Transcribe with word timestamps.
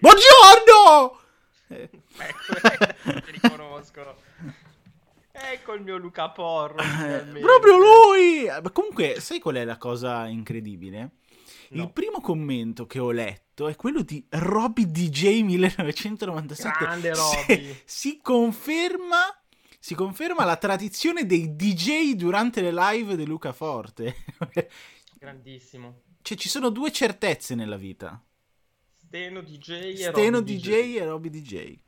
Buongiorno! 0.00 1.20
ecco, 1.68 3.20
ti 3.20 3.30
riconosco. 3.32 4.16
Ecco 5.30 5.74
il 5.74 5.82
mio 5.82 5.98
Luca 5.98 6.30
Porro. 6.30 6.78
Eh, 6.78 7.38
proprio 7.38 7.76
lui! 7.76 8.46
Ma 8.46 8.70
comunque, 8.70 9.20
sai 9.20 9.40
qual 9.40 9.56
è 9.56 9.64
la 9.64 9.76
cosa 9.76 10.26
incredibile? 10.26 11.10
No. 11.70 11.82
Il 11.82 11.92
primo 11.92 12.22
commento 12.22 12.86
che 12.86 12.98
ho 12.98 13.10
letto 13.10 13.68
è 13.68 13.76
quello 13.76 14.00
di 14.00 14.24
Robby 14.30 14.86
DJ 14.86 15.42
1997. 15.42 16.78
Grande 16.78 17.14
Robby. 17.14 17.44
Si, 17.44 17.82
si 17.84 18.20
conferma 18.22 19.38
si 19.78 19.94
conferma 19.94 20.44
la 20.44 20.56
tradizione 20.56 21.26
dei 21.26 21.56
DJ 21.56 22.14
durante 22.14 22.62
le 22.62 22.72
live 22.72 23.16
di 23.16 23.26
Luca 23.26 23.52
Forte. 23.52 24.24
Grandissimo. 25.18 26.02
Cioè, 26.22 26.36
ci 26.38 26.48
sono 26.48 26.70
due 26.70 26.90
certezze 26.90 27.54
nella 27.54 27.76
vita. 27.76 28.22
Steno 29.10 29.40
DJ 29.42 29.70
e 29.70 29.96
Steno 29.96 30.36
Robby 30.38 30.54
DJ, 30.54 30.68
DJ 30.68 30.96
e 30.96 31.04
Robby 31.04 31.30
DJ. 31.30 31.78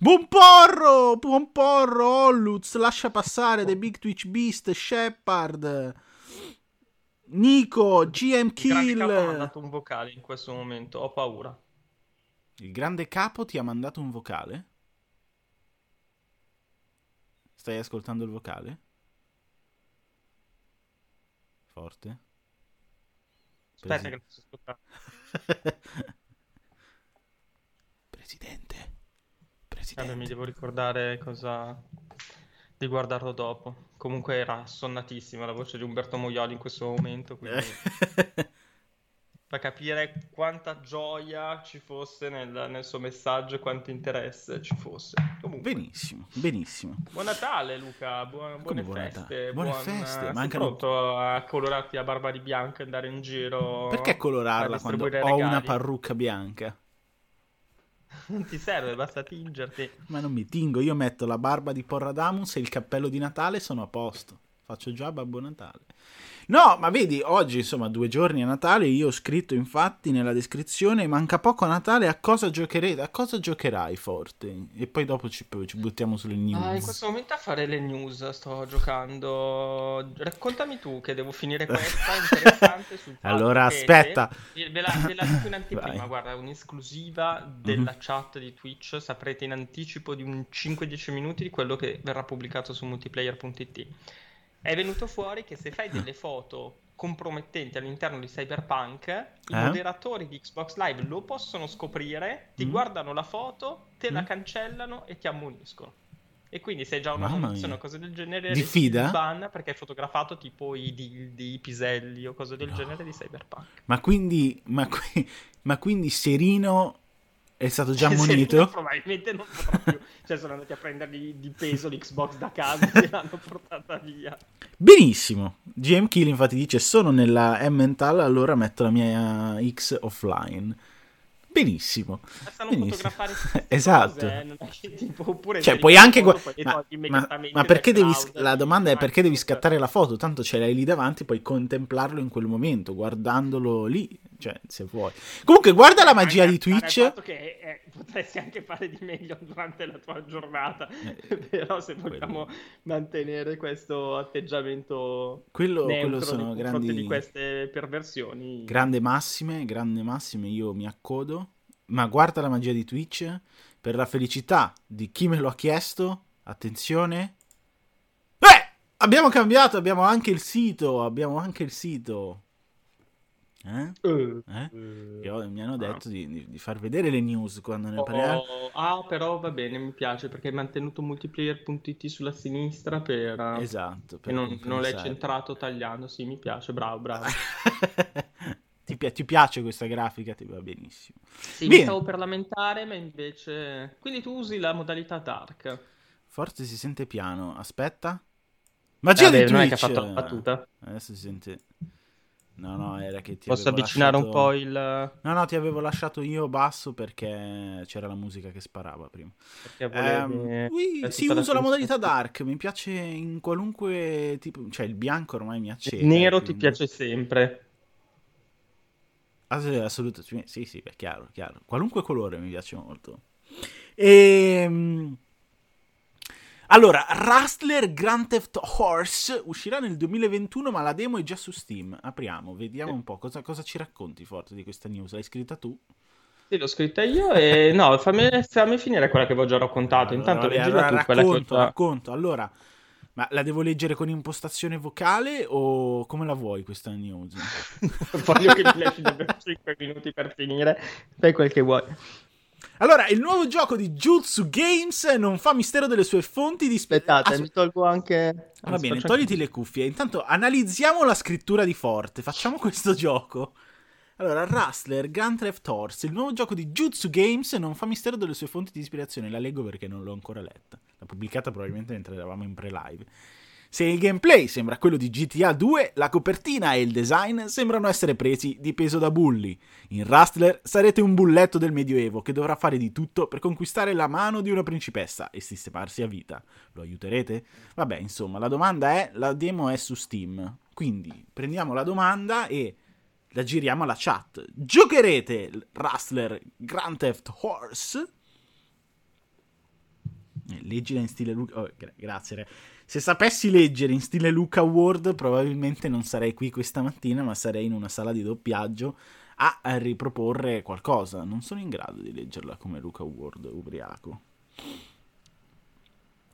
Buon 0.00 0.26
porro! 0.28 1.16
Buon 1.16 1.52
porro! 1.52 2.06
Olluz, 2.06 2.74
lascia 2.76 3.10
passare 3.10 3.66
The 3.66 3.76
Big 3.76 3.98
Twitch 3.98 4.24
Beast, 4.24 4.70
Shepard. 4.70 5.94
Nico, 7.24 8.08
GM 8.08 8.54
Kill. 8.54 8.96
Capo 8.96 9.12
ha 9.12 9.26
mandato 9.26 9.58
un 9.58 9.68
vocale 9.68 10.10
in 10.12 10.22
questo 10.22 10.54
momento, 10.54 11.00
ho 11.00 11.12
paura. 11.12 11.62
Il 12.56 12.72
grande 12.72 13.08
capo 13.08 13.44
ti 13.44 13.58
ha 13.58 13.62
mandato 13.62 14.00
un 14.00 14.10
vocale? 14.10 14.68
Stai 17.52 17.76
ascoltando 17.76 18.24
il 18.24 18.30
vocale? 18.30 18.80
Forte? 21.66 22.20
Aspetta 23.80 24.00
Presi... 24.00 24.02
che 24.02 24.10
non 24.10 24.22
sto 24.26 24.40
ascoltando. 24.42 24.80
Presidente. 28.10 28.96
Presidente. 29.68 30.14
mi 30.16 30.26
devo 30.26 30.42
ricordare 30.44 31.18
cosa... 31.18 31.80
di 32.76 32.86
guardarlo 32.88 33.30
dopo. 33.32 33.90
Comunque 33.96 34.34
era 34.34 34.66
sonnatissima 34.66 35.46
la 35.46 35.52
voce 35.52 35.78
di 35.78 35.84
Umberto 35.84 36.16
Moioli 36.16 36.54
in 36.54 36.58
questo 36.58 36.86
momento, 36.86 37.38
quindi... 37.38 37.64
fa 39.48 39.58
capire 39.58 40.28
quanta 40.30 40.78
gioia 40.80 41.62
ci 41.62 41.78
fosse 41.78 42.28
nel, 42.28 42.68
nel, 42.68 42.84
suo 42.84 42.98
messaggio 42.98 43.54
e 43.54 43.58
quanto 43.58 43.90
interesse 43.90 44.60
ci 44.60 44.76
fosse. 44.76 45.14
Comunque. 45.40 45.72
Benissimo, 45.72 46.26
benissimo. 46.34 46.96
Buon 47.10 47.24
Natale 47.24 47.78
Luca, 47.78 48.26
buone, 48.26 48.58
buone 48.58 48.84
feste. 48.84 49.52
Buone 49.54 49.70
buon, 49.70 49.82
feste, 49.82 50.32
mancano... 50.34 50.76
pronto 50.76 51.16
a 51.16 51.42
colorarti 51.48 51.96
la 51.96 52.04
barba 52.04 52.30
di 52.30 52.40
bianco 52.40 52.82
e 52.82 52.84
andare 52.84 53.08
in 53.08 53.22
giro? 53.22 53.88
Perché 53.88 54.18
colorarla 54.18 54.78
quando 54.80 55.04
ho 55.04 55.08
regali? 55.08 55.40
una 55.40 55.62
parrucca 55.62 56.14
bianca? 56.14 56.76
Non 58.28 58.44
ti 58.44 58.58
serve, 58.58 58.94
basta 58.94 59.22
tingerti. 59.22 59.90
Ma 60.08 60.20
non 60.20 60.32
mi 60.32 60.44
tingo, 60.44 60.80
io 60.80 60.94
metto 60.94 61.24
la 61.24 61.38
barba 61.38 61.72
di 61.72 61.82
Porradamus 61.82 62.56
e 62.56 62.60
il 62.60 62.68
cappello 62.68 63.08
di 63.08 63.18
Natale 63.18 63.60
sono 63.60 63.80
a 63.80 63.86
posto. 63.86 64.38
Faccio 64.66 64.92
già 64.92 65.10
Babbo 65.10 65.40
Natale. 65.40 65.86
No, 66.50 66.78
ma 66.78 66.88
vedi, 66.88 67.20
oggi 67.22 67.58
insomma 67.58 67.90
due 67.90 68.08
giorni 68.08 68.42
a 68.42 68.46
Natale, 68.46 68.86
io 68.86 69.08
ho 69.08 69.10
scritto 69.10 69.52
infatti 69.54 70.12
nella 70.12 70.32
descrizione, 70.32 71.06
manca 71.06 71.38
poco 71.38 71.66
a 71.66 71.68
Natale, 71.68 72.08
a 72.08 72.18
cosa 72.18 72.48
giocherete? 72.48 73.02
A 73.02 73.10
cosa 73.10 73.38
giocherai 73.38 73.96
forte? 73.96 74.68
E 74.74 74.86
poi 74.86 75.04
dopo 75.04 75.28
ci, 75.28 75.46
ci 75.66 75.76
buttiamo 75.76 76.16
sulle 76.16 76.36
news. 76.36 76.64
Ah, 76.64 76.74
in 76.74 76.82
questo 76.82 77.04
momento 77.04 77.34
a 77.34 77.36
fare 77.36 77.66
le 77.66 77.80
news 77.80 78.26
sto 78.30 78.64
giocando. 78.66 80.10
Raccontami 80.16 80.78
tu 80.78 81.02
che 81.02 81.12
devo 81.12 81.32
finire 81.32 81.66
questa 81.66 82.16
interessante 82.16 82.96
sul 83.02 83.18
Allora 83.20 83.66
aspetta. 83.66 84.30
Ve 84.54 84.80
la, 84.80 85.02
ve 85.06 85.14
la 85.14 85.26
dico 85.26 85.48
in 85.48 85.54
anteprima, 85.54 86.06
guarda, 86.06 86.34
un'esclusiva 86.34 87.46
della 87.60 87.90
mm-hmm. 87.90 88.00
chat 88.00 88.38
di 88.38 88.54
Twitch, 88.54 88.96
saprete 89.02 89.44
in 89.44 89.52
anticipo 89.52 90.14
di 90.14 90.22
un 90.22 90.46
5-10 90.50 91.12
minuti 91.12 91.42
di 91.42 91.50
quello 91.50 91.76
che 91.76 92.00
verrà 92.02 92.22
pubblicato 92.22 92.72
su 92.72 92.86
multiplayer.it 92.86 93.86
è 94.60 94.74
venuto 94.74 95.06
fuori 95.06 95.44
che 95.44 95.56
se 95.56 95.70
fai 95.70 95.88
delle 95.88 96.12
foto 96.12 96.80
compromettenti 96.98 97.78
all'interno 97.78 98.18
di 98.18 98.26
Cyberpunk, 98.26 99.06
i 99.06 99.54
eh? 99.54 99.56
moderatori 99.56 100.26
di 100.26 100.40
Xbox 100.40 100.76
Live 100.76 101.02
lo 101.02 101.22
possono 101.22 101.68
scoprire, 101.68 102.50
ti 102.56 102.66
mm. 102.66 102.70
guardano 102.70 103.12
la 103.12 103.22
foto, 103.22 103.90
te 103.98 104.10
mm. 104.10 104.14
la 104.14 104.22
cancellano 104.24 105.06
e 105.06 105.16
ti 105.16 105.28
ammoniscono. 105.28 105.92
E 106.50 106.60
quindi 106.60 106.84
se 106.84 106.96
hai 106.96 107.02
già 107.02 107.12
una 107.12 107.28
munizione 107.28 107.74
o 107.74 107.78
cose 107.78 107.98
del 107.98 108.12
genere, 108.12 108.52
diffida 108.52 109.10
ban 109.10 109.48
perché 109.52 109.70
hai 109.70 109.76
fotografato 109.76 110.38
tipo 110.38 110.74
i 110.74 110.92
dildi, 110.94 111.52
i 111.52 111.58
piselli 111.58 112.26
o 112.26 112.34
cose 112.34 112.56
del 112.56 112.70
no. 112.70 112.74
genere 112.74 113.04
di 113.04 113.12
Cyberpunk. 113.12 113.66
Ma 113.84 114.00
quindi, 114.00 114.60
ma, 114.64 114.88
ma 115.62 115.78
quindi 115.78 116.10
Serino 116.10 117.00
è 117.58 117.68
stato 117.68 117.92
già 117.92 118.06
ammonito? 118.06 118.68
probabilmente 118.70 119.32
non 119.32 119.44
potrà 119.52 119.78
più. 119.78 119.98
Cioè, 120.24 120.36
sono 120.36 120.52
andati 120.52 120.72
a 120.72 120.76
prendergli 120.76 121.34
di 121.34 121.50
peso 121.50 121.88
l'Xbox 121.88 122.36
da 122.38 122.52
casa 122.52 122.88
e 122.92 123.08
l'hanno 123.10 123.40
portata 123.44 123.98
via. 123.98 124.38
Benissimo. 124.76 125.56
GM 125.64 126.06
Kill 126.06 126.28
infatti 126.28 126.54
dice: 126.54 126.78
Sono 126.78 127.10
nella 127.10 127.58
M-Mental, 127.68 128.20
allora 128.20 128.54
metto 128.54 128.84
la 128.84 128.90
mia 128.90 129.58
X 129.72 129.98
offline. 130.00 130.74
Benissimo. 131.50 132.20
Stanno 132.24 132.70
Benissimo. 132.70 133.10
fotografare 133.10 133.66
esatto. 133.68 134.26
Cose, 134.58 134.80
eh? 134.82 134.94
tipo, 134.94 135.30
oppure 135.30 135.60
cioè, 135.62 135.78
puoi 135.78 135.96
anche 135.96 136.20
gu- 136.20 136.54
ma, 136.62 136.84
ma, 137.08 137.40
ma, 137.52 137.64
perché 137.64 137.92
devi 137.92 138.12
la 138.34 138.54
domanda 138.54 138.90
è 138.90 138.96
perché 138.96 139.22
devi 139.22 139.36
scattare 139.36 139.78
la 139.78 139.86
foto? 139.86 140.16
Tanto 140.16 140.42
ce 140.42 140.58
l'hai 140.58 140.74
lì 140.74 140.84
davanti, 140.84 141.24
puoi 141.24 141.42
contemplarlo 141.42 142.20
in 142.20 142.28
quel 142.28 142.46
momento, 142.46 142.94
guardandolo 142.94 143.86
lì, 143.86 144.08
cioè, 144.38 144.58
se 144.66 144.84
vuoi. 144.84 145.10
Comunque, 145.44 145.72
guarda 145.72 146.04
la 146.04 146.14
magia 146.14 146.46
di 146.46 146.58
Twitch. 146.58 147.12
che 147.22 147.58
eh, 147.60 147.80
potresti 147.90 148.38
anche 148.38 148.62
fare 148.62 148.88
di 148.88 148.98
meglio 149.00 149.36
durante 149.40 149.86
la 149.86 149.98
tua 149.98 150.24
giornata, 150.24 150.88
eh, 150.88 151.36
però 151.50 151.80
se 151.80 151.94
vogliamo 151.94 152.44
quello. 152.44 152.60
mantenere 152.82 153.56
questo 153.56 154.16
atteggiamento 154.16 155.46
quello, 155.50 155.84
quello 155.84 156.20
sono 156.20 156.54
grandi 156.54 156.92
di 156.92 157.02
queste 157.04 157.68
perversioni. 157.72 158.64
Grande 158.64 159.00
massime, 159.00 159.64
grande 159.64 160.02
massime, 160.02 160.48
io 160.48 160.72
mi 160.72 160.86
accodo 160.86 161.47
ma 161.88 162.06
guarda 162.06 162.40
la 162.40 162.48
magia 162.48 162.72
di 162.72 162.84
Twitch, 162.84 163.40
per 163.80 163.94
la 163.94 164.06
felicità 164.06 164.72
di 164.86 165.10
chi 165.10 165.28
me 165.28 165.38
lo 165.38 165.48
ha 165.48 165.54
chiesto, 165.54 166.24
attenzione. 166.44 167.36
Beh, 168.38 168.68
abbiamo 168.98 169.28
cambiato, 169.28 169.76
abbiamo 169.76 170.02
anche 170.02 170.30
il 170.30 170.40
sito, 170.40 171.04
abbiamo 171.04 171.38
anche 171.38 171.62
il 171.62 171.70
sito. 171.70 172.42
Eh? 173.64 173.92
Uh, 174.08 174.42
eh? 174.48 174.70
Uh, 175.28 175.50
mi 175.50 175.62
hanno 175.62 175.76
detto 175.76 176.08
uh, 176.08 176.10
di, 176.10 176.46
di, 176.48 176.58
far 176.58 176.78
vedere 176.78 177.10
le 177.10 177.20
news 177.20 177.60
quando 177.60 177.88
ne 177.88 177.98
oh, 177.98 178.02
parliamo. 178.02 178.42
Ah, 178.74 179.04
però 179.06 179.38
va 179.40 179.50
bene, 179.50 179.78
mi 179.78 179.92
piace 179.92 180.28
perché 180.28 180.48
hai 180.48 180.54
mantenuto 180.54 181.02
multiplayer.it 181.02 182.06
sulla 182.06 182.32
sinistra 182.32 183.00
per... 183.00 183.40
Esatto. 183.60 184.18
Per 184.18 184.32
non, 184.32 184.60
non 184.62 184.80
l'hai 184.80 184.96
centrato 184.96 185.56
tagliando, 185.56 186.06
sì, 186.06 186.24
mi 186.24 186.38
piace, 186.38 186.72
bravo, 186.72 187.00
bravo. 187.00 187.26
ti, 188.88 188.96
pi- 188.96 189.12
ti, 189.12 189.24
piace 189.26 189.60
questa 189.60 189.84
grafica, 189.84 190.32
ti 190.32 190.46
va 190.46 190.62
benissimo. 190.62 191.18
Sì, 191.36 191.66
Bene. 191.66 191.82
stavo 191.82 192.00
per 192.00 192.16
lamentare, 192.16 192.86
ma 192.86 192.94
invece... 192.94 193.96
Quindi 194.00 194.22
tu 194.22 194.38
usi 194.38 194.58
la 194.58 194.72
modalità 194.72 195.18
dark. 195.18 195.78
Forse 196.24 196.64
si 196.64 196.78
sente 196.78 197.06
piano, 197.06 197.54
aspetta. 197.54 198.18
Magia 199.00 199.28
eh, 199.28 199.30
di 199.30 199.36
Twitch! 199.36 199.50
Non 199.50 199.60
è 199.60 199.68
che 199.68 199.74
ha 199.74 199.76
fatto 199.76 200.00
la 200.00 200.06
battuta. 200.06 200.68
Adesso 200.86 201.14
si 201.14 201.20
sente... 201.20 201.58
No, 202.54 202.76
no, 202.76 203.00
era 203.00 203.20
che 203.20 203.38
ti 203.38 203.48
Posso 203.48 203.68
avvicinare 203.68 204.12
lasciato... 204.12 204.26
un 204.26 204.32
po' 204.32 204.52
il... 204.52 204.72
No, 205.20 205.32
no, 205.32 205.44
ti 205.44 205.54
avevo 205.54 205.80
lasciato 205.80 206.22
io 206.22 206.48
basso 206.48 206.94
perché 206.94 207.84
c'era 207.86 208.08
la 208.08 208.16
musica 208.16 208.50
che 208.50 208.60
sparava 208.60 209.08
prima. 209.10 209.30
Perché 209.62 209.86
volevi... 209.86 210.34
Um, 210.34 210.66
oui, 210.70 211.12
sì, 211.12 211.28
uso 211.28 211.52
la 211.52 211.60
modalità 211.60 211.98
dark, 211.98 212.40
mi 212.40 212.56
piace 212.56 212.90
in 212.90 213.40
qualunque 213.40 214.38
tipo... 214.40 214.66
Cioè, 214.70 214.86
il 214.86 214.94
bianco 214.94 215.36
ormai 215.36 215.60
mi 215.60 215.70
accende. 215.70 216.04
Il 216.04 216.10
nero 216.10 216.40
quindi... 216.40 216.54
ti 216.54 216.58
piace 216.58 216.86
sempre. 216.86 217.67
Assolutamente, 219.48 220.48
sì, 220.48 220.64
sì, 220.64 220.80
è 220.84 220.92
chiaro, 220.94 221.28
chiaro. 221.32 221.60
Qualunque 221.64 222.02
colore 222.02 222.38
mi 222.38 222.50
piace 222.50 222.76
molto. 222.76 223.20
E... 223.94 224.62
Ehm, 224.64 225.16
allora, 226.70 227.06
Rustler 227.08 227.94
Grand 227.94 228.26
Theft 228.26 228.60
Horse 228.60 229.40
uscirà 229.46 229.78
nel 229.78 229.96
2021, 229.96 230.70
ma 230.70 230.82
la 230.82 230.92
demo 230.92 231.16
è 231.16 231.22
già 231.22 231.36
su 231.36 231.50
Steam. 231.50 231.98
Apriamo, 231.98 232.54
vediamo 232.54 232.92
un 232.92 233.04
po' 233.04 233.16
cosa, 233.16 233.40
cosa 233.40 233.62
ci 233.62 233.78
racconti 233.78 234.26
forte 234.26 234.54
di 234.54 234.64
questa 234.64 234.86
news. 234.90 235.12
L'hai 235.12 235.22
scritta 235.22 235.56
tu? 235.56 235.76
Sì, 236.48 236.58
l'ho 236.58 236.66
scritta 236.66 237.02
io 237.02 237.32
e 237.32 237.72
no, 237.72 237.96
fammi, 237.96 238.28
fammi 238.42 238.76
finire 238.76 239.08
quella 239.08 239.26
che 239.26 239.32
ho 239.32 239.46
già 239.46 239.56
raccontato. 239.56 240.12
Intanto 240.12 240.46
allora, 240.46 240.62
leggila 240.62 240.86
allora, 240.86 240.88
tu, 240.88 240.94
racconto, 240.94 241.06
quella 241.06 241.22
che 241.22 241.28
ho 241.28 241.56
già... 241.56 241.64
racconto. 241.64 242.12
Allora, 242.12 242.52
ma 243.18 243.26
la 243.32 243.42
devo 243.42 243.62
leggere 243.62 243.96
con 243.96 244.08
impostazione 244.08 244.76
vocale 244.76 245.44
o 245.48 246.06
come 246.06 246.24
la 246.24 246.34
vuoi 246.34 246.62
questa 246.62 246.92
news? 246.92 247.34
Voglio 248.24 248.52
che 248.52 248.62
mi 248.62 248.80
lasci 248.80 249.00
davvero 249.00 249.34
5 249.42 249.74
minuti 249.76 250.12
per 250.12 250.32
finire. 250.36 250.80
Fai 251.18 251.32
quel 251.32 251.50
che 251.50 251.60
vuoi. 251.60 251.82
Allora, 252.76 253.08
il 253.08 253.18
nuovo 253.18 253.48
gioco 253.48 253.74
di 253.74 253.90
Jutsu 253.90 254.48
Games 254.48 255.02
non 255.18 255.36
fa 255.38 255.52
mistero 255.52 255.88
delle 255.88 256.04
sue 256.04 256.22
fonti 256.22 256.68
di... 256.68 256.76
Aspettate, 256.76 257.34
ah, 257.34 257.40
mi 257.40 257.50
tolgo 257.50 257.84
anche... 257.84 258.52
Va 258.62 258.78
bene, 258.78 259.00
togliti 259.00 259.36
le 259.36 259.48
cuffie. 259.48 259.84
Intanto 259.84 260.22
analizziamo 260.24 261.02
la 261.02 261.14
scrittura 261.14 261.64
di 261.64 261.74
Forte. 261.74 262.22
Facciamo 262.22 262.56
questo 262.56 262.94
gioco. 262.94 263.52
Allora, 264.20 264.44
Rustler 264.44 265.12
Grand 265.12 265.38
Theft 265.38 265.68
Horse, 265.68 266.06
il 266.06 266.12
nuovo 266.12 266.32
gioco 266.32 266.52
di 266.52 266.66
Jutsu 266.66 267.08
Games, 267.08 267.52
non 267.52 267.76
fa 267.76 267.86
mistero 267.86 268.16
delle 268.16 268.34
sue 268.34 268.48
fonti 268.48 268.72
di 268.72 268.80
ispirazione. 268.80 269.30
La 269.30 269.38
leggo 269.38 269.62
perché 269.62 269.86
non 269.86 270.02
l'ho 270.02 270.12
ancora 270.12 270.40
letta. 270.40 270.76
L'ha 270.98 271.06
pubblicata 271.06 271.52
probabilmente 271.52 271.92
mentre 271.92 272.16
eravamo 272.16 272.42
in 272.42 272.52
pre-live. 272.52 273.06
Se 273.68 273.84
il 273.84 274.00
gameplay 274.00 274.48
sembra 274.48 274.76
quello 274.78 274.96
di 274.96 275.08
GTA 275.08 275.52
2, 275.52 275.92
la 275.94 276.08
copertina 276.08 276.72
e 276.72 276.80
il 276.80 276.90
design 276.90 277.44
sembrano 277.44 277.86
essere 277.86 278.16
presi 278.16 278.56
di 278.58 278.74
peso 278.74 278.98
da 278.98 279.12
bulli. 279.12 279.56
In 279.90 280.04
Rustler 280.04 280.62
sarete 280.64 281.00
un 281.00 281.14
bulletto 281.14 281.58
del 281.58 281.70
Medioevo 281.70 282.20
che 282.20 282.32
dovrà 282.32 282.56
fare 282.56 282.76
di 282.76 282.90
tutto 282.90 283.28
per 283.28 283.38
conquistare 283.38 283.92
la 283.92 284.08
mano 284.08 284.40
di 284.40 284.50
una 284.50 284.64
principessa 284.64 285.30
e 285.30 285.40
sistemarsi 285.40 286.02
a 286.02 286.08
vita. 286.08 286.42
Lo 286.72 286.82
aiuterete? 286.82 287.44
Vabbè, 287.76 287.98
insomma, 287.98 288.40
la 288.40 288.48
domanda 288.48 288.90
è, 288.90 289.10
la 289.12 289.32
demo 289.32 289.68
è 289.68 289.76
su 289.76 289.94
Steam. 289.94 290.56
Quindi 290.74 291.24
prendiamo 291.32 291.72
la 291.72 291.84
domanda 291.84 292.48
e 292.48 292.74
la 293.38 293.44
giriamo 293.44 293.84
alla 293.84 293.94
chat. 293.96 294.44
Giocherete 294.52 295.68
Rustler 295.72 296.40
Grand 296.56 296.96
Theft 296.96 297.32
Horse? 297.40 298.12
Eh, 300.50 300.58
leggila 300.62 300.98
in 300.98 301.06
stile 301.06 301.32
Luca. 301.32 301.60
Oh, 301.60 301.70
gra- 301.76 301.92
grazie, 301.94 302.36
re. 302.36 302.48
Se 302.84 302.98
sapessi 302.98 303.50
leggere 303.50 303.92
in 303.92 304.00
stile 304.00 304.30
Luca 304.30 304.62
Ward, 304.62 305.14
probabilmente 305.14 305.88
non 305.88 306.02
sarei 306.02 306.34
qui 306.34 306.50
questa 306.50 306.82
mattina, 306.82 307.22
ma 307.22 307.34
sarei 307.34 307.66
in 307.66 307.72
una 307.72 307.88
sala 307.88 308.12
di 308.12 308.22
doppiaggio 308.22 308.98
a, 309.36 309.60
riproporre 309.76 310.62
qualcosa. 310.62 311.22
Non 311.22 311.42
sono 311.42 311.60
in 311.60 311.68
grado 311.68 312.00
di 312.00 312.12
leggerla 312.12 312.56
come 312.56 312.80
Luca 312.80 313.04
Ward, 313.04 313.44
ubriaco. 313.44 314.20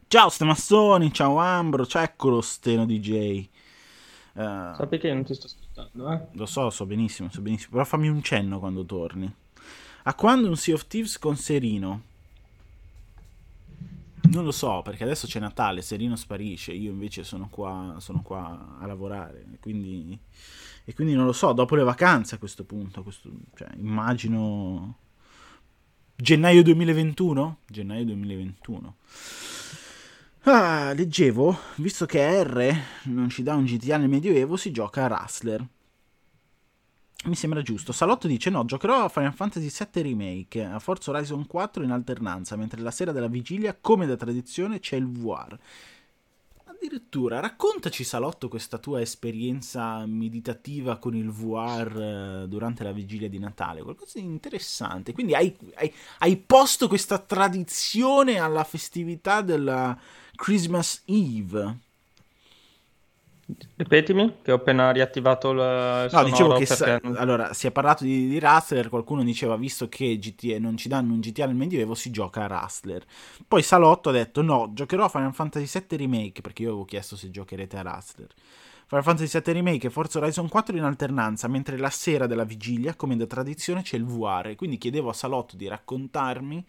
Ciao 0.07 0.29
Stemassoni, 0.31 1.13
ciao 1.13 1.37
Ambro, 1.37 1.85
ciao 1.85 2.03
eccolo 2.05 2.41
Steno 2.41 2.87
DJ. 2.87 3.49
Uh, 4.35 4.75
Sappi 4.75 4.99
che 4.99 5.13
non 5.13 5.25
ti 5.25 5.35
sto 5.35 5.49
ascoltando, 5.75 6.13
eh? 6.13 6.27
Lo 6.33 6.47
so, 6.47 6.71
so 6.71 6.87
benissimo, 6.87 7.29
so 7.31 7.41
benissimo, 7.41 7.73
però 7.73 7.85
fammi 7.85 8.09
un 8.09 8.23
cenno 8.23 8.59
quando 8.59 8.85
torni. 8.85 9.33
A 10.05 10.15
quando 10.15 10.49
un 10.49 10.57
Sea 10.57 10.75
of 10.75 10.87
Thieves 10.87 11.19
con 11.19 11.37
Serino? 11.37 12.13
Non 14.23 14.45
lo 14.45 14.53
so, 14.53 14.81
perché 14.83 15.05
adesso 15.05 15.27
c'è 15.27 15.39
Natale, 15.39 15.83
Serino 15.83 16.17
sparisce, 16.17 16.73
io 16.73 16.91
invece 16.91 17.25
sono 17.25 17.49
qua, 17.51 17.97
sono 17.99 18.23
qua 18.23 18.79
a 18.81 18.87
lavorare, 18.87 19.45
quindi, 19.61 20.19
e 20.85 20.95
quindi 20.95 21.15
non 21.15 21.27
lo 21.27 21.33
so, 21.33 21.53
dopo 21.53 21.75
le 21.75 21.83
vacanze 21.83 22.37
a 22.37 22.39
questo 22.39 22.65
punto, 22.65 23.03
questo, 23.03 23.31
cioè, 23.55 23.69
immagino 23.77 24.99
gennaio 26.17 26.63
2021? 26.63 27.59
Gennaio 27.67 28.05
2021. 28.05 28.97
Ah, 30.47 30.93
leggevo, 30.93 31.57
visto 31.77 32.05
che 32.05 32.43
R 32.43 32.77
non 33.05 33.31
ci 33.31 33.43
dà 33.43 33.55
un 33.55 33.65
GTA 33.65 33.97
nel 33.97 34.11
Medioevo, 34.11 34.57
si 34.57 34.71
gioca 34.71 35.05
a 35.05 35.07
Rustler. 35.07 35.67
Mi 37.25 37.35
sembra 37.35 37.63
giusto. 37.63 37.93
Salotto 37.93 38.27
dice: 38.27 38.51
No, 38.51 38.67
giocherò 38.67 39.05
a 39.05 39.09
Final 39.09 39.33
Fantasy 39.33 39.71
VII 39.71 40.03
Remake, 40.03 40.63
a 40.63 40.79
Forza 40.79 41.11
Horizon 41.11 41.47
4 41.47 41.83
in 41.83 41.91
alternanza, 41.91 42.57
mentre 42.57 42.83
la 42.83 42.91
sera 42.91 43.13
della 43.13 43.29
vigilia, 43.29 43.75
come 43.81 44.05
da 44.05 44.17
tradizione, 44.17 44.81
c'è 44.81 44.97
il 44.97 45.09
VR. 45.11 45.59
Addirittura, 46.85 47.41
raccontaci, 47.41 48.05
Salotto, 48.05 48.49
questa 48.49 48.77
tua 48.77 49.01
esperienza 49.01 50.05
meditativa 50.05 50.99
con 50.99 51.17
il 51.17 51.31
VR 51.31 52.43
eh, 52.43 52.47
durante 52.47 52.85
la 52.85 52.93
vigilia 52.93 53.27
di 53.27 53.39
Natale. 53.39 53.83
Qualcosa 53.83 54.19
di 54.19 54.27
interessante. 54.27 55.15
Quindi 55.15 55.35
hai, 55.35 55.57
hai, 55.77 55.91
hai 56.19 56.37
posto 56.37 56.87
questa 56.87 57.19
tradizione 57.19 58.39
alla 58.39 58.65
festività 58.65 59.41
della 59.41 59.99
Christmas 60.35 61.01
Eve. 61.07 61.79
Ripetimi, 63.77 64.37
che 64.43 64.53
ho 64.53 64.57
appena 64.57 64.91
riattivato 64.91 65.51
il 65.51 66.09
No, 66.11 66.25
dicevo 66.25 66.55
che 66.55 66.65
sa- 66.65 66.99
allora, 67.17 67.53
si 67.53 67.67
è 67.67 67.71
parlato 67.73 68.05
di, 68.05 68.29
di 68.29 68.39
Rustler, 68.39 68.89
qualcuno 68.89 69.23
diceva, 69.23 69.57
visto 69.57 69.89
che 69.89 70.19
GTA, 70.19 70.59
non 70.59 70.77
ci 70.77 70.89
danno 70.89 71.13
un 71.13 71.21
GTA 71.21 71.47
nel 71.47 71.55
Medioevo, 71.55 71.95
si 71.95 72.11
gioca 72.11 72.45
a 72.45 72.61
Rustler. 72.61 73.05
Poi 73.47 73.63
Salotto 73.63 74.09
ha 74.09 74.13
detto, 74.13 74.41
no, 74.43 74.71
giocherò 74.73 75.05
a 75.05 75.09
Final 75.09 75.35
Fantasy 75.35 75.81
VII 75.87 75.99
Remake, 75.99 76.41
perché 76.41 76.63
io 76.63 76.69
avevo 76.69 76.85
chiesto 76.85 77.17
se 77.17 77.31
giocherete 77.31 77.77
a 77.77 77.83
Rustler. 77.83 78.29
Final 78.87 79.03
Fantasy 79.03 79.41
VII 79.41 79.53
Remake 79.55 79.87
e 79.87 79.91
Forza 79.91 80.19
Horizon 80.19 80.49
4 80.49 80.77
in 80.77 80.83
alternanza, 80.83 81.49
mentre 81.49 81.77
la 81.79 81.91
sera 81.91 82.27
della 82.27 82.45
vigilia, 82.45 82.95
come 82.95 83.17
da 83.17 83.27
tradizione, 83.27 83.83
c'è 83.83 83.97
il 83.97 84.05
VR. 84.05 84.55
Quindi 84.57 84.79
chiedevo 84.79 85.09
a 85.09 85.15
Salotto 85.15 85.57
di 85.57 85.67
raccontarmi 85.67 86.65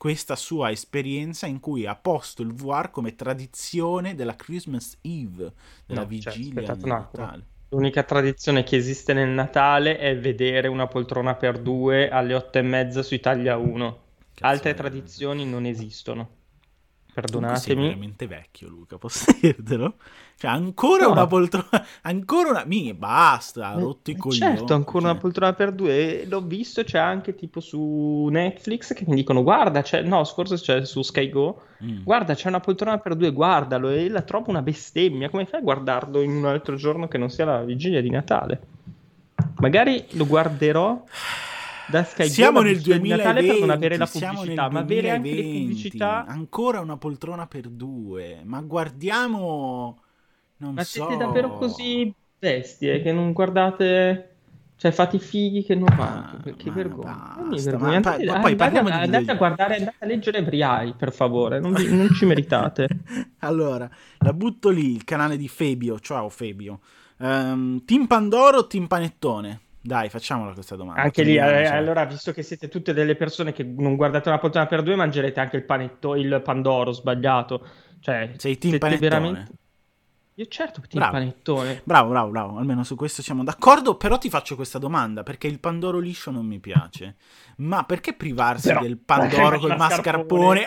questa 0.00 0.34
sua 0.34 0.70
esperienza 0.70 1.46
in 1.46 1.60
cui 1.60 1.84
ha 1.84 1.94
posto 1.94 2.40
il 2.40 2.54
VR 2.54 2.90
come 2.90 3.14
tradizione 3.14 4.14
della 4.14 4.34
Christmas 4.34 4.96
Eve, 5.02 5.52
della 5.84 6.06
no, 6.06 6.08
cioè, 6.08 6.32
vigilia 6.32 6.64
cioè, 6.64 6.76
Natale. 6.86 7.44
L'unica 7.68 8.02
tradizione 8.02 8.62
che 8.62 8.76
esiste 8.76 9.12
nel 9.12 9.28
Natale 9.28 9.98
è 9.98 10.18
vedere 10.18 10.68
una 10.68 10.86
poltrona 10.86 11.34
per 11.34 11.58
due 11.58 12.08
alle 12.08 12.32
otto 12.32 12.56
e 12.56 12.62
mezza 12.62 13.02
su 13.02 13.12
Italia 13.12 13.58
1. 13.58 14.02
Altre 14.40 14.72
tradizioni 14.72 15.44
non 15.44 15.66
esistono. 15.66 16.38
Perdonatemi. 17.12 17.60
sei 17.60 17.74
veramente 17.76 18.26
vecchio, 18.26 18.68
Luca, 18.68 18.98
posso 18.98 19.26
dirtelo? 19.40 19.94
Cioè, 20.36 20.50
ancora 20.50 21.04
no. 21.04 21.12
una 21.12 21.26
poltrona, 21.26 21.86
ancora 22.02 22.50
una... 22.50 22.64
Mi, 22.64 22.94
basta, 22.94 23.74
eh, 23.74 23.80
rotto 23.80 24.10
i 24.10 24.14
certo, 24.14 24.28
coglioni. 24.28 24.56
Certo, 24.56 24.74
ancora 24.74 25.02
cioè. 25.02 25.10
una 25.10 25.20
poltrona 25.20 25.52
per 25.52 25.72
due. 25.72 26.24
L'ho 26.26 26.40
visto, 26.40 26.82
c'è 26.82 26.98
anche 26.98 27.34
tipo 27.34 27.60
su 27.60 28.28
Netflix 28.30 28.94
che 28.94 29.04
mi 29.06 29.16
dicono, 29.16 29.42
guarda, 29.42 29.82
c'è... 29.82 30.02
No, 30.02 30.24
scorso 30.24 30.54
c'è 30.54 30.84
su 30.84 31.02
Sky 31.02 31.28
Go. 31.28 31.62
Mm. 31.84 32.02
Guarda, 32.04 32.34
c'è 32.34 32.48
una 32.48 32.60
poltrona 32.60 32.98
per 32.98 33.16
due, 33.16 33.32
guardalo. 33.32 33.90
E 33.90 34.08
la 34.08 34.22
trovo 34.22 34.50
una 34.50 34.62
bestemmia. 34.62 35.28
Come 35.28 35.44
fai 35.44 35.60
a 35.60 35.62
guardarlo 35.62 36.22
in 36.22 36.30
un 36.30 36.46
altro 36.46 36.76
giorno 36.76 37.06
che 37.06 37.18
non 37.18 37.28
sia 37.28 37.44
la 37.44 37.62
vigilia 37.62 38.00
di 38.00 38.10
Natale? 38.10 38.60
Magari 39.58 40.06
lo 40.12 40.26
guarderò 40.26 41.04
da 41.90 42.04
Sky 42.04 42.28
siamo 42.28 42.60
nel 42.60 42.80
2020 42.80 43.46
per 43.46 43.58
non 43.58 43.70
avere 43.70 43.96
la 43.96 44.06
pubblicità, 44.06 44.70
ma 44.70 44.80
avere 44.80 45.10
anche 45.10 45.34
le 45.34 45.42
pubblicità. 45.42 46.24
Ancora 46.26 46.80
una 46.80 46.96
poltrona 46.96 47.46
per 47.46 47.68
due, 47.68 48.40
ma 48.44 48.60
guardiamo. 48.60 50.02
Non 50.58 50.74
ma 50.74 50.84
so. 50.84 51.06
siete 51.06 51.16
davvero 51.16 51.56
così 51.58 52.12
bestie 52.38 53.02
che 53.02 53.12
non 53.12 53.32
guardate. 53.32 54.26
Cioè, 54.76 54.92
fate 54.92 55.16
i 55.16 55.18
fighi 55.18 55.62
che 55.62 55.74
non 55.74 55.88
fate. 55.88 56.56
Che 56.56 56.70
vergogna. 56.70 57.36
Basta, 57.36 57.70
vergogna. 57.70 57.96
Andate, 57.96 58.24
poi, 58.24 58.40
poi 58.40 58.56
parliamo 58.56 58.88
andate, 58.88 59.08
di 59.10 59.14
andate 59.14 59.32
a 59.32 59.34
guardare, 59.38 59.76
andate 59.76 59.96
a 59.98 60.06
leggere 60.06 60.42
Briai, 60.42 60.94
per 60.96 61.12
favore. 61.12 61.60
Non, 61.60 61.74
vi, 61.74 61.94
non 61.94 62.08
ci 62.14 62.24
meritate. 62.24 62.88
allora, 63.40 63.90
la 64.20 64.32
butto 64.32 64.70
lì, 64.70 64.94
il 64.94 65.04
canale 65.04 65.36
di 65.36 65.48
Fabio. 65.48 65.98
Ciao 66.00 66.30
Fabio. 66.30 66.80
Um, 67.18 67.84
team 67.84 68.06
Pandoro 68.06 68.58
o 68.58 68.66
Team 68.66 68.86
Panettone? 68.86 69.60
Dai, 69.82 70.10
facciamola 70.10 70.52
questa 70.52 70.76
domanda. 70.76 71.00
Anche 71.00 71.22
lì, 71.22 71.36
eh, 71.36 71.66
allora, 71.66 72.04
visto 72.04 72.32
che 72.32 72.42
siete 72.42 72.68
tutte 72.68 72.92
delle 72.92 73.16
persone 73.16 73.52
che 73.52 73.64
non 73.64 73.96
guardate 73.96 74.28
una 74.28 74.38
poltrona 74.38 74.66
per 74.66 74.82
due, 74.82 74.94
mangerete 74.94 75.40
anche 75.40 75.56
il 75.56 75.64
panetto, 75.64 76.14
il 76.16 76.40
pandoro 76.44 76.92
sbagliato. 76.92 77.66
Cioè, 78.00 78.32
sei 78.36 78.58
team 78.58 78.78
panettone. 78.78 79.08
Veramente... 79.08 79.52
Io 80.40 80.46
certo 80.46 80.80
team 80.80 80.92
bravo. 80.94 81.12
panettone. 81.12 81.82
Bravo, 81.84 82.08
bravo, 82.08 82.30
bravo. 82.30 82.56
Almeno 82.56 82.82
su 82.82 82.96
questo 82.96 83.20
siamo 83.20 83.44
d'accordo. 83.44 83.96
Però 83.96 84.16
ti 84.16 84.30
faccio 84.30 84.56
questa 84.56 84.78
domanda, 84.78 85.22
perché 85.22 85.46
il 85.46 85.60
pandoro 85.60 85.98
liscio 85.98 86.30
non 86.30 86.46
mi 86.46 86.58
piace. 86.60 87.16
Ma 87.56 87.84
perché 87.84 88.14
privarsi 88.14 88.68
però, 88.68 88.80
del 88.80 88.96
pandoro 88.96 89.58
col 89.60 89.76
mascarpone? 89.76 90.64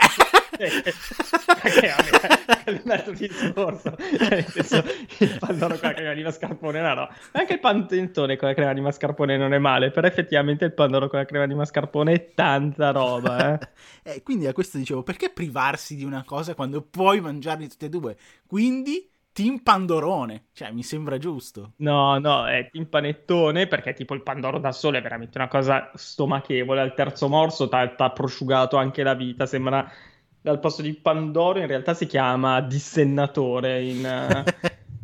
è 2.63 2.79
un 2.83 2.91
altro 2.91 3.13
discorso 3.13 3.95
il 5.17 5.37
pandoro 5.39 5.79
con 5.79 5.89
la 5.89 5.95
crema 5.95 6.13
di 6.13 6.21
mascarpone 6.21 6.79
no, 6.79 6.93
no. 6.93 7.09
anche 7.31 7.53
il 7.53 7.59
panettone 7.59 8.37
con 8.37 8.49
la 8.49 8.53
crema 8.53 8.73
di 8.73 8.81
mascarpone 8.81 9.35
non 9.35 9.55
è 9.55 9.57
male 9.57 9.89
però 9.89 10.05
effettivamente 10.05 10.63
il 10.65 10.73
pandoro 10.73 11.09
con 11.09 11.17
la 11.17 11.25
crema 11.25 11.47
di 11.47 11.55
mascarpone 11.55 12.13
è 12.13 12.33
tanta 12.35 12.91
roba 12.91 13.59
eh. 13.59 13.69
eh, 14.13 14.21
quindi 14.21 14.45
a 14.45 14.53
questo 14.53 14.77
dicevo 14.77 15.01
perché 15.01 15.31
privarsi 15.31 15.95
di 15.95 16.03
una 16.03 16.23
cosa 16.23 16.53
quando 16.53 16.83
puoi 16.83 17.19
mangiarli 17.19 17.67
tutti 17.67 17.85
e 17.85 17.89
due 17.89 18.15
quindi 18.45 19.09
Team 19.33 19.63
Pandorone, 19.63 20.45
cioè 20.53 20.71
mi 20.71 20.83
sembra 20.83 21.17
giusto. 21.17 21.73
No, 21.77 22.19
no, 22.19 22.47
è 22.47 22.69
Team 22.71 22.85
Panettone 22.85 23.65
perché 23.65 23.93
tipo 23.93 24.13
il 24.13 24.21
Pandoro 24.21 24.59
da 24.59 24.71
sole 24.71 24.99
è 24.99 25.01
veramente 25.01 25.39
una 25.39 25.47
cosa 25.47 25.91
stomachevole. 25.95 26.79
Al 26.79 26.93
terzo 26.93 27.27
morso 27.27 27.67
ti 27.67 27.75
ha 27.75 28.09
prosciugato 28.11 28.77
anche 28.77 29.01
la 29.01 29.15
vita, 29.15 29.47
sembra 29.47 29.91
al 30.43 30.59
posto 30.59 30.83
di 30.83 30.93
Pandoro 30.93 31.59
in 31.59 31.67
realtà 31.67 31.93
si 31.93 32.05
chiama 32.05 32.61
dissennatore 32.61 33.81
in, 33.81 34.43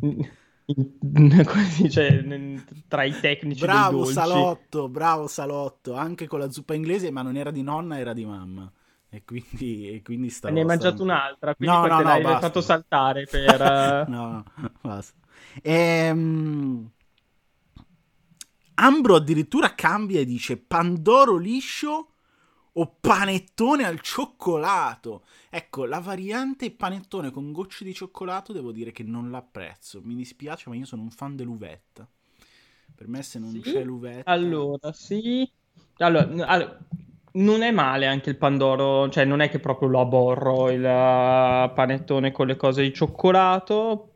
in, 0.00 0.28
in, 0.66 1.46
dice, 1.78 2.64
tra 2.86 3.04
i 3.04 3.18
tecnici 3.18 3.60
bravo 3.64 4.04
salotto 4.04 4.88
bravo 4.88 5.26
salotto. 5.26 5.94
Anche 5.94 6.28
con 6.28 6.38
la 6.38 6.50
zuppa 6.50 6.74
inglese 6.74 7.10
ma 7.10 7.22
non 7.22 7.36
era 7.36 7.50
di 7.50 7.62
nonna 7.62 7.98
era 7.98 8.12
di 8.12 8.24
mamma 8.24 8.70
e 9.10 9.24
quindi, 9.24 9.90
e 9.90 10.02
quindi 10.02 10.30
stavo 10.30 10.54
ne 10.54 10.60
hai 10.60 10.66
mangiato 10.66 11.02
un'altra 11.02 11.54
quindi 11.54 11.74
no, 11.74 11.86
no, 11.86 11.96
no, 11.96 12.02
l'hai 12.02 12.22
basta. 12.22 12.40
fatto 12.40 12.60
saltare 12.60 13.26
per 13.30 14.08
no 14.08 14.44
basta 14.80 15.18
ehm... 15.62 16.90
Ambro 18.82 19.16
addirittura 19.16 19.74
cambia 19.74 20.20
e 20.20 20.24
dice 20.24 20.56
Pandoro 20.56 21.36
liscio 21.36 22.14
o 22.72 22.96
panettone 23.00 23.84
al 23.84 24.00
cioccolato. 24.00 25.24
Ecco, 25.50 25.84
la 25.84 25.98
variante 25.98 26.70
panettone 26.70 27.30
con 27.30 27.52
gocce 27.52 27.84
di 27.84 27.92
cioccolato 27.92 28.54
devo 28.54 28.72
dire 28.72 28.90
che 28.90 29.02
non 29.02 29.30
l'apprezzo. 29.30 30.00
Mi 30.02 30.14
dispiace, 30.14 30.70
ma 30.70 30.76
io 30.76 30.86
sono 30.86 31.02
un 31.02 31.10
fan 31.10 31.36
dell'uvetta. 31.36 32.08
Per 32.94 33.06
me 33.06 33.22
se 33.22 33.38
non 33.38 33.50
sì? 33.50 33.60
c'è 33.60 33.84
l'uvetta... 33.84 34.30
Allora, 34.30 34.92
sì. 34.92 35.50
Allora, 35.98 36.46
allora, 36.46 36.78
non 37.32 37.62
è 37.62 37.70
male 37.70 38.06
anche 38.06 38.30
il 38.30 38.36
pandoro, 38.36 39.08
cioè 39.08 39.24
non 39.24 39.40
è 39.40 39.48
che 39.48 39.58
proprio 39.60 39.88
lo 39.88 40.00
aborro 40.00 40.70
il 40.70 40.80
uh, 40.80 41.72
panettone 41.72 42.32
con 42.32 42.46
le 42.46 42.56
cose 42.56 42.82
di 42.82 42.92
cioccolato, 42.92 44.14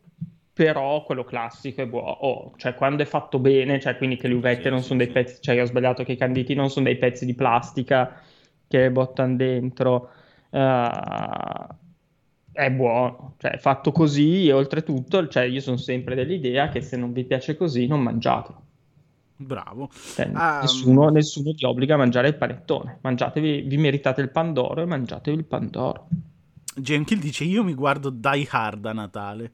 però 0.53 1.03
quello 1.05 1.25
classico 1.25 1.83
è 1.83 1.87
buono, 1.87 2.11
oh, 2.11 2.53
cioè 2.57 2.75
quando 2.75 3.03
è 3.03 3.07
fatto 3.07 3.39
bene, 3.39 3.81
cioè 3.81 3.97
quindi 3.97 4.17
che 4.17 4.29
le 4.29 4.35
uvette 4.35 4.65
sì, 4.65 4.69
non 4.71 4.81
sì, 4.81 4.87
sono 4.87 5.01
sì. 5.01 5.07
dei 5.07 5.15
pezzi, 5.15 5.43
cioè 5.43 5.61
ho 5.61 5.65
sbagliato 5.67 6.05
che 6.05 6.13
i 6.13 6.17
canditi 6.17 6.55
non 6.55 6.71
sono 6.71 6.87
dei 6.87 6.97
pezzi 6.97 7.27
di 7.27 7.35
plastica 7.35 8.21
che 8.67 8.91
bottano 8.91 9.37
dentro, 9.37 10.11
uh, 10.51 10.59
è 12.53 12.71
buono, 12.71 13.35
cioè 13.39 13.59
fatto 13.59 13.93
così 13.93 14.49
e 14.49 14.53
oltretutto, 14.53 15.29
cioè 15.29 15.45
io 15.45 15.61
sono 15.61 15.77
sempre 15.77 16.15
dell'idea 16.15 16.69
che 16.69 16.81
se 16.81 16.97
non 16.97 17.13
vi 17.13 17.25
piace 17.25 17.57
così 17.57 17.87
non 17.87 18.01
mangiatelo. 18.01 18.64
Bravo. 19.45 19.91
Cioè, 19.93 20.27
um... 20.27 20.59
nessuno, 20.61 21.09
nessuno, 21.11 21.55
ti 21.55 21.65
obbliga 21.65 21.95
a 21.95 21.99
mangiare 21.99 22.29
il 22.29 22.37
panettone. 22.37 22.99
Mangiatevi, 23.03 23.63
vi 23.63 23.77
meritate 23.77 24.21
il 24.21 24.31
pandoro 24.31 24.83
e 24.83 24.87
mangiatevi 24.87 25.37
il 25.37 25.45
pandoro. 25.45 26.09
Genkill 26.75 27.19
dice: 27.19 27.45
Io 27.45 27.63
mi 27.63 27.75
guardo 27.75 28.11
Die 28.11 28.47
Hard 28.51 28.87
a 28.87 28.93
Natale. 28.93 29.53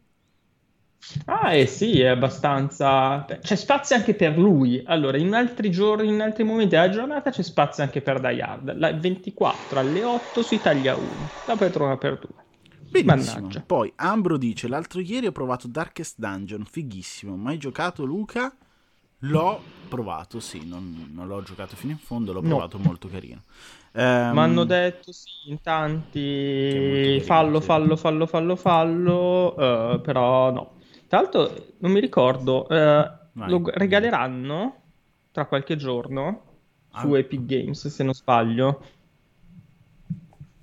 Ah, 1.24 1.54
eh 1.54 1.66
sì, 1.66 2.00
è 2.00 2.08
abbastanza. 2.08 3.24
C'è 3.24 3.56
spazio 3.56 3.96
anche 3.96 4.14
per 4.14 4.38
lui. 4.38 4.82
Allora, 4.84 5.16
in 5.16 5.32
altri 5.34 5.70
giorni, 5.70 6.08
in 6.08 6.20
altri 6.20 6.44
momenti 6.44 6.74
della 6.74 6.90
giornata 6.90 7.30
c'è 7.30 7.42
spazio 7.42 7.82
anche 7.82 8.00
per 8.00 8.20
Die 8.20 8.40
Hard. 8.40 8.76
La 8.78 8.92
24 8.92 9.78
alle 9.78 10.04
8 10.04 10.42
su 10.42 10.54
Italia 10.54 10.94
1. 10.94 11.06
La 11.46 11.56
trovare 11.70 11.98
per 11.98 12.18
due. 12.18 12.48
Benissimo. 12.90 13.34
Mannaggia. 13.40 13.62
Poi 13.64 13.92
Ambro 13.96 14.36
dice: 14.36 14.68
L'altro 14.68 15.00
ieri 15.00 15.26
ho 15.26 15.32
provato 15.32 15.68
Darkest 15.68 16.16
Dungeon, 16.18 16.64
fighissimo. 16.64 17.36
Mai 17.36 17.56
giocato 17.56 18.04
Luca? 18.04 18.54
L'ho 19.20 19.60
provato, 19.88 20.40
sì, 20.40 20.66
non, 20.66 21.10
non, 21.12 21.26
l'ho 21.26 21.42
giocato 21.42 21.76
fino 21.76 21.92
in 21.92 21.98
fondo, 21.98 22.32
l'ho 22.32 22.40
provato 22.40 22.78
no. 22.78 22.84
molto 22.84 23.08
carino. 23.08 23.42
Um, 23.92 24.30
Mi 24.32 24.38
hanno 24.38 24.64
detto 24.64 25.12
sì, 25.12 25.50
in 25.50 25.60
tanti 25.60 27.20
fallo, 27.24 27.60
fallo, 27.60 27.96
fallo, 27.96 28.26
fallo, 28.26 28.56
fallo, 28.56 29.54
uh, 29.54 30.00
però 30.00 30.52
no. 30.52 30.74
Tra 31.08 31.20
l'altro 31.20 31.52
non 31.78 31.90
mi 31.90 32.00
ricordo, 32.00 32.66
uh, 32.68 33.46
lo 33.46 33.62
regaleranno 33.64 34.76
tra 35.32 35.46
qualche 35.46 35.76
giorno 35.76 36.42
ah. 36.92 37.00
su 37.00 37.14
Epic 37.14 37.44
Games, 37.44 37.88
se 37.88 38.02
non 38.02 38.14
sbaglio. 38.14 38.82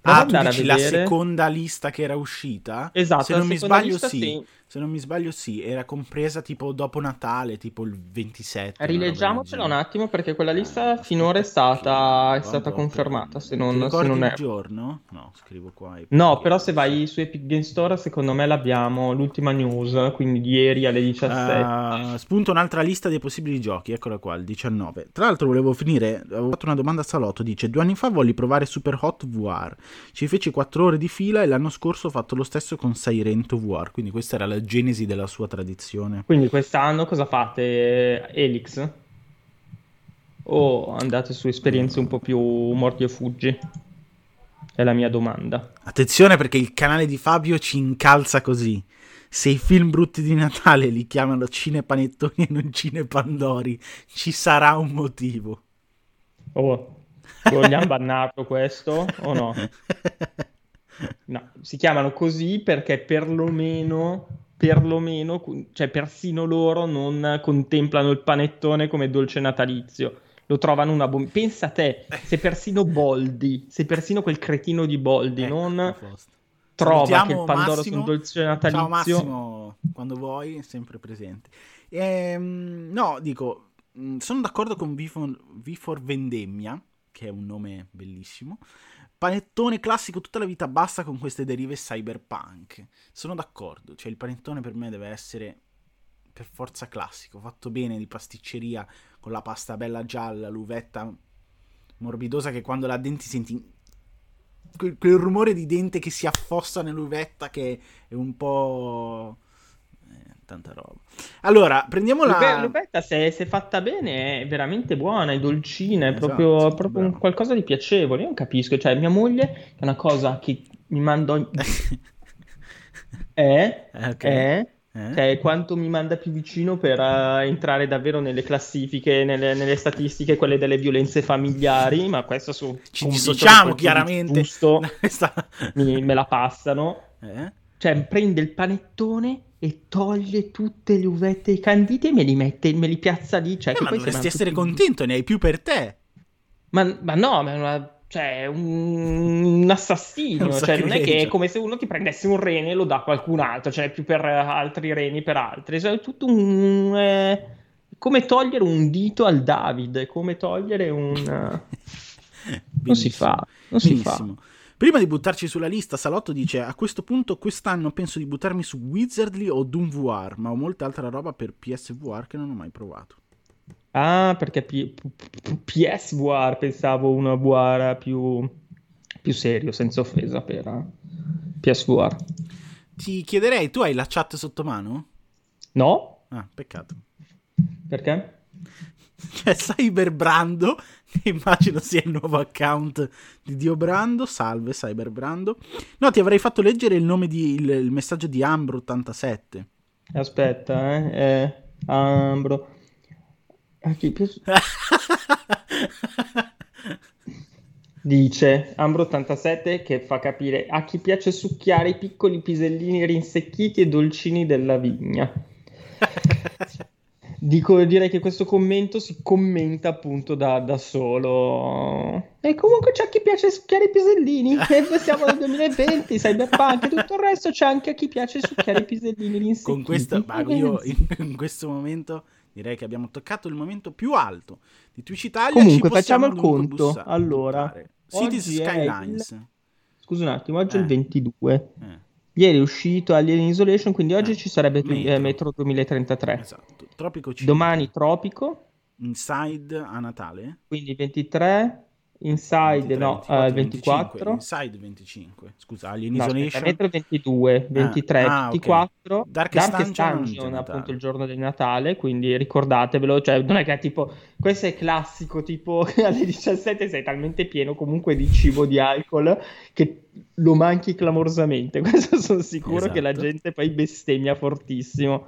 Ah, 0.01 0.25
tu 0.25 0.37
dici 0.37 0.63
la 0.63 0.77
seconda 0.77 1.47
lista 1.47 1.89
che 1.89 2.03
era 2.03 2.15
uscita? 2.15 2.91
Esatto, 2.93 3.23
se 3.23 3.35
non 3.35 3.45
mi 3.45 3.57
sbaglio 3.57 3.97
sì. 3.97 4.07
sì. 4.19 4.45
Se 4.69 4.79
non 4.79 4.89
mi 4.89 4.99
sbaglio 4.99 5.31
sì, 5.31 5.63
era 5.63 5.85
compresa 5.85 6.41
tipo 6.41 6.73
dopo 6.73 6.99
Natale, 6.99 7.57
tipo 7.57 7.85
il 7.85 7.97
27. 7.97 8.85
Rileggiamocela 8.85 9.63
un 9.63 9.71
attimo 9.71 10.09
perché 10.09 10.35
quella 10.35 10.51
lista 10.51 10.97
finora 10.97 11.39
è 11.39 11.43
stata, 11.43 12.35
è 12.35 12.41
stata 12.41 12.73
confermata, 12.73 13.39
se 13.39 13.55
non, 13.55 13.89
se 13.89 14.03
non 14.03 14.25
è... 14.25 14.33
giorno? 14.33 15.03
No, 15.11 15.31
scrivo 15.35 15.71
qua. 15.73 15.97
No, 16.09 16.39
però 16.39 16.57
se 16.57 16.73
vai 16.73 17.07
su 17.07 17.21
Epic 17.21 17.45
Game 17.45 17.63
Store 17.63 17.95
secondo 17.95 18.33
me 18.33 18.45
l'abbiamo, 18.45 19.13
l'ultima 19.13 19.53
news, 19.53 20.11
quindi 20.13 20.41
di 20.41 20.49
ieri 20.49 20.85
alle 20.85 20.99
17. 20.99 21.33
Uh, 21.33 21.63
ah, 21.63 22.17
spunto 22.17 22.51
un'altra 22.51 22.81
lista 22.81 23.07
dei 23.07 23.19
possibili 23.19 23.61
giochi, 23.61 23.93
eccola 23.93 24.17
qua, 24.17 24.35
il 24.35 24.43
19. 24.43 25.11
Tra 25.13 25.27
l'altro 25.27 25.47
volevo 25.47 25.71
finire, 25.71 26.25
avevo 26.29 26.49
fatto 26.49 26.65
una 26.65 26.75
domanda 26.75 26.99
a 26.99 27.05
Salotto, 27.05 27.41
dice 27.41 27.69
due 27.69 27.83
anni 27.83 27.95
fa 27.95 28.09
volli 28.09 28.33
provare 28.33 28.65
Super 28.65 28.97
Hot 28.99 29.25
VR, 29.25 29.73
ci 30.11 30.27
feci 30.27 30.51
4 30.51 30.83
ore 30.83 30.97
di 30.97 31.07
fila 31.07 31.41
e 31.41 31.45
l'anno 31.45 31.69
scorso 31.69 32.07
ho 32.07 32.09
fatto 32.09 32.35
lo 32.35 32.43
stesso 32.43 32.75
con 32.75 32.95
Sirento 32.95 33.57
VR, 33.57 33.91
quindi 33.91 34.11
questa 34.11 34.35
era 34.35 34.45
la 34.45 34.55
genesi 34.63 35.05
della 35.05 35.27
sua 35.27 35.47
tradizione. 35.47 36.23
Quindi 36.25 36.49
quest'anno 36.49 37.05
cosa 37.05 37.25
fate? 37.25 38.29
Elix? 38.29 38.89
O 40.43 40.95
andate 40.95 41.33
su 41.33 41.47
esperienze 41.47 41.99
un 41.99 42.07
po' 42.07 42.19
più 42.19 42.39
mordi 42.39 43.03
e 43.03 43.09
fuggi? 43.09 43.57
È 44.73 44.83
la 44.83 44.93
mia 44.93 45.09
domanda. 45.09 45.73
Attenzione 45.83 46.37
perché 46.37 46.57
il 46.57 46.73
canale 46.73 47.05
di 47.05 47.17
Fabio 47.17 47.57
ci 47.57 47.77
incalza 47.77 48.41
così. 48.41 48.83
Se 49.29 49.49
i 49.49 49.57
film 49.57 49.89
brutti 49.89 50.21
di 50.21 50.33
Natale 50.33 50.87
li 50.87 51.05
chiamano 51.05 51.47
cinepanettoni 51.47 52.33
e 52.35 52.47
non 52.49 52.71
cinepandori, 52.71 53.79
ci 54.07 54.31
sarà 54.31 54.77
un 54.77 54.91
motivo. 54.91 55.63
Oh, 56.53 57.03
vogliamo 57.51 57.85
bannarlo 57.85 58.45
questo 58.45 59.05
o 59.21 59.33
no? 59.33 59.53
No, 61.25 61.51
si 61.61 61.77
chiamano 61.77 62.11
così 62.11 62.59
perché 62.59 62.97
perlomeno, 62.97 64.27
perlomeno, 64.57 65.43
cioè 65.71 65.87
persino 65.87 66.43
loro 66.43 66.85
non 66.85 67.39
contemplano 67.43 68.09
il 68.09 68.21
panettone 68.21 68.87
come 68.87 69.09
dolce 69.09 69.39
natalizio. 69.39 70.21
Lo 70.47 70.57
trovano 70.57 70.91
una 70.93 71.07
bomba. 71.07 71.29
Pensa 71.31 71.67
a 71.67 71.69
te, 71.69 72.07
se 72.23 72.39
persino 72.39 72.83
Boldi, 72.83 73.67
se 73.69 73.85
persino 73.85 74.21
quel 74.23 74.39
cretino 74.39 74.85
di 74.85 74.97
Boldi 74.97 75.43
ecco, 75.43 75.53
non 75.53 75.95
trova 76.73 77.05
Salutiamo 77.05 77.25
che 77.25 77.33
il 77.33 77.45
Pandoro 77.45 77.75
Massimo. 77.75 77.83
sia 77.83 77.97
un 77.97 78.05
dolce 78.05 78.43
natalizio. 78.43 78.79
Ciao 78.79 78.89
Massimo, 78.89 79.77
quando 79.93 80.15
vuoi, 80.15 80.55
è 80.55 80.61
sempre 80.61 80.99
presente. 80.99 81.49
Ehm, 81.89 82.89
no, 82.91 83.19
dico, 83.21 83.71
mm, 83.99 84.17
sono 84.17 84.41
d'accordo 84.41 84.75
con 84.75 84.95
V 84.95 85.05
for, 85.05 85.37
v 85.53 85.73
for 85.73 86.01
Vendemmia, 86.01 86.81
che 87.11 87.27
è 87.27 87.29
un 87.29 87.45
nome 87.45 87.87
bellissimo 87.91 88.59
panettone 89.17 89.79
classico 89.79 90.21
tutta 90.21 90.39
la 90.39 90.45
vita 90.45 90.67
basta 90.67 91.03
con 91.03 91.17
queste 91.17 91.45
derive 91.45 91.75
cyberpunk. 91.75 92.87
Sono 93.11 93.35
d'accordo, 93.35 93.95
cioè 93.95 94.11
il 94.11 94.17
panettone 94.17 94.61
per 94.61 94.73
me 94.73 94.89
deve 94.89 95.07
essere 95.07 95.61
per 96.31 96.45
forza 96.45 96.87
classico, 96.87 97.39
fatto 97.39 97.71
bene 97.71 97.97
di 97.97 98.05
pasticceria 98.05 98.87
con 99.19 99.31
la 99.31 99.41
pasta 99.41 99.75
bella 99.75 100.05
gialla, 100.05 100.49
l'uvetta 100.49 101.11
morbidosa 101.97 102.51
che 102.51 102.61
quando 102.61 102.85
la 102.85 102.97
denti 102.97 103.25
senti 103.25 103.73
quel, 104.75 104.97
quel 104.99 105.17
rumore 105.17 105.53
di 105.53 105.65
dente 105.65 105.97
che 105.97 106.11
si 106.11 106.27
affossa 106.27 106.83
nell'uvetta 106.83 107.49
che 107.49 107.81
è 108.07 108.13
un 108.13 108.37
po' 108.37 109.37
tanta 110.45 110.71
roba. 110.73 110.95
Allora, 111.41 111.85
prendiamo 111.89 112.23
la... 112.23 112.61
L'uvetta, 112.61 113.01
se, 113.01 113.31
se 113.31 113.45
fatta 113.45 113.81
bene, 113.81 114.41
è 114.41 114.47
veramente 114.47 114.95
buona, 114.95 115.33
è 115.33 115.39
dolcina, 115.39 116.07
è 116.07 116.11
esatto, 116.11 116.25
proprio, 116.27 116.73
proprio 116.73 117.05
un 117.05 117.17
qualcosa 117.17 117.53
di 117.53 117.63
piacevole. 117.63 118.21
Io 118.21 118.27
non 118.27 118.35
capisco, 118.35 118.77
cioè 118.77 118.95
mia 118.95 119.09
moglie 119.09 119.73
è 119.75 119.83
una 119.83 119.95
cosa 119.95 120.39
che 120.39 120.63
mi 120.87 121.01
manda... 121.01 121.35
è, 123.33 123.89
okay. 123.93 124.31
è 124.31 124.67
eh? 124.97 125.13
Cioè, 125.13 125.37
quanto 125.39 125.75
mi 125.75 125.89
manda 125.89 126.17
più 126.17 126.31
vicino 126.31 126.77
per 126.77 126.99
uh, 126.99 127.43
entrare 127.43 127.87
davvero 127.87 128.19
nelle 128.19 128.41
classifiche, 128.41 129.23
nelle, 129.23 129.53
nelle, 129.53 129.75
statistiche, 129.75 130.37
quelle 130.37 130.57
delle 130.57 130.77
violenze 130.77 131.21
familiari, 131.21 132.07
ma 132.07 132.23
questo 132.23 132.51
su... 132.51 132.79
Ci 132.89 133.07
dissociamo 133.07 133.75
chiaramente. 133.75 134.41
Giusto, 134.41 134.81
mi, 135.75 136.01
me 136.01 136.13
la 136.15 136.25
passano. 136.25 137.01
Eh? 137.21 137.51
Cioè, 137.77 138.05
prende 138.05 138.41
il 138.41 138.49
panettone 138.49 139.41
e 139.59 139.81
toglie 139.87 140.51
tutte 140.51 140.97
le 140.97 141.07
uvette 141.07 141.51
e 141.51 141.55
i 141.55 141.59
canditi 141.59 142.07
e 142.07 142.13
me 142.13 142.23
li 142.23 142.35
mette, 142.35 142.73
me 142.73 142.87
li 142.87 142.97
piazza 142.97 143.37
lì. 143.39 143.59
Cioè, 143.59 143.73
eh, 143.77 143.83
ma 143.83 143.89
dovresti 143.89 144.27
essere 144.27 144.51
contento, 144.51 145.05
ne 145.05 145.15
hai 145.15 145.23
più 145.23 145.37
per 145.37 145.59
te. 145.59 145.95
Ma, 146.69 146.83
ma 147.01 147.15
no, 147.15 147.41
ma 147.43 147.53
è 147.53 147.57
una, 147.57 147.99
cioè, 148.07 148.45
un, 148.45 149.43
un 149.43 149.69
assassino. 149.69 150.51
Cioè, 150.57 150.77
non 150.77 150.91
è 150.91 151.01
che 151.01 151.21
è 151.21 151.27
come 151.27 151.47
se 151.47 151.59
uno 151.59 151.77
ti 151.77 151.87
prendesse 151.87 152.27
un 152.27 152.39
rene 152.39 152.71
e 152.71 152.73
lo 152.73 152.83
dà 152.83 152.97
a 152.97 153.03
qualcun 153.03 153.39
altro, 153.39 153.71
cioè 153.71 153.89
più 153.89 154.03
per 154.03 154.23
altri 154.23 154.93
reni 154.93 155.23
per 155.23 155.37
altri. 155.37 155.79
Cioè, 155.79 155.93
è 155.93 155.99
tutto 156.01 156.25
un. 156.25 156.95
Eh, 156.95 157.55
come 157.97 158.25
togliere 158.25 158.63
un 158.63 158.91
dito 158.91 159.25
al 159.25 159.43
David, 159.43 160.05
come 160.05 160.37
togliere 160.37 160.89
un. 160.89 161.13
non 162.83 162.95
si 162.95 163.09
fa. 163.09 163.45
Non 163.69 163.79
si 163.79 163.95
fa. 163.95 164.23
Prima 164.77 164.99
di 164.99 165.07
buttarci 165.07 165.47
sulla 165.47 165.65
lista, 165.65 165.97
Salotto 165.97 166.31
dice: 166.31 166.61
A 166.61 166.75
questo 166.75 167.01
punto, 167.01 167.39
quest'anno 167.39 167.91
penso 167.91 168.19
di 168.19 168.27
buttarmi 168.27 168.61
su 168.61 168.77
Wizardly 168.77 169.49
o 169.49 169.63
Doom 169.63 169.89
VR, 169.89 170.35
ma 170.37 170.51
ho 170.51 170.55
molta 170.55 170.85
altra 170.85 171.09
roba 171.09 171.33
per 171.33 171.53
PSVR 171.53 172.27
che 172.27 172.37
non 172.37 172.51
ho 172.51 172.53
mai 172.53 172.69
provato. 172.69 173.15
Ah, 173.91 174.35
perché 174.37 174.61
P- 174.61 174.93
P- 174.93 175.57
PSVR 175.63 176.57
pensavo 176.59 177.09
una 177.09 177.33
VR 177.33 177.97
più, 177.97 178.47
più 179.19 179.33
serio, 179.33 179.71
senza 179.71 180.01
offesa 180.01 180.41
per 180.41 180.67
uh, 180.67 180.85
PSVR. 181.59 182.15
Ti 182.93 183.23
chiederei, 183.23 183.71
tu 183.71 183.81
hai 183.81 183.95
la 183.95 184.05
chat 184.07 184.35
sotto 184.35 184.63
mano? 184.63 185.07
No. 185.71 186.25
Ah, 186.27 186.47
peccato. 186.53 186.95
Perché? 187.87 188.41
C'è 189.17 189.55
Cyberbrando 189.55 190.77
immagino 191.23 191.79
sia 191.79 192.01
il 192.03 192.11
nuovo 192.11 192.37
account 192.37 193.09
di 193.43 193.55
Dio 193.55 193.75
Brando. 193.75 194.25
Salve 194.25 194.71
Cyberbrando. 194.71 195.57
No, 195.99 196.11
ti 196.11 196.19
avrei 196.19 196.39
fatto 196.39 196.61
leggere 196.61 196.95
il 196.95 197.03
nome 197.03 197.27
di 197.27 197.55
il, 197.55 197.69
il 197.69 197.91
messaggio 197.91 198.27
di 198.27 198.39
Ambro87. 198.39 199.63
Aspetta, 200.13 200.95
eh. 200.95 201.19
eh 201.19 201.53
Ambro. 201.85 202.75
A 203.81 203.91
chi 203.93 204.11
piace? 204.11 204.41
Dice 208.01 208.73
Ambro87 208.77 209.83
che 209.83 209.99
fa 209.99 210.19
capire 210.19 210.67
a 210.69 210.85
chi 210.85 210.97
piace 210.97 211.31
succhiare 211.31 211.89
i 211.89 211.97
piccoli 211.97 212.41
pisellini 212.41 213.05
rinsecchiti 213.05 213.81
e 213.81 213.87
dolcini 213.87 214.45
della 214.45 214.77
vigna. 214.77 215.29
Dico, 217.39 217.83
direi 217.83 218.09
che 218.09 218.19
questo 218.19 218.45
commento 218.45 218.99
si 218.99 219.17
commenta 219.21 219.89
appunto 219.89 220.33
da, 220.33 220.59
da 220.59 220.77
solo. 220.79 222.29
E 222.39 222.55
comunque 222.55 222.91
c'è 222.91 223.03
a 223.03 223.09
chi 223.09 223.21
piace 223.21 223.51
succhiare 223.51 223.85
i 223.85 223.89
pisellini. 223.89 224.57
E 224.67 224.99
siamo 224.99 225.25
nel 225.25 225.37
2020, 225.37 226.17
cyberpunk 226.17 226.85
e 226.85 226.87
tutto 226.87 227.13
il 227.13 227.19
resto. 227.19 227.51
C'è 227.51 227.65
anche 227.65 227.91
a 227.91 227.93
chi 227.93 228.07
piace 228.07 228.39
succhiare 228.41 228.79
i 228.79 228.85
pisellini. 228.85 229.61
Con 229.61 229.83
questo, 229.83 230.25
io 230.47 230.81
in, 230.83 231.05
in, 231.19 231.35
questo 231.35 231.69
momento 231.69 232.23
direi 232.51 232.75
che 232.75 232.85
abbiamo 232.85 233.09
toccato 233.11 233.47
il 233.47 233.53
momento 233.53 233.91
più 233.91 234.13
alto 234.13 234.59
di 234.93 235.03
Twitch 235.03 235.25
Italia. 235.25 235.61
Comunque, 235.61 235.89
facciamo 235.89 236.25
il 236.25 236.35
conto. 236.35 236.87
Bussare, 236.87 237.09
allora, 237.09 237.71
Cities 238.07 238.49
Skylines. 238.51 239.29
Il... 239.29 239.45
Scusa 239.99 240.23
un 240.23 240.29
attimo, 240.29 240.57
oggi 240.57 240.77
eh. 240.77 240.79
è 240.79 240.81
il 240.81 240.87
22. 240.87 241.53
Eh. 241.81 242.05
Ieri 242.37 242.59
è 242.59 242.61
uscito 242.61 243.15
Alien 243.15 243.39
Isolation, 243.47 243.93
quindi 243.93 244.13
oggi 244.13 244.31
eh, 244.31 244.35
ci 244.35 244.47
sarebbe 244.47 244.83
Metro. 244.83 245.11
Eh, 245.11 245.17
Metro 245.17 245.51
2033. 245.55 246.39
Esatto. 246.39 246.85
Tropico 246.95 247.33
5. 247.33 247.45
Domani 247.51 247.89
Tropico. 247.89 248.65
Inside 248.97 249.75
a 249.77 249.99
Natale. 249.99 250.59
Quindi 250.67 250.93
23. 250.93 251.81
Inside 252.19 252.95
23, 252.95 252.97
no, 252.97 253.23
24, 253.27 253.35
uh, 253.35 253.53
24. 253.53 254.31
Inside 254.31 254.77
25. 254.77 255.53
Scusa, 255.57 255.89
Alien 255.89 256.13
no, 256.13 256.25
Isolation. 256.25 256.63
Metro 256.63 256.89
22, 256.89 257.67
23, 257.69 258.23
ah, 258.23 258.49
24. 258.49 259.19
Okay. 259.19 259.31
Darkest, 259.31 259.69
Darkest 259.69 259.95
Dungeon, 259.95 260.23
Dungeon 260.23 260.53
appunto 260.55 260.91
il 260.91 260.97
giorno 260.97 261.25
del 261.27 261.37
Natale, 261.37 261.95
quindi 261.95 262.35
ricordatevelo, 262.37 263.21
cioè 263.21 263.41
non 263.41 263.57
è 263.57 263.63
che 263.63 263.77
tipo 263.77 264.11
questo 264.39 264.65
è 264.65 264.75
classico, 264.75 265.43
tipo 265.43 265.85
alle 266.03 266.25
17 266.25 266.89
sei 266.89 267.03
talmente 267.03 267.45
pieno 267.45 267.75
comunque 267.75 268.15
di 268.15 268.27
cibo, 268.31 268.65
di 268.65 268.79
alcol 268.79 269.39
che 269.73 270.06
lo 270.35 270.55
manchi 270.55 270.95
clamorosamente. 270.95 271.81
Questo 271.87 272.19
sono 272.19 272.41
sicuro 272.41 272.77
esatto. 272.77 272.93
che 272.93 273.01
la 273.01 273.09
esatto. 273.09 273.25
gente 273.25 273.51
poi 273.51 273.69
bestemmia 273.69 274.35
fortissimo. 274.35 275.25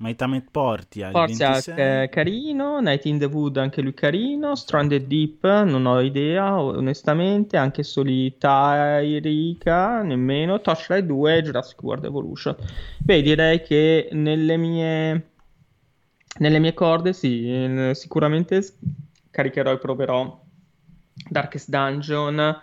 Maitamet 0.00 0.48
Portia, 0.50 1.10
Portia 1.10 1.62
è 1.62 2.08
carino, 2.10 2.80
Night 2.80 3.04
in 3.04 3.18
the 3.18 3.26
Wood 3.26 3.58
anche 3.58 3.82
lui 3.82 3.92
carino, 3.92 4.54
Stranded 4.54 5.06
Deep 5.06 5.44
non 5.64 5.84
ho 5.84 6.00
idea 6.00 6.58
onestamente, 6.58 7.58
anche 7.58 7.82
Solitairica 7.82 10.00
nemmeno, 10.00 10.62
Torchlight 10.62 11.04
2 11.04 11.42
Jurassic 11.42 11.82
World 11.82 12.06
Evolution. 12.06 12.56
Beh 12.98 13.20
direi 13.20 13.60
che 13.60 14.08
nelle 14.12 14.56
mie, 14.56 15.32
nelle 16.38 16.58
mie 16.58 16.72
corde 16.72 17.12
sì, 17.12 17.90
sicuramente 17.92 18.64
caricherò 19.30 19.72
e 19.72 19.78
proverò 19.78 20.42
Darkest 21.28 21.68
Dungeon 21.68 22.58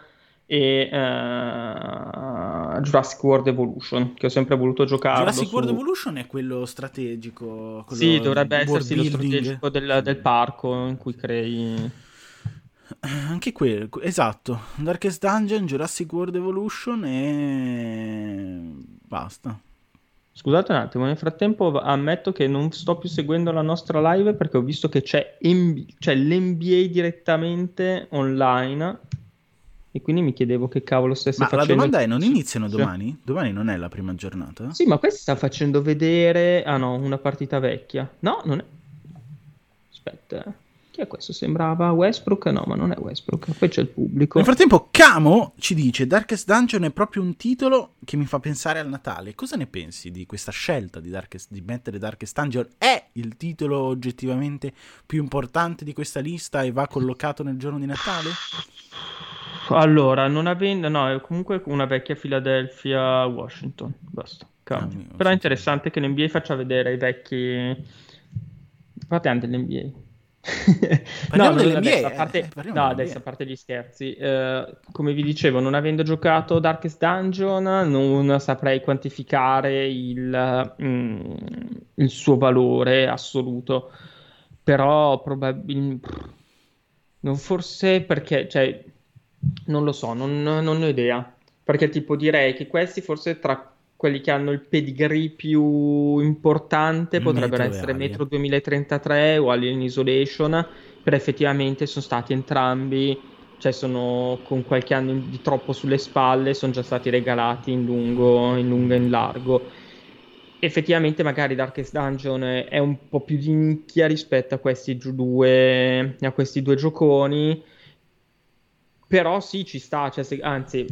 e 0.49 0.89
uh, 0.89 2.79
Jurassic 2.79 3.21
World 3.21 3.47
Evolution 3.47 4.13
che 4.13 4.27
ho 4.27 4.29
sempre 4.29 4.55
voluto 4.55 4.85
giocare 4.85 5.19
Jurassic 5.19 5.47
su... 5.47 5.53
World 5.53 5.69
Evolution 5.71 6.15
è 6.15 6.25
quello 6.25 6.65
strategico 6.65 7.83
quello 7.85 8.01
sì 8.01 8.17
dovrebbe 8.21 8.55
essersi 8.55 8.95
lo 8.95 9.03
strategico 9.03 9.67
del, 9.67 9.99
del, 10.01 10.17
parco 10.17 10.87
in 10.87 10.97
cui 10.97 11.15
crei. 11.15 11.91
Anche 13.27 13.51
quello 13.51 13.89
esatto. 14.01 14.61
Darkest 14.75 15.25
Dungeon 15.25 15.65
Jurassic 15.65 16.11
World 16.13 16.35
Evolution 16.35 17.03
e 17.03 18.71
basta. 19.05 19.59
Scusate 20.31 20.71
un 20.71 20.77
attimo, 20.77 21.05
nel 21.05 21.17
frattempo 21.17 21.79
ammetto 21.79 22.31
che 22.31 22.47
non 22.47 22.71
sto 22.71 22.97
più 22.97 23.09
seguendo 23.09 23.51
la 23.51 23.63
nostra 23.63 24.13
live 24.13 24.35
perché 24.35 24.57
ho 24.57 24.61
visto 24.61 24.87
che 24.87 25.01
c'è, 25.01 25.37
MB- 25.41 25.95
c'è 25.97 26.13
l'NBA 26.13 26.85
direttamente 26.91 28.05
online 28.11 28.99
e 29.97 30.01
quindi 30.01 30.21
mi 30.21 30.31
chiedevo 30.31 30.67
che 30.67 30.83
cavolo 30.83 31.15
stesse 31.15 31.39
ma 31.39 31.47
facendo. 31.47 31.75
Ma 31.75 31.81
la 31.81 31.87
domanda 31.87 32.03
è: 32.03 32.07
non 32.07 32.21
iniziano 32.21 32.69
domani? 32.69 33.19
Domani 33.23 33.51
non 33.51 33.69
è 33.69 33.77
la 33.77 33.89
prima 33.89 34.13
giornata? 34.13 34.71
Sì, 34.71 34.85
ma 34.85 34.99
questo 34.99 35.21
sta 35.21 35.35
facendo 35.35 35.81
vedere. 35.81 36.63
Ah 36.63 36.77
no, 36.77 36.93
una 36.93 37.17
partita 37.17 37.57
vecchia. 37.57 38.07
No, 38.19 38.41
non 38.45 38.59
è. 38.59 38.63
Aspetta. 39.91 40.45
Eh. 40.45 40.65
Chi 40.91 41.01
è 41.01 41.07
questo? 41.07 41.33
Sembrava 41.33 41.91
Westbrook? 41.91 42.45
No, 42.47 42.63
ma 42.67 42.75
non 42.75 42.91
è 42.91 42.97
Westbrook. 42.97 43.51
Poi 43.57 43.69
c'è 43.69 43.81
il 43.81 43.87
pubblico. 43.87 44.37
Nel 44.37 44.45
frattempo, 44.45 44.89
Camo 44.91 45.53
ci 45.57 45.73
dice: 45.73 46.05
Darkest 46.05 46.45
Dungeon 46.45 46.83
è 46.83 46.91
proprio 46.91 47.23
un 47.23 47.36
titolo 47.36 47.95
che 48.05 48.17
mi 48.17 48.25
fa 48.25 48.39
pensare 48.39 48.77
al 48.77 48.88
Natale. 48.88 49.33
Cosa 49.33 49.55
ne 49.55 49.65
pensi 49.65 50.12
di 50.12 50.27
questa 50.27 50.51
scelta 50.51 50.99
di, 50.99 51.10
Darkest, 51.10 51.47
di 51.51 51.62
mettere 51.62 51.97
Darkest 51.97 52.39
Dungeon? 52.39 52.67
È 52.77 53.03
il 53.13 53.36
titolo 53.36 53.79
oggettivamente 53.79 54.71
più 55.07 55.19
importante 55.21 55.83
di 55.83 55.93
questa 55.93 56.19
lista 56.19 56.62
e 56.62 56.71
va 56.71 56.88
collocato 56.88 57.41
nel 57.41 57.57
giorno 57.57 57.79
di 57.79 57.88
Natale? 57.88 58.29
Allora, 59.69 60.27
non 60.27 60.47
avendo, 60.47 60.89
no, 60.89 61.10
è 61.10 61.19
comunque 61.21 61.62
una 61.65 61.86
vecchia 61.86 62.15
Philadelphia 62.15 63.25
Washington. 63.25 63.93
Basta. 63.99 64.47
Ah, 64.69 64.88
Però 65.15 65.30
è 65.30 65.34
interessante 65.34 65.89
che 65.89 65.99
l'NBA 65.99 66.27
faccia 66.27 66.56
vedere 66.56 66.93
i 66.93 66.97
vecchi. 66.97 67.86
Parliamo 69.08 69.39
dell'NBA. 69.39 70.06
no, 71.36 71.53
dell'NBA, 71.53 71.77
adesso, 71.77 72.06
a 72.06 72.12
parte, 72.12 72.39
eh, 72.39 72.71
no, 72.71 72.86
adesso 72.86 73.17
a 73.17 73.21
parte 73.21 73.45
gli 73.45 73.56
scherzi, 73.56 74.13
eh, 74.13 74.77
come 74.91 75.13
vi 75.13 75.23
dicevo, 75.23 75.60
non 75.60 75.73
avendo 75.73 76.03
giocato 76.03 76.60
Darkest 76.60 76.99
Dungeon, 76.99 77.63
non 77.63 78.39
saprei 78.39 78.82
quantificare 78.82 79.88
il, 79.88 80.75
mm, 80.82 81.32
il 81.95 82.10
suo 82.10 82.38
valore 82.38 83.08
assoluto. 83.08 83.91
Però 84.63 85.21
probabilmente. 85.21 86.36
Forse 87.36 88.01
perché, 88.01 88.47
cioè, 88.47 88.84
non 89.65 89.83
lo 89.83 89.91
so, 89.91 90.13
non, 90.13 90.43
non 90.43 90.67
ho 90.67 90.88
idea. 90.88 91.36
Perché 91.63 91.89
tipo 91.89 92.15
direi 92.15 92.53
che 92.53 92.67
questi 92.67 93.01
forse 93.01 93.39
tra 93.39 93.73
quelli 93.97 94.21
che 94.21 94.31
hanno 94.31 94.51
il 94.51 94.62
pedigree 94.62 95.29
più 95.29 96.19
importante 96.19 97.19
potrebbero 97.19 97.63
Metro 97.63 97.75
essere 97.75 97.93
Metro 97.93 98.25
2033 98.25 99.38
o 99.39 99.49
Alien 99.49 99.81
Isolation, 99.81 100.65
però 101.01 101.15
effettivamente 101.15 101.88
sono 101.88 102.05
stati 102.05 102.31
entrambi, 102.31 103.19
cioè 103.57 103.71
sono 103.71 104.39
con 104.43 104.63
qualche 104.63 104.93
anno 104.93 105.13
di 105.13 105.41
troppo 105.41 105.73
sulle 105.73 105.97
spalle, 105.97 106.53
sono 106.53 106.71
già 106.71 106.83
stati 106.83 107.10
regalati 107.10 107.71
in 107.71 107.86
lungo, 107.86 108.55
in 108.55 108.69
lungo 108.69 108.93
e 108.93 108.97
in 108.97 109.10
largo. 109.10 109.71
Effettivamente 110.60 111.23
magari 111.23 111.55
Darkest 111.55 111.91
Dungeon 111.91 112.43
è 112.69 112.77
un 112.77 113.10
po' 113.10 113.21
più 113.21 113.38
di 113.38 113.51
nicchia 113.53 114.07
rispetto 114.07 114.55
a 114.55 114.60
questi 114.60 114.95
due, 114.97 116.17
a 116.19 116.31
questi 116.31 116.62
due 116.62 116.75
gioconi, 116.75 117.63
però 119.08 119.39
sì, 119.39 119.65
ci 119.65 119.80
sta, 119.80 120.10
cioè, 120.10 120.24
se, 120.24 120.39
anzi, 120.41 120.86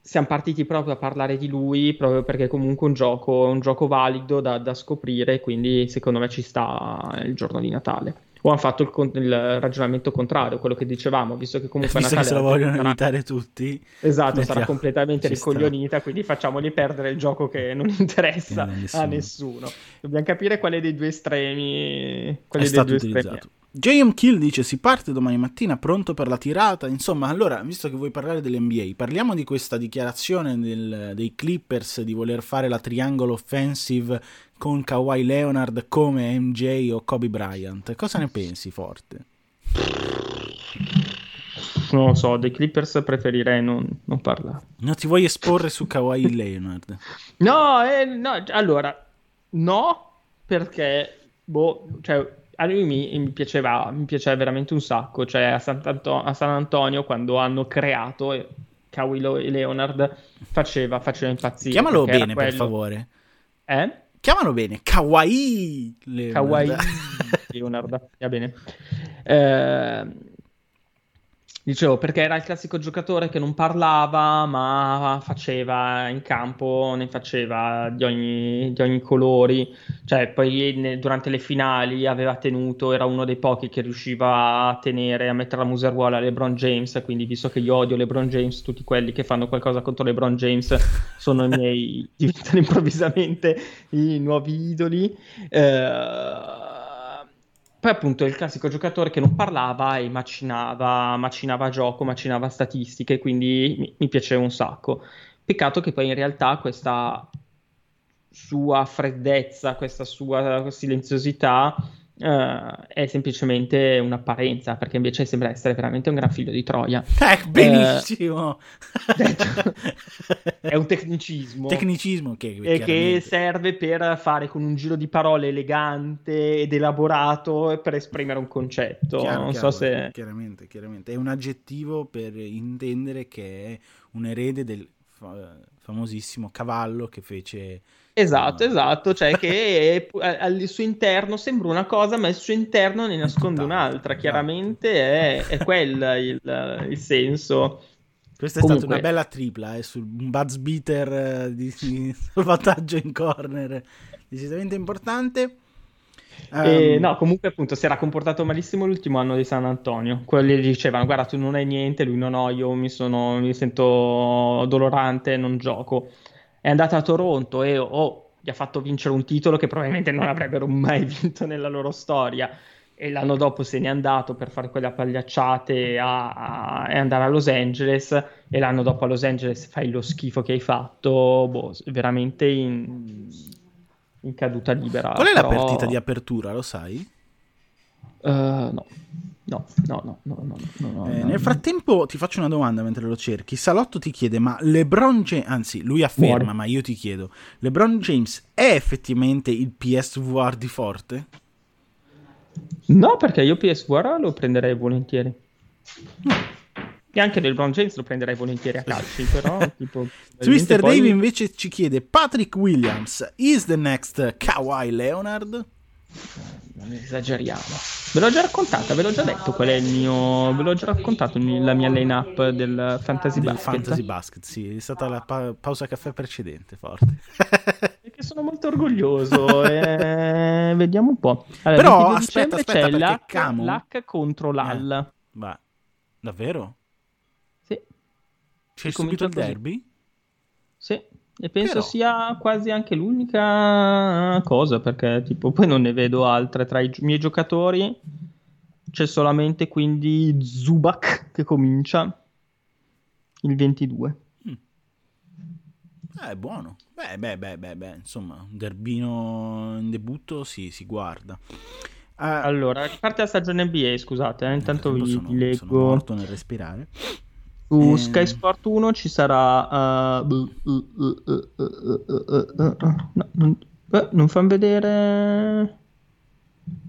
siamo 0.00 0.26
partiti 0.26 0.64
proprio 0.64 0.94
a 0.94 0.96
parlare 0.96 1.36
di 1.36 1.48
lui, 1.48 1.94
proprio 1.94 2.22
perché 2.22 2.48
comunque 2.48 2.86
è 2.86 2.88
un 2.90 2.94
gioco, 2.94 3.44
un 3.44 3.60
gioco 3.60 3.86
valido 3.86 4.40
da, 4.40 4.58
da, 4.58 4.74
scoprire, 4.74 5.40
quindi 5.40 5.88
secondo 5.88 6.18
me 6.18 6.28
ci 6.28 6.42
sta 6.42 7.20
il 7.24 7.34
giorno 7.34 7.60
di 7.60 7.68
Natale. 7.68 8.27
O 8.42 8.50
hanno 8.50 8.58
fatto 8.58 8.82
il, 8.82 9.10
il 9.22 9.60
ragionamento 9.60 10.10
contrario, 10.10 10.58
quello 10.58 10.74
che 10.74 10.86
dicevamo, 10.86 11.36
visto 11.36 11.60
che 11.60 11.68
comunque 11.68 12.00
visto 12.00 12.14
Natale... 12.14 12.22
che 12.22 12.28
se 12.28 12.34
lo 12.34 12.48
vogliono 12.48 12.76
sarà... 12.76 12.88
evitare 12.88 13.22
tutti. 13.22 13.84
Esatto, 14.00 14.42
sarà 14.42 14.64
completamente 14.64 15.28
ricoglionita, 15.28 16.00
quindi 16.00 16.22
facciamogli 16.22 16.72
perdere 16.72 17.10
il 17.10 17.18
gioco 17.18 17.48
che 17.48 17.74
non 17.74 17.88
interessa 17.98 18.62
a 18.62 18.66
nessuno. 18.66 19.02
a 19.02 19.06
nessuno. 19.06 19.70
Dobbiamo 20.00 20.24
capire 20.24 20.58
quale 20.58 20.80
dei 20.80 20.94
due 20.94 21.08
estremi... 21.08 22.38
Quale 22.46 22.64
è 22.64 22.70
dei 22.70 22.84
due 22.84 22.94
utilizzato. 22.96 23.48
JM 23.70 24.14
Kill 24.14 24.38
dice 24.38 24.62
si 24.62 24.78
parte 24.78 25.12
domani 25.12 25.36
mattina 25.36 25.76
pronto 25.76 26.14
per 26.14 26.26
la 26.26 26.38
tirata. 26.38 26.88
Insomma, 26.88 27.28
allora, 27.28 27.60
visto 27.62 27.90
che 27.90 27.96
vuoi 27.96 28.10
parlare 28.10 28.40
dell'NBA, 28.40 28.94
parliamo 28.96 29.34
di 29.34 29.44
questa 29.44 29.76
dichiarazione 29.76 30.58
del, 30.58 31.12
dei 31.14 31.34
Clippers 31.34 32.00
di 32.00 32.14
voler 32.14 32.42
fare 32.42 32.68
la 32.68 32.78
triangolo 32.78 33.34
offensive 33.34 34.20
con 34.58 34.84
Kawhi 34.84 35.24
Leonard 35.24 35.86
come 35.88 36.38
MJ 36.38 36.90
o 36.92 37.02
Kobe 37.02 37.28
Bryant. 37.28 37.94
Cosa 37.94 38.18
ne 38.18 38.28
pensi, 38.28 38.70
Forte? 38.70 39.24
Non 41.92 42.08
lo 42.08 42.14
so, 42.14 42.36
dei 42.36 42.50
Clippers 42.50 43.02
preferirei 43.04 43.62
non, 43.62 43.86
non 44.04 44.20
parlare. 44.20 44.60
Non 44.80 44.94
ti 44.94 45.06
vuoi 45.06 45.24
esporre 45.24 45.70
su 45.70 45.86
Kawhi 45.86 46.34
Leonard? 46.34 46.96
No, 47.38 47.82
eh, 47.82 48.04
no, 48.04 48.44
allora, 48.48 49.06
no, 49.50 50.12
perché, 50.44 51.30
boh, 51.44 51.88
cioè, 52.02 52.26
a 52.56 52.66
lui 52.66 52.84
mi, 52.84 53.18
mi, 53.18 53.30
piaceva, 53.30 53.90
mi 53.90 54.04
piaceva 54.04 54.36
veramente 54.36 54.74
un 54.74 54.80
sacco. 54.80 55.24
Cioè, 55.24 55.42
a, 55.42 55.54
a 55.54 56.34
San 56.34 56.50
Antonio, 56.50 57.04
quando 57.04 57.36
hanno 57.36 57.66
creato 57.66 58.32
eh, 58.32 58.46
Kawhi 58.90 59.20
Leonard, 59.20 60.16
faceva, 60.50 61.00
faceva 61.00 61.30
impazzire. 61.30 61.70
Chiamalo 61.70 62.04
bene, 62.04 62.34
per 62.34 62.52
favore. 62.52 63.08
Eh? 63.64 63.92
Chiamalo 64.28 64.52
bene, 64.52 64.80
Kawaii 64.84 65.94
Leonard. 66.04 66.34
Kawaii 66.34 66.76
Leonard, 67.54 67.88
va 68.20 68.28
bene. 68.28 68.52
Eh, 69.24 70.04
Dicevo, 71.68 71.98
perché 71.98 72.22
era 72.22 72.34
il 72.34 72.42
classico 72.44 72.78
giocatore 72.78 73.28
che 73.28 73.38
non 73.38 73.52
parlava, 73.52 74.46
ma 74.46 75.20
faceva 75.22 76.08
in 76.08 76.22
campo, 76.22 76.94
ne 76.96 77.08
faceva 77.08 77.90
di 77.90 78.04
ogni, 78.04 78.72
di 78.72 78.80
ogni 78.80 79.02
colori. 79.02 79.76
Cioè, 80.06 80.28
poi 80.28 80.72
ne, 80.78 80.98
durante 80.98 81.28
le 81.28 81.38
finali 81.38 82.06
aveva 82.06 82.36
tenuto, 82.36 82.94
era 82.94 83.04
uno 83.04 83.26
dei 83.26 83.36
pochi 83.36 83.68
che 83.68 83.82
riusciva 83.82 84.68
a 84.68 84.78
tenere, 84.80 85.28
a 85.28 85.34
mettere 85.34 85.60
la 85.60 85.68
museruola 85.68 86.16
a 86.16 86.20
LeBron 86.20 86.54
James. 86.54 87.02
Quindi, 87.04 87.26
visto 87.26 87.50
che 87.50 87.58
io 87.58 87.76
odio 87.76 87.96
LeBron 87.96 88.28
James, 88.28 88.62
tutti 88.62 88.82
quelli 88.82 89.12
che 89.12 89.22
fanno 89.22 89.46
qualcosa 89.46 89.82
contro 89.82 90.04
LeBron 90.04 90.36
James 90.36 90.74
sono 91.18 91.44
i 91.44 91.48
miei, 91.48 92.08
diventano 92.16 92.60
improvvisamente 92.60 93.60
i 93.90 94.18
nuovi 94.20 94.70
idoli. 94.70 95.14
Eh 95.50 96.67
poi 97.80 97.90
appunto 97.90 98.24
il 98.24 98.34
classico 98.34 98.68
giocatore 98.68 99.10
che 99.10 99.20
non 99.20 99.34
parlava 99.36 99.98
e 99.98 100.08
macinava, 100.08 101.16
macinava 101.16 101.68
gioco, 101.68 102.04
macinava 102.04 102.48
statistiche, 102.48 103.18
quindi 103.18 103.76
mi, 103.78 103.94
mi 103.98 104.08
piaceva 104.08 104.42
un 104.42 104.50
sacco. 104.50 105.02
Peccato 105.44 105.80
che 105.80 105.92
poi 105.92 106.08
in 106.08 106.14
realtà 106.14 106.58
questa 106.58 107.28
sua 108.30 108.84
freddezza, 108.84 109.76
questa 109.76 110.04
sua 110.04 110.70
silenziosità 110.70 111.74
Uh, 112.18 112.74
è 112.88 113.06
semplicemente 113.06 113.98
un'apparenza, 114.00 114.74
perché 114.76 114.96
invece 114.96 115.24
sembra 115.24 115.50
essere 115.50 115.74
veramente 115.74 116.08
un 116.08 116.16
gran 116.16 116.30
figlio 116.30 116.50
di 116.50 116.62
Troia. 116.62 117.04
Eh, 117.28 117.46
benissimo! 117.48 118.58
Uh, 119.06 119.72
è 120.60 120.74
un 120.74 120.86
tecnicismo. 120.86 121.68
Tecnicismo 121.68 122.36
che, 122.36 122.58
e 122.62 122.78
che 122.78 123.22
serve 123.24 123.74
per 123.74 124.18
fare 124.18 124.48
con 124.48 124.62
un 124.62 124.74
giro 124.74 124.96
di 124.96 125.08
parole 125.08 125.48
elegante 125.48 126.60
ed 126.60 126.72
elaborato 126.72 127.80
per 127.82 127.94
esprimere 127.94 128.38
un 128.38 128.48
concetto. 128.48 129.18
Chiaro, 129.18 129.42
non 129.42 129.50
chiaro, 129.50 129.70
so 129.70 129.78
se... 129.78 130.10
Chiaramente, 130.12 130.66
chiaramente. 130.66 131.12
È 131.12 131.16
un 131.16 131.28
aggettivo 131.28 132.06
per 132.06 132.34
intendere 132.36 133.28
che 133.28 133.66
è 133.66 133.78
un 134.12 134.26
erede 134.26 134.64
del 134.64 134.88
famosissimo 135.78 136.50
cavallo 136.50 137.08
che 137.08 137.20
fece 137.20 137.82
Esatto, 138.18 138.64
esatto, 138.64 139.14
cioè 139.14 139.38
che 139.38 140.08
al 140.18 140.60
suo 140.66 140.82
interno 140.82 141.36
sembra 141.36 141.68
una 141.68 141.84
cosa, 141.84 142.16
ma 142.16 142.26
al 142.26 142.34
suo 142.34 142.52
interno 142.52 143.06
ne 143.06 143.16
nasconde 143.16 143.62
un'altra. 143.62 144.16
Chiaramente 144.16 144.90
è, 144.90 145.46
è 145.46 145.58
quella 145.64 146.16
il, 146.16 146.40
il 146.88 146.98
senso. 146.98 147.80
Questa 148.36 148.58
è 148.58 148.62
Comunque... 148.62 148.86
stata 148.86 149.00
una 149.00 149.08
bella 149.08 149.24
tripla 149.24 149.76
eh, 149.76 149.84
sul 149.84 150.04
buzz 150.04 150.56
beater 150.56 151.12
eh, 151.12 151.54
di, 151.54 151.72
di 151.78 152.12
salvataggio 152.12 152.96
in 152.96 153.12
corner, 153.12 153.82
decisamente 154.26 154.74
importante. 154.74 155.56
Um... 156.52 156.98
No, 157.00 157.16
comunque 157.16 157.48
appunto 157.48 157.74
si 157.74 157.84
era 157.84 157.96
comportato 157.96 158.44
malissimo 158.44 158.86
l'ultimo 158.86 159.18
anno 159.18 159.36
di 159.36 159.44
San 159.44 159.64
Antonio. 159.64 160.22
Quelli 160.24 160.60
dicevano 160.60 161.04
guarda 161.04 161.24
tu 161.24 161.36
non 161.36 161.54
hai 161.54 161.66
niente, 161.66 162.04
lui 162.04 162.16
non 162.16 162.34
ho, 162.34 162.50
io 162.50 162.72
mi, 162.72 162.88
sono, 162.88 163.38
mi 163.38 163.54
sento 163.54 164.64
dolorante, 164.66 165.36
non 165.36 165.58
gioco 165.58 166.08
è 166.60 166.70
andata 166.70 166.96
a 166.96 167.02
Toronto 167.02 167.62
e 167.62 167.78
oh, 167.78 168.32
gli 168.40 168.50
ha 168.50 168.54
fatto 168.54 168.80
vincere 168.80 169.14
un 169.14 169.24
titolo 169.24 169.56
che 169.56 169.66
probabilmente 169.66 170.12
non 170.12 170.26
avrebbero 170.26 170.66
mai 170.66 171.04
vinto 171.06 171.46
nella 171.46 171.68
loro 171.68 171.90
storia. 171.90 172.50
E 173.00 173.10
l'anno 173.10 173.36
dopo 173.36 173.62
se 173.62 173.78
n'è 173.78 173.86
andato 173.86 174.34
per 174.34 174.50
fare 174.50 174.70
quelle 174.70 174.90
pagliacciate 174.90 176.00
a, 176.00 176.32
a, 176.32 176.90
e 176.90 176.98
andare 176.98 177.24
a 177.24 177.28
Los 177.28 177.46
Angeles. 177.46 178.10
E 178.48 178.58
l'anno 178.58 178.82
dopo 178.82 179.04
a 179.04 179.06
Los 179.06 179.22
Angeles 179.22 179.66
fai 179.66 179.88
lo 179.88 180.02
schifo 180.02 180.42
che 180.42 180.52
hai 180.52 180.60
fatto, 180.60 181.46
boh, 181.48 181.72
veramente 181.86 182.46
in, 182.46 183.28
in 184.28 184.34
caduta 184.34 184.72
libera. 184.72 185.10
Qual 185.10 185.26
è 185.26 185.32
però... 185.32 185.50
la 185.50 185.56
partita 185.56 185.86
di 185.86 185.96
apertura, 185.96 186.52
lo 186.52 186.62
sai? 186.62 187.08
Uh, 188.18 188.30
no. 188.30 188.86
No, 189.48 189.64
no, 189.86 190.02
no, 190.04 190.18
no, 190.24 190.42
no, 190.42 190.90
no, 190.90 191.10
eh, 191.10 191.24
Nel 191.24 191.40
frattempo 191.40 192.04
ti 192.04 192.18
faccio 192.18 192.38
una 192.38 192.48
domanda 192.48 192.82
mentre 192.82 193.06
lo 193.06 193.16
cerchi. 193.16 193.56
Salotto 193.56 193.98
ti 193.98 194.10
chiede, 194.10 194.38
ma 194.38 194.58
LeBron 194.60 195.22
James, 195.22 195.46
anzi 195.46 195.80
lui 195.82 196.02
afferma, 196.02 196.36
Muore. 196.36 196.52
ma 196.52 196.64
io 196.66 196.82
ti 196.82 196.92
chiedo, 196.92 197.32
LeBron 197.60 197.98
James 197.98 198.50
è 198.52 198.74
effettivamente 198.74 199.50
il 199.50 199.70
PSVR 199.70 200.54
di 200.54 200.68
forte? 200.68 201.26
No, 202.88 203.16
perché 203.16 203.42
io 203.42 203.56
PSVR 203.56 204.18
lo 204.20 204.34
prenderei 204.34 204.74
volentieri. 204.74 205.32
No. 206.24 206.34
E 207.18 207.20
anche 207.20 207.40
LeBron 207.40 207.72
James 207.72 207.96
lo 207.96 208.04
prenderei 208.04 208.36
volentieri 208.36 208.78
a 208.78 208.84
calci, 208.84 209.24
però 209.24 209.58
tipo... 209.76 210.06
Twister 210.38 210.78
poi... 210.78 210.98
Dave 210.98 211.08
invece 211.08 211.52
ci 211.52 211.68
chiede, 211.68 212.00
Patrick 212.00 212.54
Williams 212.54 213.32
is 213.34 213.64
the 213.64 213.74
next 213.74 214.36
Kawhi 214.36 214.92
Leonard? 214.92 215.66
non 216.74 216.92
esageriamo. 216.92 217.60
Ve 218.14 218.20
l'ho 218.20 218.30
già 218.30 218.42
raccontata, 218.42 218.94
ve 218.94 219.02
l'ho 219.02 219.10
già 219.10 219.22
detto 219.22 219.52
qual 219.52 219.66
è 219.66 219.74
il 219.74 219.84
mio. 219.84 220.54
Ve 220.54 220.62
l'ho 220.62 220.74
già 220.74 220.86
raccontato 220.86 221.40
la 221.40 221.74
mia 221.74 221.88
line-up 221.88 222.50
del 222.50 223.00
Fantasy 223.02 223.40
del 223.40 223.54
Basket. 223.54 223.74
Fantasy 223.74 224.02
Basket, 224.02 224.44
sì, 224.44 224.76
è 224.76 224.78
stata 224.78 225.08
la 225.08 225.20
pa- 225.20 225.54
pausa 225.58 225.88
caffè 225.88 226.12
precedente, 226.12 226.76
forte. 226.76 227.18
Perché 228.00 228.22
sono 228.22 228.42
molto 228.42 228.68
orgoglioso. 228.68 229.64
e... 229.64 230.72
Vediamo 230.76 231.10
un 231.10 231.18
po'. 231.18 231.46
Allora, 231.62 231.82
Però 231.82 232.08
aspetta, 232.12 232.56
aspetta, 232.56 232.88
c'è 232.88 232.96
l'H, 232.96 233.22
Camo... 233.26 233.64
l'H 233.64 234.04
contro 234.04 234.52
l'AL. 234.52 234.90
Eh, 234.92 235.12
ma 235.32 235.58
davvero? 236.20 236.76
C'è 238.78 238.90
subito 238.92 239.24
il 239.24 239.30
derby? 239.30 239.84
Sì. 240.76 241.00
E 241.40 241.50
penso 241.50 241.74
Però... 241.74 241.84
sia 241.84 242.36
quasi 242.40 242.70
anche 242.70 242.94
l'unica 242.94 244.40
cosa, 244.44 244.80
perché 244.80 245.22
tipo 245.24 245.52
poi 245.52 245.66
non 245.66 245.82
ne 245.82 245.92
vedo 245.92 246.24
altre 246.26 246.64
tra 246.64 246.80
i 246.80 246.90
miei 247.00 247.18
giocatori. 247.18 247.96
C'è 248.90 249.06
solamente 249.06 249.68
quindi 249.68 250.36
Zubac 250.40 251.30
che 251.32 251.44
comincia 251.44 252.24
il 253.42 253.54
22. 253.54 254.16
Mm. 254.48 254.52
Eh, 256.28 256.36
buono. 256.36 256.76
Beh, 256.94 257.18
beh, 257.18 257.38
beh, 257.38 257.58
beh, 257.58 257.76
beh, 257.76 257.94
insomma, 257.96 258.46
un 258.48 258.56
derbino 258.56 259.76
in 259.78 259.90
debutto 259.90 260.42
sì, 260.44 260.70
si 260.70 260.86
guarda. 260.86 261.38
Uh, 262.16 262.42
allora, 262.42 262.88
parte 262.98 263.22
la 263.22 263.28
stagione 263.28 263.64
NBA, 263.64 263.96
scusate, 263.96 264.46
eh, 264.46 264.54
intanto 264.54 264.92
vi, 264.92 265.06
sono, 265.06 265.28
vi 265.28 265.36
leggo. 265.36 265.56
Sono 265.56 265.72
morto 265.72 266.14
nel 266.14 266.26
respirare. 266.26 266.88
Su 267.68 267.92
eh... 267.92 267.98
Sky 267.98 268.26
Sport 268.26 268.64
1 268.64 268.92
ci 268.92 269.08
sarà. 269.10 270.22
No, 270.22 270.48
non, 274.10 274.28
fanno 274.28 274.48
vedere. 274.48 275.78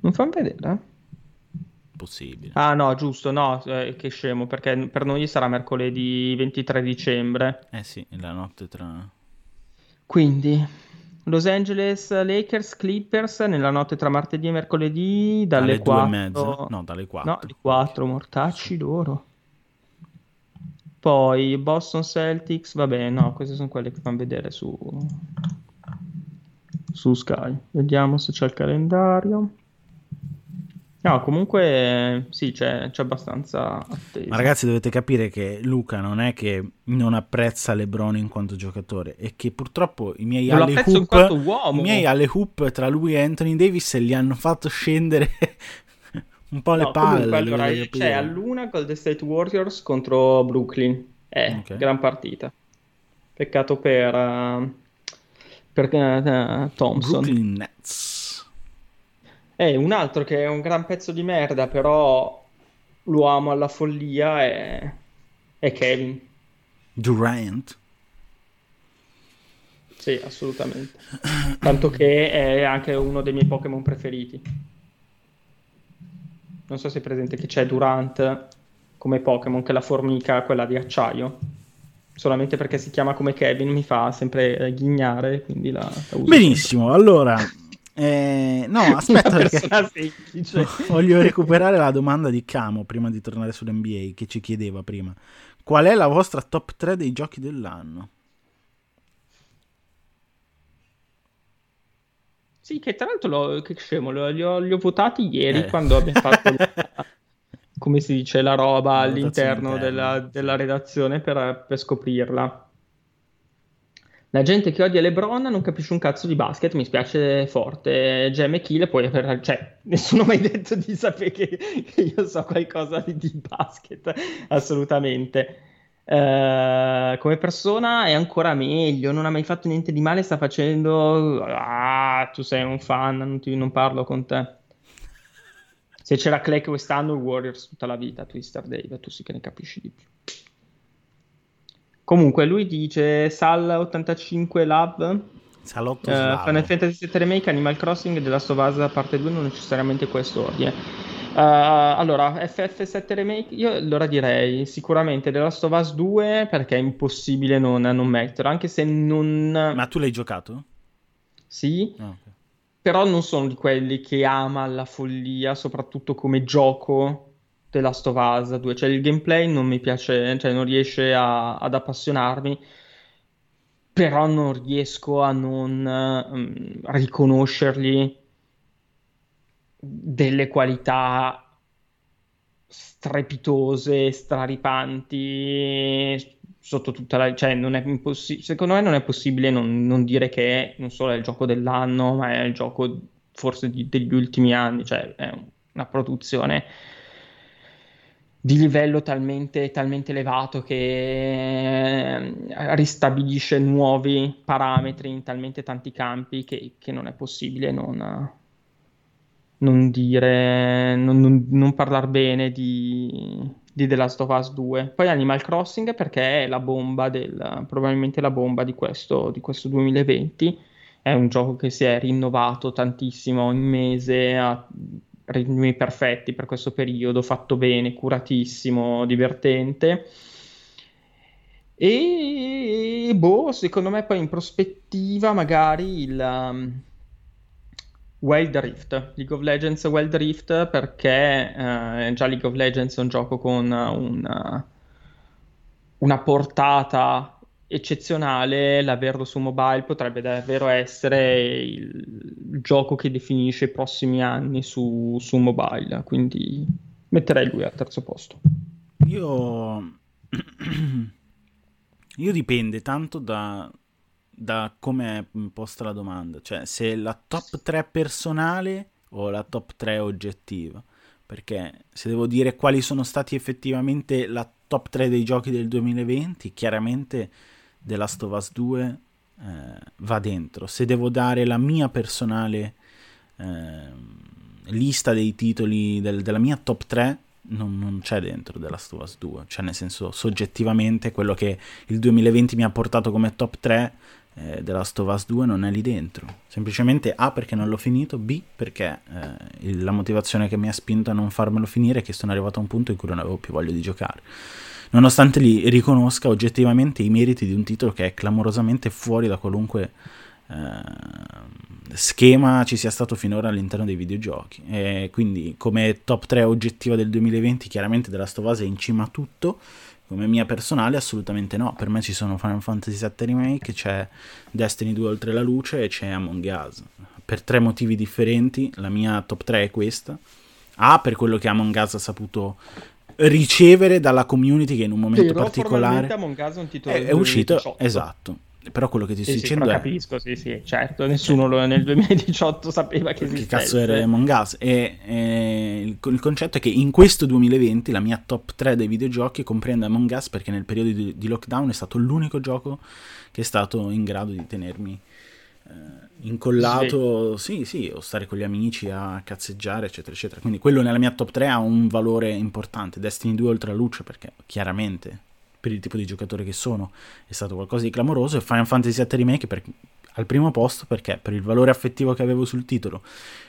Non 0.01 0.13
fanno 0.13 0.31
vedere. 0.33 0.79
Possibile. 1.97 2.53
Ah, 2.55 2.73
no, 2.75 2.95
giusto, 2.95 3.31
no, 3.31 3.61
eh, 3.65 3.95
che 3.97 4.07
scemo, 4.07 4.47
perché 4.47 4.87
per 4.87 5.03
noi 5.03 5.27
sarà 5.27 5.49
mercoledì 5.49 6.33
23 6.37 6.81
dicembre. 6.81 7.67
Eh 7.71 7.83
sì, 7.83 8.05
la 8.11 8.31
notte 8.31 8.69
tra. 8.69 9.05
Quindi. 10.05 10.87
Los 11.23 11.45
Angeles 11.45 12.09
Lakers 12.09 12.77
Clippers 12.77 13.41
nella 13.41 13.69
notte 13.69 13.97
tra 13.97 14.09
martedì 14.09 14.47
e 14.47 14.51
mercoledì 14.51 15.45
dalle, 15.45 15.77
dalle 15.77 15.79
4 15.79 16.07
mezza? 16.07 16.65
no 16.69 16.83
dalle 16.83 17.05
4 17.05 17.31
no, 17.31 17.39
alle 17.39 17.55
4 17.61 18.05
mortacci 18.07 18.77
loro 18.77 19.28
poi 20.99 21.57
Boston 21.57 22.03
Celtics, 22.03 22.75
vabbè, 22.75 23.09
no, 23.09 23.33
queste 23.33 23.55
sono 23.55 23.69
quelle 23.69 23.91
che 23.91 24.01
fanno 24.01 24.17
vedere 24.17 24.51
su, 24.51 24.77
su 26.91 27.13
Sky. 27.13 27.55
Vediamo 27.71 28.17
se 28.17 28.31
c'è 28.31 28.45
il 28.45 28.53
calendario. 28.53 29.49
No, 31.01 31.21
comunque 31.21 32.25
sì, 32.29 32.51
c'è, 32.51 32.89
c'è 32.91 33.03
abbastanza 33.03 33.77
attesa. 33.77 34.27
Ma 34.27 34.35
ragazzi 34.35 34.65
dovete 34.65 34.89
capire 34.89 35.29
che 35.29 35.61
Luca 35.63 36.01
non 36.01 36.19
è 36.19 36.33
che 36.33 36.71
non 36.85 37.13
apprezza 37.13 37.73
LeBron 37.73 38.17
in 38.17 38.27
quanto 38.27 38.57
giocatore, 38.57 39.15
è 39.15 39.33
che 39.37 39.51
purtroppo 39.51 40.13
i 40.17 40.25
miei 40.25 40.51
alle 40.51 40.83
hoop, 40.85 41.71
i 41.71 41.81
miei 41.81 42.05
alle 42.05 42.29
hoop 42.29 42.69
tra 42.71 42.89
lui 42.89 43.13
e 43.13 43.21
Anthony 43.21 43.55
Davis 43.55 43.97
li 43.97 44.13
hanno 44.13 44.35
fatto 44.35 44.67
scendere 44.67 45.29
un 46.49 46.61
po' 46.61 46.75
no, 46.75 46.77
le 46.77 46.91
palle. 46.91 47.25
Comunque, 47.25 47.37
allora, 47.37 47.87
c'è 47.89 48.11
a 48.11 48.21
luna 48.21 48.65
Golden 48.67 48.95
State 48.95 49.23
Warriors 49.23 49.81
contro 49.83 50.43
Brooklyn. 50.43 51.05
È 51.27 51.57
okay. 51.59 51.77
gran 51.77 51.99
partita. 51.99 52.51
Peccato 53.33 53.77
per, 53.77 54.13
uh, 54.13 54.73
per 55.71 55.85
uh, 55.85 56.69
Thompson. 56.75 57.21
Brooklyn 57.21 57.53
Nets. 57.53 58.49
È 59.55 59.75
un 59.75 59.91
altro 59.91 60.23
che 60.23 60.43
è 60.43 60.47
un 60.47 60.61
gran 60.61 60.85
pezzo 60.85 61.11
di 61.11 61.21
merda, 61.21 61.67
però 61.67 62.45
lo 63.03 63.25
amo 63.27 63.51
alla 63.51 63.67
follia 63.67 64.43
è, 64.43 64.93
è 65.59 65.71
Kevin. 65.71 66.19
Durant. 66.93 67.77
Sì, 69.97 70.19
assolutamente. 70.23 70.97
Tanto 71.59 71.89
che 71.89 72.31
è 72.31 72.63
anche 72.63 72.93
uno 72.93 73.21
dei 73.21 73.33
miei 73.33 73.45
Pokémon 73.45 73.81
preferiti 73.81 74.41
non 76.69 76.77
so 76.77 76.87
se 76.87 76.99
è 76.99 77.01
presente 77.01 77.35
che 77.35 77.47
c'è 77.47 77.65
Durant 77.65 78.47
come 78.97 79.19
Pokémon, 79.19 79.63
che 79.63 79.71
è 79.71 79.73
la 79.73 79.81
formica, 79.81 80.43
quella 80.43 80.65
di 80.65 80.75
acciaio. 80.75 81.37
Solamente 82.13 82.57
perché 82.57 82.77
si 82.77 82.89
chiama 82.89 83.13
come 83.13 83.33
Kevin 83.33 83.69
mi 83.69 83.83
fa 83.83 84.11
sempre 84.11 84.73
ghignare, 84.73 85.41
quindi 85.41 85.71
la, 85.71 85.79
la 85.79 86.17
Benissimo, 86.17 86.89
sempre. 86.91 87.01
allora 87.01 87.37
Eh, 87.93 88.65
no, 88.67 88.81
aspetta 88.95 89.37
perché 89.37 89.67
voglio 90.87 91.21
recuperare 91.21 91.77
la 91.77 91.91
domanda 91.91 92.29
di 92.29 92.45
Camo 92.45 92.83
prima 92.85 93.09
di 93.09 93.19
tornare 93.19 93.51
sull'NBA 93.51 94.13
che 94.15 94.25
ci 94.27 94.39
chiedeva 94.39 94.83
prima. 94.83 95.13
Qual 95.63 95.85
è 95.85 95.95
la 95.95 96.07
vostra 96.07 96.41
top 96.41 96.75
3 96.75 96.95
dei 96.95 97.11
giochi 97.11 97.39
dell'anno? 97.39 98.09
Sì, 102.69 102.77
che 102.77 102.93
tra 102.93 103.07
l'altro 103.07 103.29
l'ho, 103.31 103.61
che 103.63 103.73
scemo, 103.73 104.11
li 104.11 104.43
ho, 104.43 104.59
li 104.59 104.71
ho 104.71 104.77
votati 104.77 105.27
ieri 105.27 105.61
eh. 105.61 105.65
quando 105.65 105.97
abbiamo 105.97 106.19
fatto, 106.19 106.53
come 107.79 107.99
si 107.99 108.13
dice, 108.13 108.43
la 108.43 108.53
roba 108.53 108.91
la 108.91 108.99
all'interno 108.99 109.79
della, 109.79 110.19
della, 110.19 110.55
redazione 110.55 111.19
per, 111.19 111.65
per 111.67 111.79
scoprirla. 111.79 112.69
La 114.29 114.43
gente 114.43 114.71
che 114.71 114.83
odia 114.83 115.01
LeBron 115.01 115.41
non 115.41 115.61
capisce 115.61 115.93
un 115.93 115.97
cazzo 115.97 116.27
di 116.27 116.35
basket, 116.35 116.75
mi 116.75 116.85
spiace 116.85 117.47
forte. 117.47 118.29
Gem 118.31 118.53
e 118.53 118.61
Kill, 118.61 118.87
poi 118.87 119.09
cioè, 119.41 119.77
nessuno 119.85 120.21
ha 120.21 120.25
mai 120.27 120.39
detto 120.39 120.75
di 120.75 120.95
sapere 120.95 121.31
che, 121.31 121.47
che 121.47 122.01
io 122.01 122.27
so 122.27 122.43
qualcosa 122.43 122.99
di, 122.99 123.17
di 123.17 123.31
basket, 123.33 124.13
assolutamente. 124.49 125.68
Uh, 126.11 127.19
come 127.19 127.37
persona 127.37 128.05
è 128.05 128.13
ancora 128.13 128.55
meglio, 128.55 129.11
non 129.11 129.27
ha 129.27 129.29
mai 129.29 129.43
fatto 129.43 129.67
niente 129.67 129.91
di 129.91 130.01
male, 130.01 130.23
sta 130.23 130.37
facendo... 130.37 131.43
Ah, 131.43 132.31
tu 132.33 132.41
sei 132.41 132.63
un 132.63 132.79
fan, 132.79 133.17
non, 133.17 133.39
ti, 133.39 133.55
non 133.55 133.71
parlo 133.71 134.03
con 134.03 134.25
te. 134.25 134.55
Se 136.01 136.15
c'era 136.15 136.41
Clay 136.41 136.63
quest'anno, 136.63 137.13
i 137.13 137.17
Warriors 137.17 137.69
tutta 137.69 137.85
la 137.85 137.95
vita, 137.95 138.25
Twister 138.25 138.63
Dave, 138.63 138.99
tu 138.99 139.11
sì 139.11 139.21
che 139.21 139.33
ne 139.33 139.39
capisci 139.39 139.81
di 139.81 139.91
più. 139.91 140.07
Comunque, 142.03 142.45
lui 142.45 142.65
dice 142.65 143.27
Sal85 143.27 144.65
Lab. 144.65 145.21
Salotto 145.61 146.09
uh, 146.09 146.39
Final 146.43 146.65
Fantasy 146.65 147.05
VII 147.05 147.19
Remake, 147.19 147.51
Animal 147.51 147.77
Crossing 147.77 148.17
e 148.17 148.23
The 148.23 148.29
Last 148.29 148.49
of 148.49 148.57
Us 148.57 148.91
parte 148.91 149.19
2 149.19 149.29
non 149.29 149.43
necessariamente 149.43 150.07
questo 150.07 150.47
ordine. 150.47 150.73
Uh, 151.39 151.95
allora, 151.95 152.33
FF7 152.33 153.13
Remake, 153.13 153.55
io 153.55 153.71
allora 153.71 154.07
direi 154.07 154.65
sicuramente 154.65 155.31
The 155.31 155.39
Last 155.39 155.63
of 155.63 155.71
Us 155.71 155.93
2 155.93 156.49
perché 156.51 156.75
è 156.75 156.79
impossibile 156.79 157.57
non, 157.59 157.83
non 157.83 158.07
metterlo, 158.07 158.51
anche 158.51 158.67
se 158.67 158.83
non... 158.83 159.51
Ma 159.51 159.87
tu 159.87 159.99
l'hai 159.99 160.11
giocato? 160.11 160.65
Sì, 161.47 161.95
oh, 161.97 162.03
okay. 162.03 162.33
però 162.81 163.05
non 163.05 163.23
sono 163.23 163.47
di 163.47 163.53
quelli 163.53 164.01
che 164.01 164.25
ama 164.25 164.67
la 164.67 164.83
follia, 164.83 165.55
soprattutto 165.55 166.13
come 166.13 166.43
gioco 166.43 167.35
The 167.69 167.79
Last 167.79 168.05
of 168.07 168.17
Us 168.17 168.57
2, 168.57 168.75
cioè 168.75 168.89
il 168.89 168.99
gameplay 168.99 169.47
non 169.47 169.65
mi 169.65 169.79
piace, 169.79 170.37
cioè 170.37 170.51
non 170.51 170.65
riesce 170.65 171.13
a, 171.13 171.55
ad 171.55 171.73
appassionarmi, 171.73 172.59
però 173.93 174.27
non 174.27 174.61
riesco 174.61 175.21
a 175.21 175.31
non 175.31 175.85
um, 176.29 176.81
riconoscergli 176.83 178.18
delle 179.79 180.47
qualità 180.47 181.43
strepitose, 182.67 184.11
straripanti 184.11 185.17
sotto 186.59 186.91
tutta 186.91 187.17
la... 187.17 187.33
cioè 187.33 187.53
non 187.55 187.75
è 187.75 187.83
impossibile, 187.85 188.45
secondo 188.45 188.73
me 188.73 188.81
non 188.81 188.93
è 188.93 189.01
possibile 189.01 189.49
non, 189.49 189.87
non, 189.87 190.03
dire 190.03 190.29
che 190.29 190.75
non 190.77 190.91
solo 190.91 191.11
è 191.13 191.15
il 191.15 191.23
gioco 191.23 191.45
dell'anno, 191.45 192.15
ma 192.15 192.33
è 192.33 192.41
il 192.43 192.53
gioco 192.53 192.99
forse 193.31 193.69
di, 193.69 193.87
degli 193.87 194.13
ultimi 194.13 194.53
anni, 194.53 194.85
cioè 194.85 195.15
è 195.15 195.33
una 195.73 195.85
produzione 195.85 196.65
di 198.41 198.57
livello 198.57 199.01
talmente, 199.01 199.71
talmente 199.71 200.11
elevato 200.11 200.61
che 200.61 202.15
eh, 202.15 202.75
ristabilisce 202.75 203.59
nuovi 203.59 204.41
parametri 204.45 205.09
in 205.09 205.23
talmente 205.23 205.63
tanti 205.63 205.91
campi 205.91 206.43
che, 206.43 206.75
che 206.77 206.91
non 206.91 207.07
è 207.07 207.13
possibile 207.13 207.71
non, 207.71 208.31
non 209.59 209.89
dire, 209.89 210.95
non, 210.95 211.19
non, 211.19 211.47
non 211.49 211.73
parlare 211.73 212.07
bene 212.07 212.51
di, 212.51 213.41
di, 213.73 213.87
The 213.87 213.95
Last 213.95 214.21
of 214.21 214.29
Us 214.29 214.53
2. 214.53 214.93
Poi 214.95 215.07
Animal 215.07 215.41
Crossing 215.41 215.95
perché 215.95 216.43
è 216.43 216.47
la 216.47 216.59
bomba 216.59 217.09
del, 217.09 217.65
probabilmente 217.67 218.21
la 218.21 218.31
bomba 218.31 218.63
di 218.63 218.73
questo, 218.73 219.31
di 219.31 219.41
questo 219.41 219.67
2020. 219.69 220.57
È 221.01 221.13
un 221.13 221.29
gioco 221.29 221.55
che 221.55 221.69
si 221.69 221.85
è 221.85 221.99
rinnovato 221.99 222.71
tantissimo 222.71 223.43
ogni 223.43 223.59
mese, 223.59 224.37
ha 224.37 224.67
ritmi 225.25 225.73
perfetti 225.75 226.33
per 226.33 226.45
questo 226.45 226.71
periodo, 226.71 227.21
fatto 227.21 227.55
bene, 227.57 227.93
curatissimo, 227.93 229.05
divertente. 229.05 230.05
E 231.75 233.11
boh, 233.15 233.51
secondo 233.51 233.89
me 233.89 234.03
poi 234.03 234.19
in 234.19 234.27
prospettiva 234.27 235.31
magari 235.31 236.01
il 236.03 236.81
Wild 238.19 238.55
Rift, 238.57 239.13
League 239.15 239.33
of 239.33 239.41
Legends 239.41 239.83
Wild 239.85 240.15
Rift 240.15 240.67
perché 240.67 241.53
uh, 241.55 242.13
già 242.13 242.25
League 242.27 242.47
of 242.47 242.53
Legends 242.53 242.97
è 242.97 243.01
un 243.01 243.07
gioco 243.07 243.37
con 243.37 243.71
una, 243.71 244.65
una 245.97 246.17
portata 246.19 247.39
eccezionale, 247.71 248.81
l'averlo 248.81 249.23
su 249.23 249.37
mobile 249.39 249.83
potrebbe 249.83 250.21
davvero 250.21 250.67
essere 250.67 251.61
il 251.61 252.59
gioco 252.61 252.95
che 252.95 253.11
definisce 253.11 253.65
i 253.65 253.71
prossimi 253.71 254.23
anni 254.23 254.63
su, 254.63 255.17
su 255.19 255.37
mobile, 255.37 256.01
quindi 256.03 256.65
metterei 257.09 257.47
lui 257.49 257.63
al 257.63 257.73
terzo 257.73 258.03
posto. 258.03 258.39
Io... 259.05 259.97
Io 262.19 262.33
dipende 262.33 262.81
tanto 262.81 263.17
da, 263.17 263.71
da 264.39 264.73
come 264.79 265.17
è 265.17 265.25
imposta 265.33 265.83
la 265.83 265.91
domanda, 265.91 266.39
cioè 266.41 266.65
se 266.65 266.95
la 266.95 267.19
top 267.27 267.61
3 267.61 267.83
personale 267.83 268.89
o 269.09 269.29
la 269.29 269.43
top 269.43 269.73
3 269.75 269.99
oggettiva, 269.99 270.81
perché 271.25 271.85
se 271.91 272.07
devo 272.07 272.25
dire 272.25 272.55
quali 272.55 272.81
sono 272.81 273.03
stati 273.03 273.35
effettivamente 273.35 274.27
la 274.27 274.49
top 274.67 274.87
3 274.87 275.09
dei 275.09 275.23
giochi 275.25 275.51
del 275.51 275.67
2020, 275.67 276.53
chiaramente 276.53 277.29
The 277.79 277.97
Last 277.97 278.23
of 278.23 278.31
Us 278.31 278.51
2 278.53 278.99
eh, 279.41 279.45
va 279.97 280.19
dentro. 280.19 280.67
Se 280.67 280.85
devo 280.85 281.09
dare 281.09 281.45
la 281.45 281.57
mia 281.57 281.89
personale 281.89 282.75
eh, 283.35 283.91
lista 284.67 285.11
dei 285.11 285.35
titoli 285.35 285.99
del, 285.99 286.21
della 286.21 286.39
mia 286.39 286.55
top 286.55 286.85
3, 286.85 287.17
non, 287.49 287.77
non, 287.77 287.99
c'è 288.01 288.21
dentro 288.21 288.57
The 288.59 288.69
Last 288.69 288.93
of 288.93 289.01
Us 289.01 289.17
2. 289.17 289.43
Cioè, 289.47 289.65
nel 289.65 289.73
senso, 289.73 290.11
soggettivamente, 290.11 291.11
quello 291.11 291.33
che 291.33 291.57
il 291.87 291.99
2020 291.99 292.55
mi 292.55 292.63
ha 292.63 292.69
portato 292.69 293.11
come 293.11 293.35
top 293.35 293.57
3 293.59 293.93
eh, 294.39 294.63
The 294.63 294.71
Last 294.71 294.99
of 294.99 295.13
Us 295.13 295.25
2 295.25 295.45
non 295.45 295.65
è 295.65 295.71
lì 295.71 295.81
dentro. 295.81 296.25
Semplicemente 296.47 297.13
A 297.15 297.31
perché 297.31 297.55
non 297.55 297.67
l'ho 297.67 297.77
finito, 297.77 298.17
B 298.17 298.41
perché 298.55 298.99
eh, 299.11 299.75
la 299.75 299.91
motivazione 299.91 300.47
che 300.47 300.57
mi 300.57 300.67
ha 300.67 300.73
spinto 300.73 301.11
a 301.11 301.13
non 301.13 301.29
farmelo 301.29 301.65
finire 301.65 301.99
è 301.99 302.01
che 302.01 302.13
sono 302.13 302.31
arrivato 302.31 302.59
a 302.59 302.61
un 302.61 302.67
punto 302.67 302.91
in 302.91 302.97
cui 302.97 303.09
non 303.09 303.19
avevo 303.19 303.37
più 303.37 303.53
voglia 303.53 303.71
di 303.71 303.81
giocare 303.81 304.21
nonostante 304.91 305.39
li 305.39 305.69
riconosca 305.69 306.29
oggettivamente 306.29 307.03
i 307.03 307.09
meriti 307.09 307.45
di 307.45 307.53
un 307.53 307.63
titolo 307.63 307.91
che 307.91 308.07
è 308.07 308.13
clamorosamente 308.13 308.89
fuori 308.89 309.27
da 309.27 309.37
qualunque 309.37 309.91
eh, 310.47 310.81
schema 311.93 312.63
ci 312.63 312.75
sia 312.75 312.89
stato 312.89 313.15
finora 313.15 313.49
all'interno 313.49 313.85
dei 313.85 313.95
videogiochi. 313.95 314.63
E 314.67 315.09
quindi 315.11 315.55
come 315.57 316.01
top 316.03 316.25
3 316.25 316.43
oggettiva 316.43 316.95
del 316.95 317.09
2020 317.09 317.67
chiaramente 317.67 318.09
della 318.09 318.25
Stovase 318.25 318.63
è 318.63 318.67
in 318.67 318.77
cima 318.77 319.03
a 319.03 319.07
tutto, 319.07 319.59
come 320.09 320.25
mia 320.25 320.43
personale 320.43 320.97
assolutamente 320.97 321.55
no, 321.55 321.75
per 321.77 321.87
me 321.87 322.01
ci 322.01 322.13
sono 322.13 322.39
Final 322.39 322.63
Fantasy 322.63 322.97
VII 322.97 323.27
Remake, 323.27 323.73
c'è 323.73 324.07
Destiny 324.49 324.91
2 324.91 325.07
Oltre 325.07 325.31
la 325.31 325.43
Luce 325.43 325.83
e 325.83 325.87
c'è 325.87 326.07
Among 326.07 326.43
Us. 326.67 326.83
Per 327.23 327.43
tre 327.43 327.59
motivi 327.59 327.95
differenti, 327.95 328.71
la 328.77 328.89
mia 328.89 329.21
top 329.21 329.43
3 329.43 329.65
è 329.65 329.69
questa. 329.69 330.17
A, 330.77 330.99
per 330.99 331.15
quello 331.15 331.37
che 331.37 331.47
Among 331.47 331.75
Us 331.75 331.93
ha 331.93 331.99
saputo 331.99 332.57
ricevere 333.17 333.99
dalla 333.99 334.25
community 334.25 334.77
che 334.77 334.85
in 334.85 334.93
un 334.93 334.99
momento 334.99 335.31
Però 335.31 335.43
particolare 335.43 336.07
è, 336.85 337.05
è 337.05 337.11
uscito 337.11 337.77
esatto 337.77 338.47
però 338.71 338.89
quello 338.89 339.05
che 339.05 339.15
ti 339.15 339.23
sì, 339.23 339.31
sto 339.31 339.39
sì, 339.39 339.41
dicendo 339.41 339.65
è 339.65 339.73
capisco 339.73 340.19
sì 340.19 340.35
sì 340.35 340.61
certo 340.65 341.07
nessuno 341.07 341.47
lo, 341.47 341.65
nel 341.65 341.83
2018 341.83 342.71
sapeva 342.71 343.13
che 343.13 343.23
esistesse 343.23 343.47
che 343.47 343.55
cazzo 343.55 343.77
era 343.77 344.03
Among 344.03 344.27
Us 344.27 344.57
e, 344.59 344.97
e 345.05 345.81
il, 345.85 345.97
il, 346.11 346.19
concetto 346.19 346.57
è 346.57 346.59
che 346.59 346.67
in 346.67 346.91
questo 346.91 347.25
2020 347.25 347.91
la 347.91 348.01
mia 348.01 348.21
top 348.23 348.51
3 348.55 348.75
dei 348.75 348.87
videogiochi 348.87 349.43
comprende 349.43 349.85
Among 349.85 350.11
Us 350.11 350.29
perché 350.29 350.51
nel 350.51 350.65
periodo 350.65 350.91
di, 350.91 351.17
di 351.17 351.27
lockdown 351.29 351.69
è 351.69 351.73
stato 351.73 351.97
l'unico 351.97 352.41
gioco 352.41 352.79
che 353.31 353.41
è 353.41 353.45
stato 353.45 353.89
in 353.91 354.03
grado 354.03 354.31
di 354.31 354.45
tenermi 354.45 354.99
eh, 355.69 356.07
incollato, 356.21 357.37
sì. 357.37 357.63
sì, 357.63 357.83
sì, 357.83 357.91
o 357.93 358.01
stare 358.01 358.25
con 358.25 358.37
gli 358.37 358.43
amici 358.43 358.89
a 358.89 359.21
cazzeggiare, 359.23 359.85
eccetera, 359.85 360.13
eccetera. 360.13 360.41
Quindi 360.41 360.59
quello 360.59 360.81
nella 360.81 360.97
mia 360.97 361.11
top 361.11 361.31
3 361.31 361.47
ha 361.47 361.59
un 361.59 361.87
valore 361.87 362.31
importante. 362.31 362.99
Destiny 362.99 363.35
2 363.35 363.49
oltre 363.49 363.71
a 363.71 363.73
luce, 363.73 364.03
perché 364.03 364.33
chiaramente 364.45 365.27
per 365.59 365.71
il 365.71 365.79
tipo 365.79 365.97
di 365.97 366.05
giocatore 366.05 366.43
che 366.43 366.53
sono 366.53 366.91
è 367.27 367.33
stato 367.33 367.55
qualcosa 367.55 367.83
di 367.83 367.89
clamoroso. 367.89 368.37
E 368.37 368.41
Final 368.41 368.67
Fantasy 368.67 369.03
VII 369.03 369.17
Remake 369.17 369.47
per, 369.47 369.61
al 370.13 370.25
primo 370.25 370.51
posto 370.51 370.85
perché 370.85 371.19
per 371.21 371.33
il 371.33 371.41
valore 371.41 371.71
affettivo 371.71 372.13
che 372.13 372.23
avevo 372.23 372.45
sul 372.45 372.65
titolo 372.65 373.01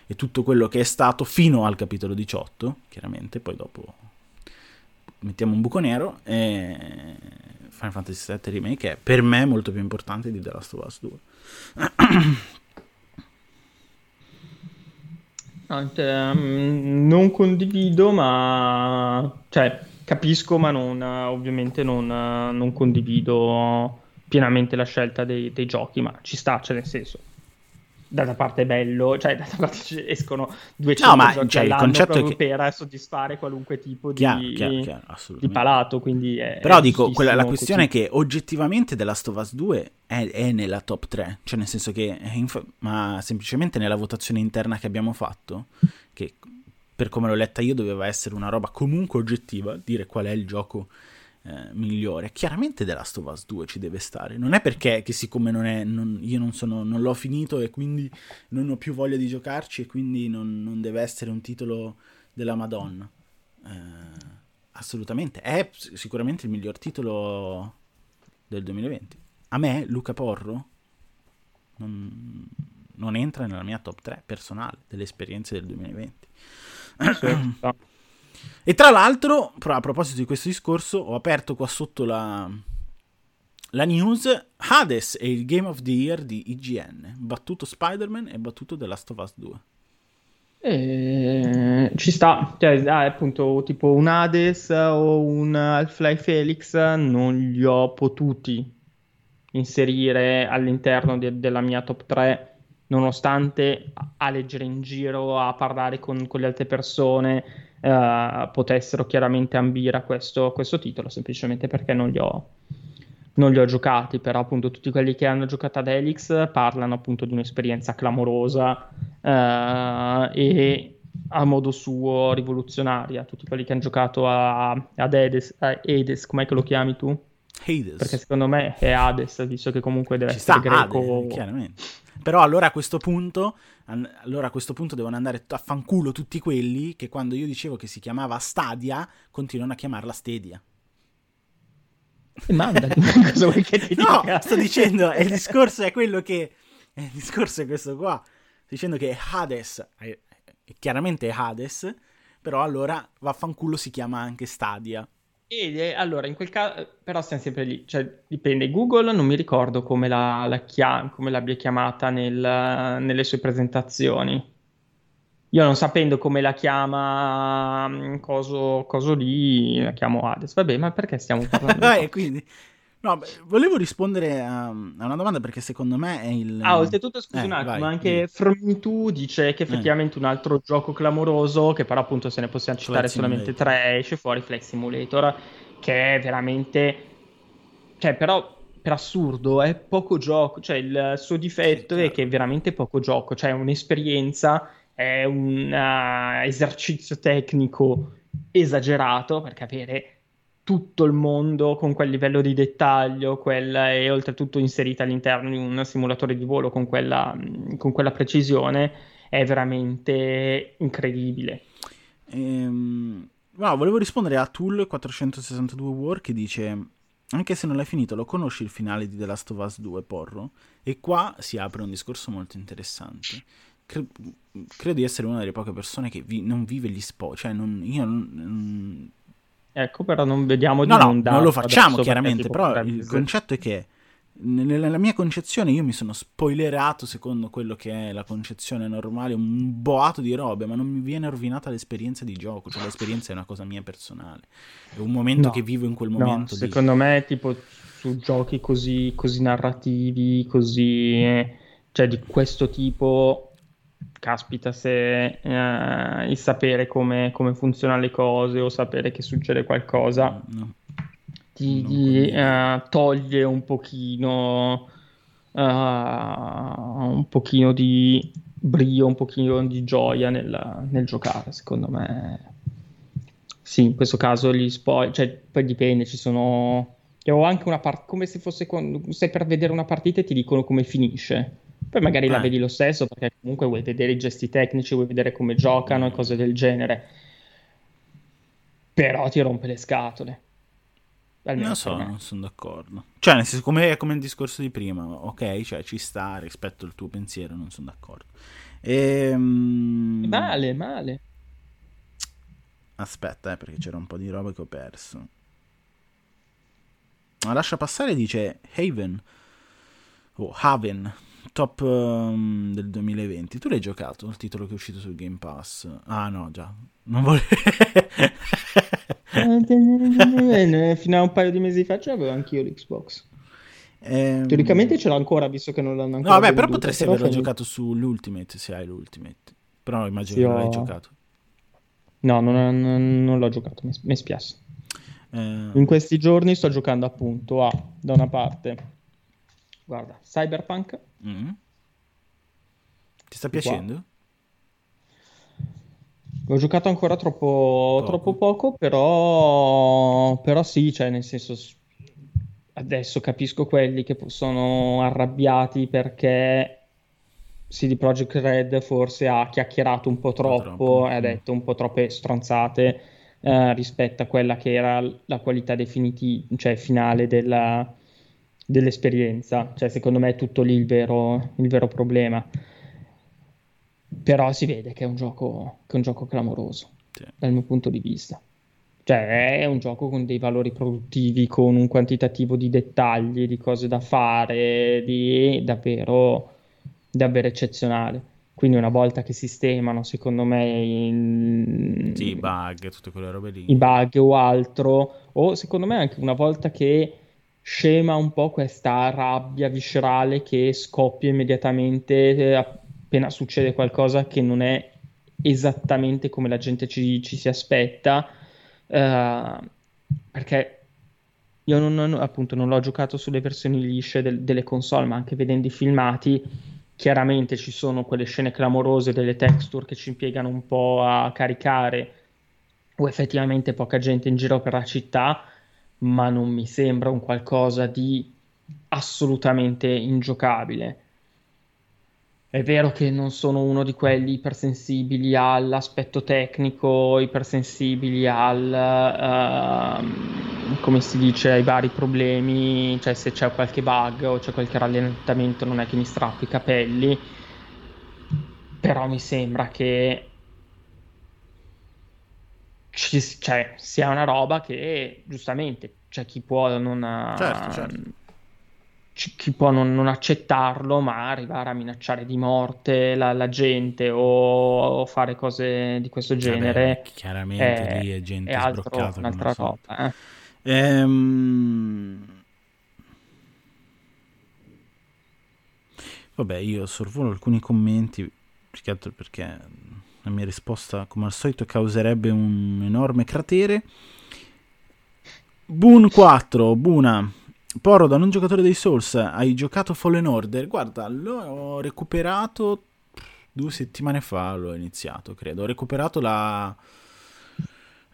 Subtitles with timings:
[0.06, 3.94] e tutto quello che è stato fino al capitolo 18, chiaramente, poi dopo
[5.20, 6.18] mettiamo un buco nero.
[6.24, 6.76] E
[7.68, 10.98] Final Fantasy VII Remake è per me molto più importante di The Last of Us
[11.00, 11.10] 2.
[15.70, 25.22] Um, non condivido, ma cioè, capisco, ma non, ovviamente non, non condivido pienamente la scelta
[25.22, 27.20] dei, dei, giochi, ma ci sta, cioè nel senso.
[28.08, 32.24] D'altra parte è bello, cioè d'altra parte escono 200 no, ma, giochi cioè, concetto è
[32.24, 32.34] che...
[32.34, 35.04] per soddisfare qualunque tipo chiaro, di, chiaro, chiaro,
[35.38, 38.02] di, palato, quindi è, Però è dico, quella, la questione così.
[38.02, 41.68] è che oggettivamente The Last of Us 2 è, è nella top 3, cioè nel
[41.68, 45.66] senso che, inf- ma semplicemente nella votazione interna che abbiamo fatto,
[46.12, 46.34] che
[47.00, 50.46] per come l'ho letta io doveva essere una roba comunque oggettiva, dire qual è il
[50.46, 50.88] gioco
[51.44, 52.30] eh, migliore.
[52.30, 54.36] Chiaramente The Last of Us 2 ci deve stare.
[54.36, 57.70] Non è perché che siccome non è, non, io non, sono, non l'ho finito e
[57.70, 58.10] quindi
[58.48, 61.96] non ho più voglia di giocarci e quindi non, non deve essere un titolo
[62.34, 63.10] della Madonna.
[63.64, 63.70] Eh,
[64.72, 65.40] assolutamente.
[65.40, 67.76] È sicuramente il miglior titolo
[68.46, 69.18] del 2020.
[69.48, 70.68] A me, Luca Porro,
[71.76, 76.28] non, entra nella mia top 3 personale delle esperienze del 2020.
[78.62, 82.48] E tra l'altro, a proposito di questo discorso, ho aperto qua sotto la,
[83.70, 84.46] la news.
[84.56, 89.10] Hades è il Game of the Year di IGN, battuto Spider-Man e battuto The Last
[89.10, 89.50] of Us 2.
[90.62, 97.64] Eh, ci sta, cioè, ah, appunto, tipo un Hades o un Half-Life Felix non li
[97.64, 98.78] ho potuti
[99.52, 102.49] inserire all'interno de- della mia top 3
[102.90, 107.44] nonostante a leggere in giro, a parlare con, con le altre persone,
[107.80, 112.48] eh, potessero chiaramente ambire a questo, questo, titolo, semplicemente perché non li, ho,
[113.34, 117.24] non li ho giocati, però appunto tutti quelli che hanno giocato ad Helix parlano appunto
[117.24, 118.88] di un'esperienza clamorosa
[119.20, 120.94] eh, e
[121.28, 126.44] a modo suo rivoluzionaria, tutti quelli che hanno giocato a, ad Hades, a Hades, com'è
[126.44, 127.16] che lo chiami tu?
[127.64, 127.98] Hades.
[127.98, 130.98] Perché secondo me è Hades, visto che comunque deve Ci essere greco.
[130.98, 131.82] Hades, chiaramente.
[132.22, 136.94] Però allora a questo punto, allora a questo punto devono andare a fanculo tutti quelli
[136.94, 140.62] che quando io dicevo che si chiamava Stadia, continuano a chiamarla Stadia.
[142.48, 143.00] Mandati,
[143.32, 144.40] cosa vuoi che ti no, dica?
[144.40, 146.54] sto dicendo, il discorso è quello che...
[146.94, 148.20] Il discorso è questo qua.
[148.22, 150.18] Sto dicendo che Hades, è,
[150.64, 151.94] è chiaramente Hades,
[152.40, 155.06] però allora vaffanculo si chiama anche Stadia.
[155.52, 158.70] E allora, in quel caso, però stiamo sempre lì, cioè dipende.
[158.70, 164.54] Google non mi ricordo come, la, la chia- come l'abbia chiamata nel, nelle sue presentazioni.
[165.52, 170.54] Io non sapendo come la chiama, mm, coso, coso lì, la chiamo Hades.
[170.54, 171.86] Vabbè, ma perché stiamo parlando?
[171.86, 172.44] eh, quindi,
[173.02, 176.60] No, volevo rispondere a, una domanda perché secondo me è il...
[176.62, 180.18] Ah, oltretutto, scusi eh, un attimo, vai, anche From2 dice che effettivamente eh.
[180.18, 184.16] un altro gioco clamoroso, che però appunto se ne possiamo citare Flex solamente tre, esce
[184.16, 185.34] fuori Flex Simulator,
[185.80, 186.96] che è veramente...
[187.96, 192.28] Cioè, però per assurdo è poco gioco, cioè il suo difetto sì, è che è
[192.28, 198.12] veramente poco gioco, cioè un'esperienza, è un uh, esercizio tecnico
[198.50, 200.19] esagerato, perché avere
[200.70, 205.84] tutto il mondo con quel livello di dettaglio quella, e oltretutto inserita all'interno di un
[205.84, 207.36] simulatore di volo con quella,
[207.76, 208.92] con quella precisione
[209.28, 211.62] è veramente incredibile.
[212.26, 216.86] Ehm, no, volevo rispondere a Tool 462 War che dice
[217.30, 220.02] anche se non l'hai finito lo conosci il finale di The Last of Us 2
[220.02, 220.52] Porro
[220.84, 223.42] e qua si apre un discorso molto interessante
[223.86, 224.06] Cre-
[224.76, 227.82] credo di essere una delle poche persone che vi- non vive gli spoiler cioè non,
[227.84, 229.10] io non,
[229.82, 233.54] Ecco, però non vediamo di no, non no, non lo facciamo chiaramente, però il concetto
[233.54, 233.86] è che
[234.42, 239.82] nella mia concezione io mi sono spoilerato secondo quello che è la concezione normale, un
[239.82, 243.44] boato di robe, ma non mi viene rovinata l'esperienza di gioco, cioè l'esperienza è una
[243.44, 244.42] cosa mia personale,
[244.94, 246.54] è un momento no, che vivo in quel momento.
[246.54, 247.54] No, secondo me tipo
[247.98, 251.56] su giochi così, così narrativi, così, eh,
[251.92, 253.49] cioè di questo tipo
[254.20, 260.40] caspita, se eh, il sapere come, come, funzionano le cose o sapere che succede qualcosa
[260.46, 260.74] no.
[261.54, 264.88] ti, ti eh, toglie un pochino,
[265.52, 272.52] uh, un pochino di brio, un pochino di gioia nel, nel giocare, secondo me.
[273.62, 276.96] Sì, in questo caso gli spoiler, cioè poi dipende, ci sono...
[277.30, 280.34] Ho anche una parte, come se fosse quando stai per vedere una partita e ti
[280.34, 282.30] dicono come finisce poi magari eh.
[282.30, 286.06] la vedi lo stesso perché comunque vuoi vedere i gesti tecnici, vuoi vedere come giocano
[286.06, 287.08] e cose del genere.
[288.94, 290.40] Però ti rompe le scatole.
[291.42, 293.04] Almeno non so, non sono d'accordo.
[293.18, 296.94] Cioè, nel senso, come, come, il discorso di prima, ok, cioè ci sta rispetto al
[296.94, 298.26] tuo pensiero, non sono d'accordo.
[298.82, 300.26] Ehm...
[300.28, 301.20] Male, male.
[302.96, 305.26] Aspetta, eh, perché c'era un po' di roba che ho perso.
[307.46, 309.20] Ma lascia passare dice Haven
[310.34, 311.12] o Haven
[311.52, 313.58] top um, del 2020.
[313.58, 315.88] Tu l'hai giocato il titolo che è uscito sul Game Pass?
[316.04, 316.72] Ah no, già.
[317.04, 317.44] Non volevo...
[320.96, 323.28] Fino a un paio di mesi fa c'avevo anch'io l'Xbox.
[324.00, 324.46] Ehm...
[324.46, 326.34] Teoricamente ce l'ho ancora, visto che non l'hanno ancora.
[326.34, 329.54] No, vabbè, però potresti però averlo giocato sull'Ultimate se hai l'Ultimate.
[329.82, 331.08] Però immagino sì, che non l'hai giocato.
[332.20, 334.56] No, non, non, non l'ho giocato, mi, spiace.
[335.32, 335.70] Eh...
[335.72, 337.70] In questi giorni sto giocando appunto a,
[338.00, 338.76] da una parte,
[339.84, 340.98] guarda, Cyberpunk.
[341.26, 341.48] Mm.
[343.28, 344.04] Ti sta piacendo?
[346.48, 350.40] Ho giocato ancora troppo poco, troppo poco però...
[350.40, 351.54] però sì, cioè nel senso
[352.72, 356.80] adesso capisco quelli che sono arrabbiati perché
[357.68, 361.08] CD Projekt Red forse ha chiacchierato un po' troppo, un po troppo.
[361.08, 363.00] e ha detto un po' troppe stronzate
[363.40, 367.94] eh, rispetto a quella che era la qualità definitiva, cioè finale della,
[368.70, 369.72] dell'esperienza.
[369.74, 372.44] Cioè, secondo me è tutto lì il vero, il vero problema.
[374.22, 377.24] Però si vede che è un gioco, che è un gioco clamoroso, sì.
[377.36, 378.40] dal mio punto di vista.
[379.02, 383.88] Cioè, è un gioco con dei valori produttivi, con un quantitativo di dettagli, di cose
[383.88, 386.50] da fare, di davvero,
[387.10, 388.22] davvero eccezionale.
[388.54, 392.12] Quindi una volta che sistemano, secondo me, in...
[392.14, 393.64] sì, i bug, tutte quelle robe lì.
[393.70, 397.14] I bug o altro, o secondo me anche una volta che
[397.70, 404.60] scema un po' questa rabbia viscerale che scoppia immediatamente eh, appena succede qualcosa che non
[404.60, 404.90] è
[405.40, 408.28] esattamente come la gente ci, ci si aspetta,
[408.86, 409.64] uh,
[410.30, 410.78] perché
[411.62, 415.36] io non, non, appunto non l'ho giocato sulle versioni lisce del, delle console, ma anche
[415.36, 416.42] vedendo i filmati
[417.00, 422.12] Chiaramente ci sono quelle scene clamorose delle texture che ci impiegano un po' a caricare
[422.96, 425.44] o effettivamente poca gente in giro per la città,
[426.00, 428.32] ma non mi sembra un qualcosa di
[428.88, 431.04] assolutamente ingiocabile.
[432.50, 440.02] È vero che non sono uno di quelli ipersensibili all'aspetto tecnico, ipersensibili al,
[440.72, 444.78] uh, come si dice, ai vari problemi, cioè se c'è qualche bug o c'è qualche
[444.78, 447.24] rallentamento non è che mi strappo i capelli,
[448.78, 450.29] però mi sembra che
[453.00, 457.34] ci, cioè, sia una roba che giustamente c'è chi può non...
[457.36, 458.18] Certo, certo
[459.12, 464.18] chi può non, non, accettarlo, ma arrivare a minacciare di morte la, la gente o,
[464.18, 466.86] o, fare cose di questo genere.
[466.86, 469.12] Vabbè, chiaramente è, lì è gente è altro.
[469.16, 470.06] Un'altra roba.
[470.06, 470.12] Eh.
[470.62, 472.42] Ehm...
[476.36, 478.22] Vabbè, io sorvolo alcuni commenti,
[478.70, 479.58] più che altro perché
[480.30, 483.82] la mia risposta, come al solito, causerebbe un enorme cratere.
[485.66, 487.32] Boon 4, Buna,
[487.80, 490.66] Poro, da non giocatore dei Souls, hai giocato Fallen Order?
[490.66, 492.84] Guarda, l'ho recuperato
[493.52, 495.62] due settimane fa, l'ho iniziato, credo.
[495.62, 496.74] Ho recuperato la,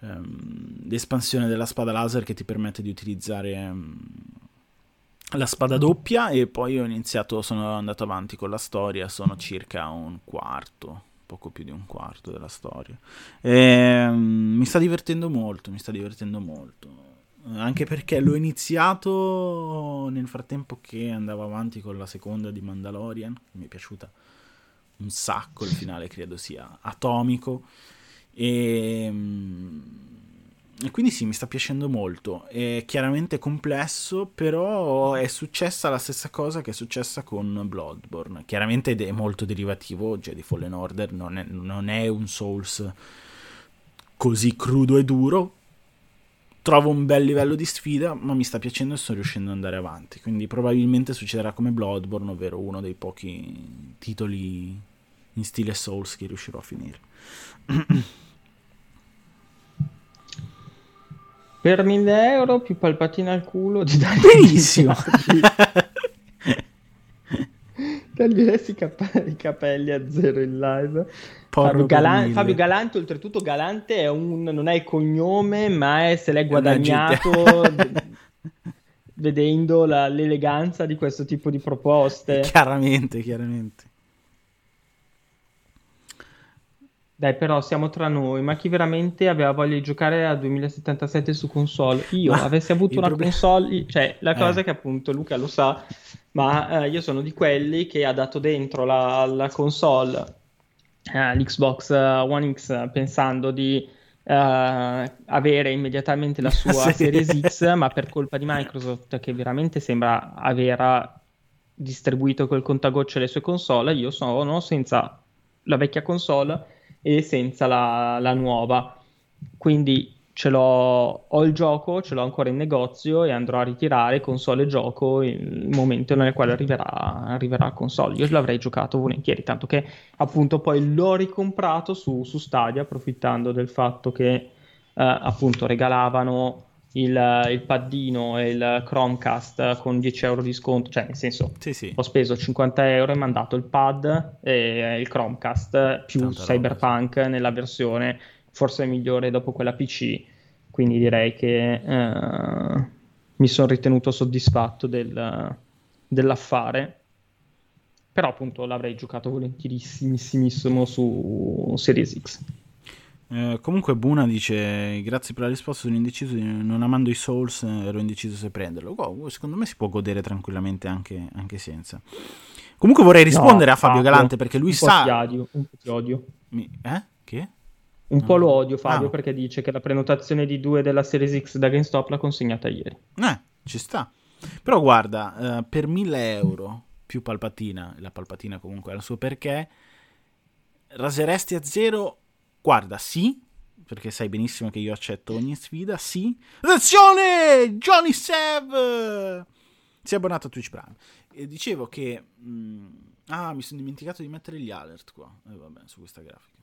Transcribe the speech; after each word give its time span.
um, 0.01 0.79
l'espansione 0.85 1.47
della 1.47 1.65
spada 1.65 1.93
laser 1.93 2.25
che 2.25 2.35
ti 2.35 2.45
permette 2.45 2.83
di 2.83 2.91
utilizzare 2.91 3.55
um, 3.67 3.99
la 5.31 5.47
spada 5.47 5.79
doppia 5.79 6.29
e 6.29 6.47
poi 6.47 6.79
ho 6.79 6.85
iniziato, 6.85 7.41
sono 7.43 7.75
andato 7.75 8.05
avanti 8.05 8.37
con 8.37 8.51
la 8.51 8.59
storia, 8.59 9.09
sono 9.09 9.37
circa 9.37 9.89
un 9.89 10.19
quarto, 10.25 11.03
poco 11.27 11.51
più 11.51 11.65
di 11.65 11.71
un 11.71 11.85
quarto 11.87 12.31
della 12.31 12.49
storia. 12.49 12.99
E, 13.41 14.07
um, 14.09 14.55
mi 14.57 14.65
sta 14.65 14.79
divertendo 14.79 15.29
molto, 15.29 15.71
mi 15.71 15.79
sta 15.79 15.93
divertendo 15.93 16.41
molto. 16.41 17.15
Anche 17.55 17.85
perché 17.85 18.19
l'ho 18.21 18.35
iniziato 18.35 20.09
nel 20.11 20.27
frattempo 20.27 20.79
che 20.81 21.11
andavo 21.11 21.45
avanti 21.45 21.81
con 21.81 21.97
la 21.97 22.07
seconda 22.07 22.51
di 22.51 22.61
Mandalorian, 22.61 23.37
mi 23.53 23.67
è 23.67 23.69
piaciuta 23.69 24.11
un 24.99 25.11
sacco, 25.11 25.65
il 25.65 25.71
finale 25.71 26.09
credo 26.09 26.37
sia 26.37 26.79
atomico. 26.81 27.65
E, 28.33 29.09
mm, 29.11 29.81
e 30.85 30.91
quindi 30.91 31.11
sì, 31.11 31.25
mi 31.25 31.33
sta 31.33 31.47
piacendo 31.47 31.89
molto, 31.89 32.47
è 32.49 32.85
chiaramente 32.87 33.39
complesso, 33.39 34.27
però 34.27 35.15
è 35.15 35.27
successa 35.27 35.89
la 35.89 35.97
stessa 35.97 36.29
cosa 36.29 36.61
che 36.61 36.71
è 36.71 36.75
successa 36.75 37.23
con 37.23 37.67
Bloodborne, 37.67 38.45
chiaramente 38.45 38.95
è 38.95 39.11
molto 39.11 39.47
derivativo, 39.47 40.19
Jedi 40.19 40.43
Fallen 40.43 40.75
Order 40.75 41.13
non 41.13 41.39
è, 41.39 41.45
non 41.49 41.89
è 41.89 42.09
un 42.09 42.29
Souls 42.29 42.93
così 44.19 44.55
crudo 44.55 44.99
e 44.99 45.05
duro, 45.05 45.55
trovo 46.61 46.91
un 46.91 47.07
bel 47.07 47.25
livello 47.25 47.55
di 47.55 47.65
sfida, 47.65 48.13
ma 48.13 48.35
mi 48.35 48.45
sta 48.45 48.59
piacendo 48.59 48.95
e 48.95 48.97
sto 48.99 49.15
riuscendo 49.15 49.51
ad 49.51 49.55
andare 49.55 49.77
avanti. 49.77 50.21
Quindi 50.21 50.47
probabilmente 50.47 51.15
succederà 51.15 51.53
come 51.53 51.71
Bloodborne, 51.71 52.33
ovvero 52.33 52.59
uno 52.59 52.81
dei 52.81 52.95
pochi 52.95 53.95
titoli 53.99 54.77
in 55.33 55.45
stile 55.45 55.75
Souls 55.75 56.17
che 56.17 56.27
riuscirò 56.27 56.59
a 56.59 56.63
finire. 56.63 56.99
Per 61.67 61.83
1000 61.83 62.33
euro 62.33 62.61
più 62.61 62.79
palpatina 62.79 63.33
al 63.33 63.43
culo 63.43 63.83
ti 63.83 63.99
dai 63.99 64.17
benissimo. 64.21 64.95
Taglieresti 68.15 68.77
i 69.27 69.35
capelli 69.35 69.91
a 69.91 70.09
zero 70.09 70.41
in 70.43 70.61
live. 70.61 71.07
Fabio, 71.51 71.87
Galan- 71.87 72.31
Fabio, 72.31 72.55
Galante, 72.55 72.99
oltretutto, 72.99 73.41
Galante 73.41 73.97
è 73.97 74.09
un, 74.09 74.45
non 74.45 74.69
è 74.69 74.75
il 74.75 74.85
cognome, 74.85 75.69
ma 75.69 76.09
è 76.09 76.15
se 76.15 76.31
l'è 76.31 76.47
guadagnato 76.47 77.65
vedendo 79.15 79.87
la, 79.87 80.07
l'eleganza 80.07 80.87
di 80.87 80.95
questo 80.95 81.25
tipo 81.25 81.51
di 81.51 81.59
proposte. 81.59 82.43
Chiaramente, 82.43 83.19
chiaramente. 83.23 83.83
Dai, 87.19 87.35
però 87.35 87.63
siamo 87.63 87.89
tra 87.89 88.09
noi, 88.09 88.43
ma 88.43 88.57
chi 88.57 88.69
veramente 88.69 89.27
aveva 89.27 89.53
voglia 89.53 89.73
di 89.73 89.81
giocare 89.81 90.27
a 90.27 90.35
2077 90.35 91.33
su 91.33 91.49
console? 91.49 92.05
Io 92.11 92.33
ma 92.33 92.43
avessi 92.43 92.73
avuto 92.73 92.99
una 92.99 93.07
problem- 93.07 93.31
console, 93.31 93.87
cioè 93.89 94.17
la 94.19 94.35
cosa 94.35 94.61
eh. 94.61 94.65
che 94.65 94.69
appunto 94.69 95.13
Luca 95.13 95.39
lo 95.39 95.47
sa, 95.47 95.83
ma 96.33 96.85
eh, 96.85 96.91
io 96.91 97.01
sono 97.01 97.23
di 97.23 97.33
quelli 97.33 97.87
che 97.87 98.05
ha 98.05 98.13
dato 98.13 98.39
dentro 98.39 98.85
la, 98.85 99.25
la 99.25 99.49
console 99.49 100.19
uh, 101.11 101.39
l'Xbox 101.39 101.89
One 101.91 102.53
X 102.53 102.91
pensando 102.93 103.51
di 103.51 103.89
uh, 104.25 104.33
avere 104.33 105.71
immediatamente 105.71 106.43
la 106.43 106.51
sua 106.53 106.93
Series 106.93 107.41
X, 107.41 107.73
ma 107.77 107.89
per 107.89 108.11
colpa 108.11 108.37
di 108.37 108.45
Microsoft 108.47 109.19
che 109.21 109.33
veramente 109.33 109.81
sembra 109.81 110.35
aver 110.35 111.15
distribuito 111.73 112.47
col 112.47 112.61
contagocce 112.61 113.19
le 113.21 113.27
sue 113.27 113.41
console, 113.41 113.95
io 113.95 114.11
sono 114.11 114.61
senza 114.61 115.19
la 115.63 115.77
vecchia 115.79 116.03
console 116.03 116.75
e 117.07 117.23
senza 117.23 117.69
la, 117.69 118.19
la 118.21 118.35
nuova. 118.35 118.97
Quindi 119.57 120.13
ce 120.33 120.49
l'ho, 120.51 121.27
ho 121.29 121.45
il 121.45 121.53
gioco, 121.53 122.03
ce 122.03 122.17
l'ho 122.17 122.23
ancora 122.23 122.49
in 122.49 122.57
negozio 122.57 123.23
e 123.23 123.31
andrò 123.31 123.61
a 123.61 123.63
ritirare 123.63 124.21
console 124.21 124.65
e 124.65 124.67
gioco 124.67 125.23
il 125.23 125.69
momento 125.69 126.17
nel 126.17 126.33
quale 126.33 126.51
arriverà, 126.51 126.85
arriverà 126.85 127.71
console. 127.71 128.17
Io 128.17 128.27
l'avrei 128.31 128.59
giocato 128.59 128.99
volentieri, 128.99 129.45
tanto 129.45 129.69
che 129.69 129.87
appunto 130.17 130.59
poi 130.59 130.95
l'ho 130.95 131.15
ricomprato 131.15 131.95
su, 131.95 132.25
su 132.25 132.39
Stadia, 132.39 132.83
approfittando 132.83 133.53
del 133.53 133.69
fatto 133.69 134.11
che 134.11 134.33
eh, 134.35 134.51
appunto 134.95 135.67
regalavano 135.67 136.65
il, 136.97 137.47
il, 137.51 137.61
paddino 137.63 138.39
e 138.39 138.51
il 138.51 138.83
Chromecast 138.85 139.79
con 139.79 140.01
10 140.01 140.25
euro 140.25 140.43
di 140.43 140.53
sconto, 140.53 140.91
cioè 140.91 141.05
nel 141.05 141.17
senso 141.17 141.53
sì, 141.59 141.73
sì. 141.73 141.93
ho 141.95 142.03
speso 142.03 142.37
50 142.37 142.95
euro 142.95 143.13
e 143.13 143.17
mandato 143.17 143.57
il 143.57 143.63
pad 143.63 144.39
e 144.43 144.99
il 145.01 145.09
Chromecast 145.09 146.05
più 146.07 146.21
Tanta 146.21 146.43
Cyberpunk 146.43 147.17
roba, 147.17 147.29
nella 147.29 147.51
versione 147.51 148.19
forse 148.51 148.87
migliore 148.87 149.31
dopo 149.31 149.53
quella 149.53 149.75
PC, 149.75 150.23
quindi 150.71 150.99
direi 150.99 151.35
che 151.35 151.73
eh, 151.75 152.85
mi 153.37 153.49
sono 153.49 153.69
ritenuto 153.69 154.11
soddisfatto 154.11 154.87
del, 154.87 155.57
dell'affare. 156.09 157.01
Però 158.13 158.29
appunto 158.29 158.65
l'avrei 158.65 158.95
giocato 158.95 159.29
volentierissimissimo 159.29 160.87
su 160.87 161.75
Series 161.77 162.19
X. 162.19 162.45
Eh, 163.29 163.59
comunque 163.61 163.97
Buna 163.97 164.25
dice 164.25 165.03
grazie 165.03 165.35
per 165.35 165.45
la 165.45 165.49
risposta 165.49 165.83
sono 165.83 165.97
indeciso 165.97 166.37
non 166.37 166.83
amando 166.83 167.11
i 167.11 167.15
Souls 167.15 167.65
ero 167.65 167.99
indeciso 167.99 168.37
se 168.37 168.51
prenderlo 168.51 168.95
wow, 168.97 169.27
secondo 169.27 169.57
me 169.57 169.67
si 169.67 169.75
può 169.75 169.89
godere 169.89 170.23
tranquillamente 170.23 170.87
anche, 170.87 171.29
anche 171.35 171.59
senza 171.59 172.01
comunque 172.77 173.03
vorrei 173.03 173.25
rispondere 173.25 173.67
no, 173.67 173.73
a 173.73 173.77
Fabio 173.77 174.03
Galante 174.03 174.37
perché 174.37 174.59
lui 174.59 174.69
un 174.69 174.75
sa 174.77 175.03
po 175.03 175.13
odio, 175.13 175.49
un 175.51 175.65
po' 175.65 175.77
ti 175.77 175.89
odio 175.89 176.25
Mi... 176.51 176.71
eh? 176.83 177.03
che? 177.25 177.49
Un 178.09 178.23
po' 178.25 178.37
lo 178.37 178.49
odio 178.49 178.77
Fabio 178.77 179.09
ah. 179.09 179.11
perché 179.11 179.35
dice 179.35 179.61
che 179.61 179.73
la 179.73 179.81
prenotazione 179.81 180.47
di 180.47 180.61
due 180.61 180.83
della 180.83 181.03
Series 181.03 181.43
X 181.43 181.57
da 181.59 181.69
GameStop 181.69 182.09
l'ha 182.11 182.19
consegnata 182.19 182.69
ieri. 182.69 182.97
Eh, 183.17 183.41
ci 183.65 183.79
sta. 183.79 184.09
Però 184.63 184.81
guarda, 184.81 185.59
uh, 185.59 185.69
per 185.69 185.89
1000 185.89 186.37
euro 186.37 186.85
più 187.05 187.23
palpatina, 187.23 187.97
la 187.99 188.13
palpatina 188.13 188.59
comunque 188.59 188.93
ha 188.93 188.95
il 188.95 189.03
suo 189.03 189.17
perché, 189.17 189.69
raseresti 190.89 191.57
a 191.57 191.63
zero? 191.65 192.19
Guarda, 192.67 192.99
sì, 192.99 193.41
perché 193.85 194.11
sai 194.11 194.29
benissimo 194.29 194.71
che 194.71 194.81
io 194.81 194.93
accetto 194.93 195.35
ogni 195.35 195.55
sfida, 195.55 195.97
sì. 195.97 196.37
Attenzione! 196.63 197.77
Johnny 197.79 198.13
Sev! 198.13 199.47
Si 200.03 200.15
è 200.15 200.17
abbonato 200.17 200.49
a 200.49 200.51
Twitch 200.51 200.71
Prime. 200.71 200.97
E 201.31 201.47
dicevo 201.47 201.87
che... 201.87 202.25
Mh, 202.35 202.51
mm, 202.51 202.97
ah, 203.29 203.55
mi 203.55 203.63
sono 203.63 203.79
dimenticato 203.79 204.21
di 204.21 204.27
mettere 204.27 204.59
gli 204.59 204.73
alert 204.73 205.13
qua. 205.13 205.33
Eh, 205.49 205.55
vabbè, 205.55 205.83
su 205.85 206.01
questa 206.01 206.23
grafica. 206.23 206.57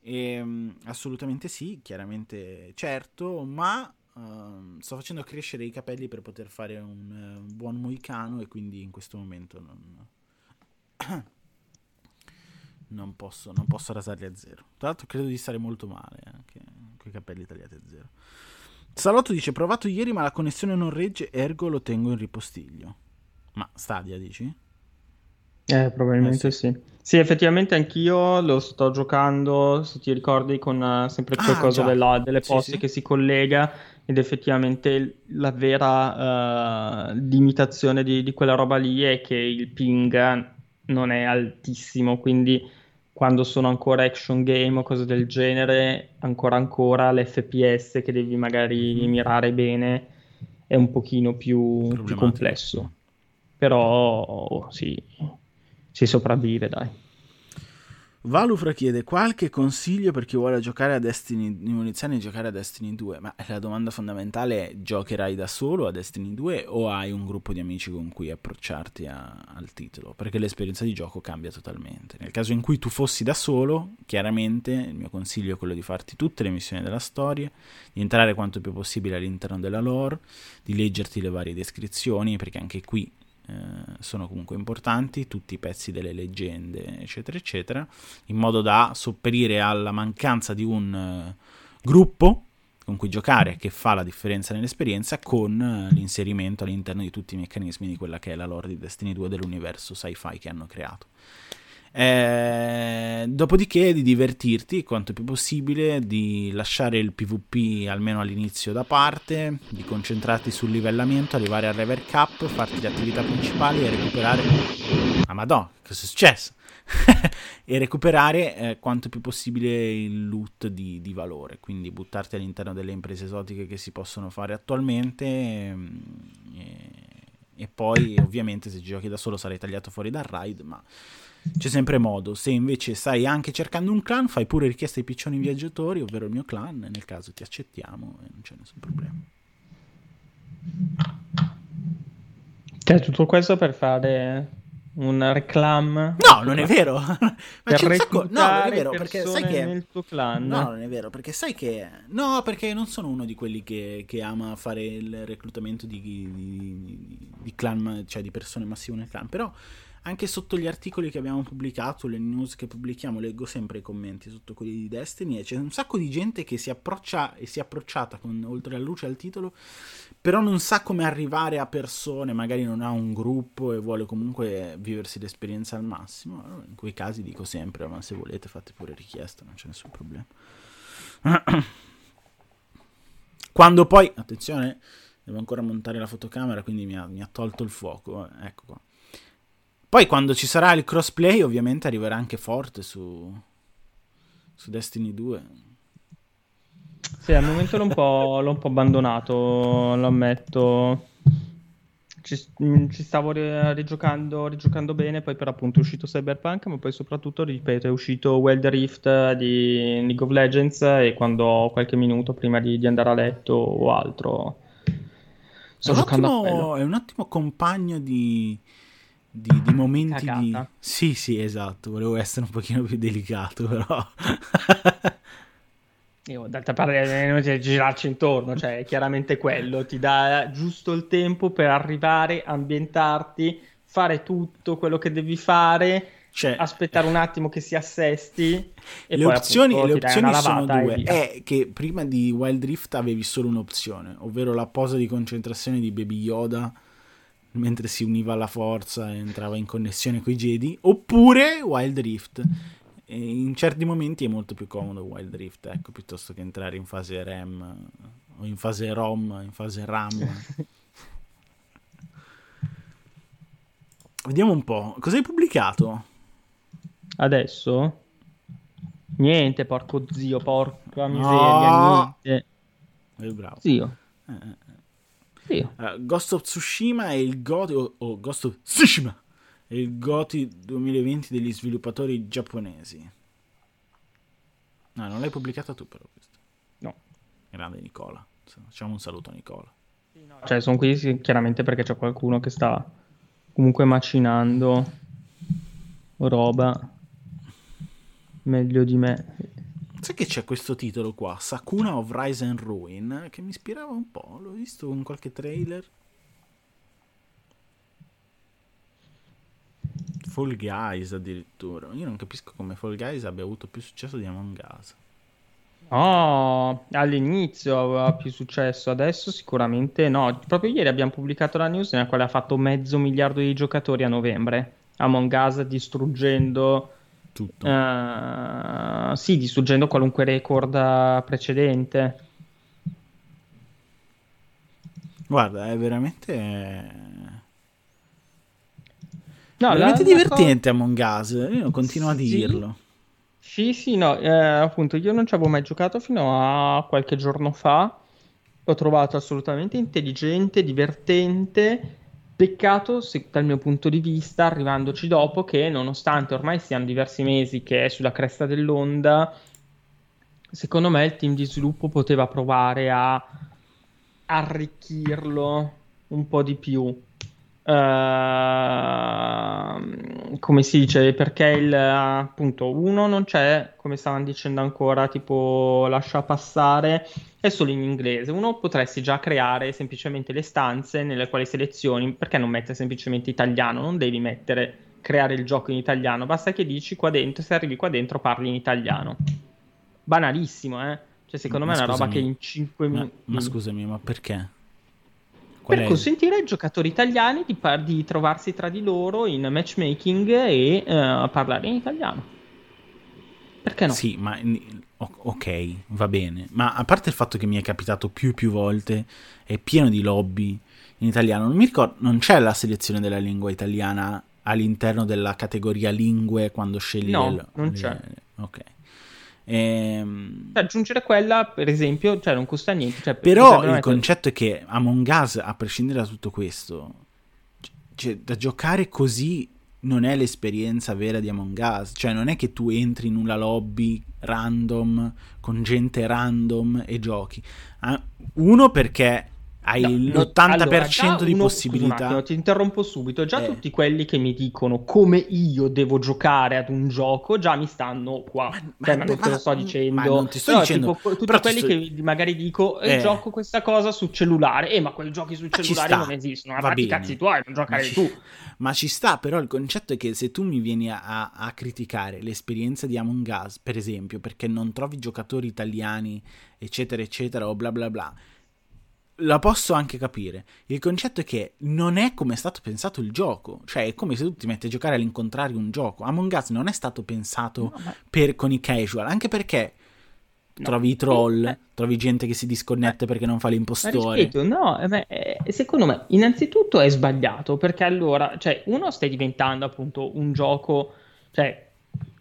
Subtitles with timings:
[0.00, 6.48] E, ehm, assolutamente sì, chiaramente certo, ma uh, sto facendo crescere i capelli per poter
[6.48, 10.06] fare un, uh, un buon moicano e quindi in questo momento non,
[12.92, 14.64] non, posso, non posso rasarli a zero.
[14.76, 16.60] Tra l'altro credo di stare molto male anche
[16.96, 18.08] con i capelli tagliati a zero.
[18.94, 22.96] Salotto dice provato ieri ma la connessione non regge, ergo lo tengo in ripostiglio.
[23.54, 24.54] Ma Stadia dici?
[25.64, 26.72] Eh, probabilmente eh, sì.
[26.72, 26.80] sì.
[27.00, 27.18] sì.
[27.18, 32.18] effettivamente anch'io lo sto giocando, se ti ricordi, con uh, sempre quel ah, coso della,
[32.18, 33.72] delle poste sì, che si collega
[34.04, 40.50] ed effettivamente la vera uh, limitazione di, di, quella roba lì è che il ping
[40.86, 42.60] non è altissimo, quindi
[43.22, 49.06] quando sono ancora action game o cose del genere, ancora ancora l'FPS che devi magari
[49.06, 49.08] mm.
[49.08, 50.06] mirare bene
[50.66, 52.94] è un pochino più, più complesso.
[53.56, 55.00] Però sì,
[55.92, 56.88] si sopravvive, dai.
[58.24, 62.94] Valufra chiede qualche consiglio per chi vuole giocare a Destiny, iniziare a giocare a Destiny
[62.94, 67.26] 2, ma la domanda fondamentale è giocherai da solo a Destiny 2 o hai un
[67.26, 70.14] gruppo di amici con cui approcciarti a, al titolo?
[70.14, 72.16] Perché l'esperienza di gioco cambia totalmente.
[72.20, 75.82] Nel caso in cui tu fossi da solo, chiaramente il mio consiglio è quello di
[75.82, 77.50] farti tutte le missioni della storia,
[77.92, 80.20] di entrare quanto più possibile all'interno della lore,
[80.62, 83.10] di leggerti le varie descrizioni, perché anche qui
[83.46, 83.54] eh,
[84.00, 87.86] sono comunque importanti, tutti i pezzi delle leggende, eccetera, eccetera,
[88.26, 91.44] in modo da sopperire alla mancanza di un uh,
[91.82, 92.44] gruppo
[92.84, 97.38] con cui giocare che fa la differenza nell'esperienza con uh, l'inserimento all'interno di tutti i
[97.38, 101.06] meccanismi di quella che è la lore di Destiny 2 dell'universo sci-fi che hanno creato.
[101.94, 109.58] Eh, dopodiché di divertirti quanto più possibile, di lasciare il PvP almeno all'inizio da parte,
[109.68, 114.42] di concentrarti sul livellamento, arrivare al Rever Cup, farti le attività principali e recuperare...
[115.26, 116.54] Ah madonna, cosa è successo?
[117.64, 122.92] e recuperare eh, quanto più possibile il loot di, di, valore, quindi buttarti all'interno delle
[122.92, 126.02] imprese esotiche che si possono fare attualmente ehm,
[126.56, 127.11] e,
[127.56, 130.82] e poi ovviamente se giochi da solo sarai tagliato fuori dal raid, ma
[131.58, 132.34] c'è sempre modo.
[132.34, 136.32] Se invece stai anche cercando un clan, fai pure richiesta ai piccioni viaggiatori, ovvero il
[136.32, 136.78] mio clan.
[136.78, 139.14] Nel caso ti accettiamo e non c'è nessun problema.
[142.78, 144.61] Cioè, tutto questo per fare
[144.94, 146.16] un reclam?
[146.18, 146.98] No, non è vero.
[147.00, 148.26] Ma c'è un sacco...
[148.28, 149.64] No, non è vero, perché sai che...
[149.64, 150.46] nel tuo clan.
[150.46, 151.88] No, non è vero, perché sai che...
[152.08, 156.30] No, perché non sono uno di quelli che, che ama fare il reclutamento di, di,
[156.32, 159.50] di, di clan, cioè di persone massive nel clan, però
[160.02, 164.30] anche sotto gli articoli che abbiamo pubblicato, le news che pubblichiamo, leggo sempre i commenti
[164.30, 167.60] sotto quelli di Destiny e c'è un sacco di gente che si approccia e si
[167.60, 169.54] è approcciata con oltre alla luce al titolo,
[170.20, 174.76] però non sa come arrivare a persone, magari non ha un gruppo e vuole comunque
[174.80, 176.42] viversi l'esperienza al massimo.
[176.44, 179.90] Allora, in quei casi dico sempre, ma se volete fate pure richiesta, non c'è nessun
[179.90, 180.26] problema.
[183.52, 184.80] Quando poi, attenzione,
[185.22, 188.80] devo ancora montare la fotocamera, quindi mi ha, mi ha tolto il fuoco, ecco qua.
[189.92, 193.30] Poi quando ci sarà il crossplay ovviamente arriverà anche forte su,
[194.54, 195.42] su Destiny 2.
[197.18, 201.08] Sì, al momento l'ho un po', l'ho un po abbandonato, lo ammetto.
[202.22, 202.36] ci,
[202.90, 207.86] ci stavo rigiocando, rigiocando, bene, poi per appunto è uscito Cyberpunk, ma poi soprattutto, ripeto,
[207.86, 212.78] è uscito Wild Rift di League of Legends e quando ho qualche minuto prima di,
[212.78, 214.56] di andare a letto o altro
[215.76, 218.58] sto è giocando ottimo, È un ottimo compagno di,
[219.32, 220.40] di, di momenti Cagata.
[220.40, 220.56] di...
[220.78, 224.06] Sì, sì, esatto, volevo essere un pochino più delicato, però...
[226.26, 231.08] Io, d'altra parte, non c'è girarci intorno, cioè è chiaramente quello, ti dà giusto il
[231.08, 237.58] tempo per arrivare, ambientarti, fare tutto quello che devi fare, cioè, aspettare un attimo che
[237.58, 238.72] si assesti
[239.08, 241.02] e le poi opzioni, appunto, le opzioni sono due.
[241.02, 245.90] È che prima di Wild Rift avevi solo un'opzione, ovvero la posa di concentrazione di
[245.90, 246.72] Baby Yoda
[247.52, 252.42] mentre si univa alla forza e entrava in connessione con i Jedi, oppure Wild Rift
[253.04, 256.86] e in certi momenti è molto più comodo Wild Rift, ecco, piuttosto che entrare in
[256.86, 257.90] fase RAM
[258.38, 260.08] o in fase ROM, in fase RAM.
[264.24, 266.04] Vediamo un po', cosa hai pubblicato?
[267.16, 268.00] Adesso?
[269.18, 272.16] Niente, porco zio, porca miseria, no.
[272.22, 272.46] niente.
[273.18, 273.60] Eh, bravo.
[273.60, 273.96] Zio.
[274.26, 274.38] Eh, eh.
[274.38, 274.56] Zio.
[275.48, 277.70] Uh, Ghost of Tsushima e il God...
[277.70, 279.16] o oh, Ghost of Tsushima
[279.72, 283.10] il GOTY 2020 degli sviluppatori giapponesi.
[284.94, 286.38] No, non l'hai pubblicata tu però questo.
[286.78, 286.94] No.
[287.50, 288.24] Grande Nicola.
[288.44, 289.72] Facciamo un saluto a Nicola.
[290.44, 292.84] Cioè, sono qui chiaramente perché c'è qualcuno che sta
[293.52, 295.00] comunque macinando
[296.18, 296.90] roba
[298.42, 299.36] meglio di me.
[300.02, 304.10] Sai che c'è questo titolo qua, Sakuna of Rise and Ruin, che mi ispirava un
[304.10, 305.84] po', l'ho visto in qualche trailer.
[310.28, 311.86] Fall Guys addirittura.
[311.92, 314.92] Io non capisco come Fall Guys abbia avuto più successo di Among Us.
[315.90, 320.36] No, all'inizio aveva più successo, adesso sicuramente no.
[320.48, 324.08] Proprio ieri abbiamo pubblicato la news nella quale ha fatto mezzo miliardo di giocatori a
[324.08, 324.78] novembre.
[324.96, 326.90] Among Us distruggendo
[327.32, 327.66] tutto.
[327.66, 332.16] Uh, sì, distruggendo qualunque record precedente.
[335.26, 336.32] Guarda, è veramente
[339.58, 342.76] No, veramente la, divertente la co- Among Us, io continuo a dirlo.
[343.38, 347.52] Sì, sì, no, eh, appunto io non ci avevo mai giocato fino a qualche giorno
[347.52, 347.98] fa,
[348.64, 351.98] l'ho trovato assolutamente intelligente, divertente,
[352.34, 357.62] peccato se, dal mio punto di vista, arrivandoci dopo, che nonostante ormai siano diversi mesi
[357.62, 359.32] che è sulla cresta dell'onda,
[360.50, 363.24] secondo me il team di sviluppo poteva provare a
[364.26, 365.72] arricchirlo
[366.08, 367.00] un po' di più
[367.64, 367.72] Uh,
[370.40, 376.22] come si dice perché il appunto uno non c'è come stavano dicendo ancora tipo lascia
[376.22, 377.06] passare
[377.38, 378.32] è solo in inglese.
[378.32, 383.80] Uno potresti già creare semplicemente le stanze nelle quali selezioni perché non mettere semplicemente italiano?
[383.80, 386.26] Non devi mettere creare il gioco in italiano.
[386.26, 389.16] Basta che dici qua dentro se arrivi qua dentro parli in italiano.
[390.04, 390.98] Banalissimo eh.
[391.26, 394.48] Cioè secondo ma me è una roba che in 5 minuti ma scusami ma perché
[395.62, 395.88] Qual per è?
[395.88, 401.30] consentire ai giocatori italiani di, par- di, trovarsi tra di loro in matchmaking e uh,
[401.30, 402.40] parlare in italiano.
[403.62, 403.92] Perché no?
[403.92, 404.38] Sì, ma
[404.96, 406.46] ok, va bene.
[406.50, 409.04] Ma a parte il fatto che mi è capitato più e più volte,
[409.44, 410.58] è pieno di lobby
[410.98, 411.46] in italiano.
[411.46, 416.78] Non mi ricordo, non c'è la selezione della lingua italiana all'interno della categoria lingue quando
[416.78, 417.96] scegli no, le, non c'è.
[418.36, 418.58] ok.
[419.44, 420.50] Ehm...
[420.52, 423.02] Aggiungere quella, per esempio, cioè non costa niente.
[423.02, 426.94] Cioè, Però il concetto è che Among Us, a prescindere da tutto questo,
[427.94, 429.48] cioè, da giocare così
[429.80, 431.92] non è l'esperienza vera di Among Us.
[431.94, 437.42] Cioè, non è che tu entri in una lobby random con gente random e giochi.
[437.80, 438.00] Ah,
[438.34, 439.31] uno perché
[439.64, 440.40] hai no, l'80%
[441.02, 442.06] allora, di uno, possibilità.
[442.06, 443.24] Attimo, ti interrompo subito.
[443.24, 443.46] Già eh.
[443.46, 448.24] tutti quelli che mi dicono come io devo giocare ad un gioco già mi stanno
[448.28, 448.50] qua.
[448.50, 450.02] Ma, cioè, ma, non te lo sto dicendo.
[450.02, 450.94] Non ti sto Però, dicendo.
[450.94, 451.66] Tipo, tutti quelli sto...
[451.66, 452.98] che magari dico eh, eh.
[452.98, 454.70] gioco questa cosa sul cellulare.
[454.70, 456.58] Eh, ma quei giochi sul cellulare non esistono.
[456.60, 457.94] Ma i cazzi tuoi, non giocare ci...
[457.94, 458.10] tu.
[458.58, 461.52] Ma ci sta, però il concetto è che se tu mi vieni a, a, a
[461.52, 466.20] criticare l'esperienza di Among Us, per esempio, perché non trovi giocatori italiani,
[466.58, 468.14] eccetera, eccetera, o bla bla bla
[469.16, 470.44] la posso anche capire.
[470.66, 473.60] Il concetto è che non è come è stato pensato il gioco.
[473.64, 476.04] Cioè, è come se tu ti metti a giocare all'incontrario un gioco.
[476.04, 479.72] Among Us non è stato pensato no, per, con i casual, anche perché
[480.54, 480.64] no.
[480.64, 481.58] trovi i troll, eh.
[481.74, 484.20] trovi gente che si disconnette perché non fa l'impostore.
[484.22, 489.64] Ripeto, no, beh, eh, secondo me, innanzitutto è sbagliato perché allora, cioè, uno stai diventando
[489.64, 490.94] appunto un gioco,
[491.30, 491.70] cioè,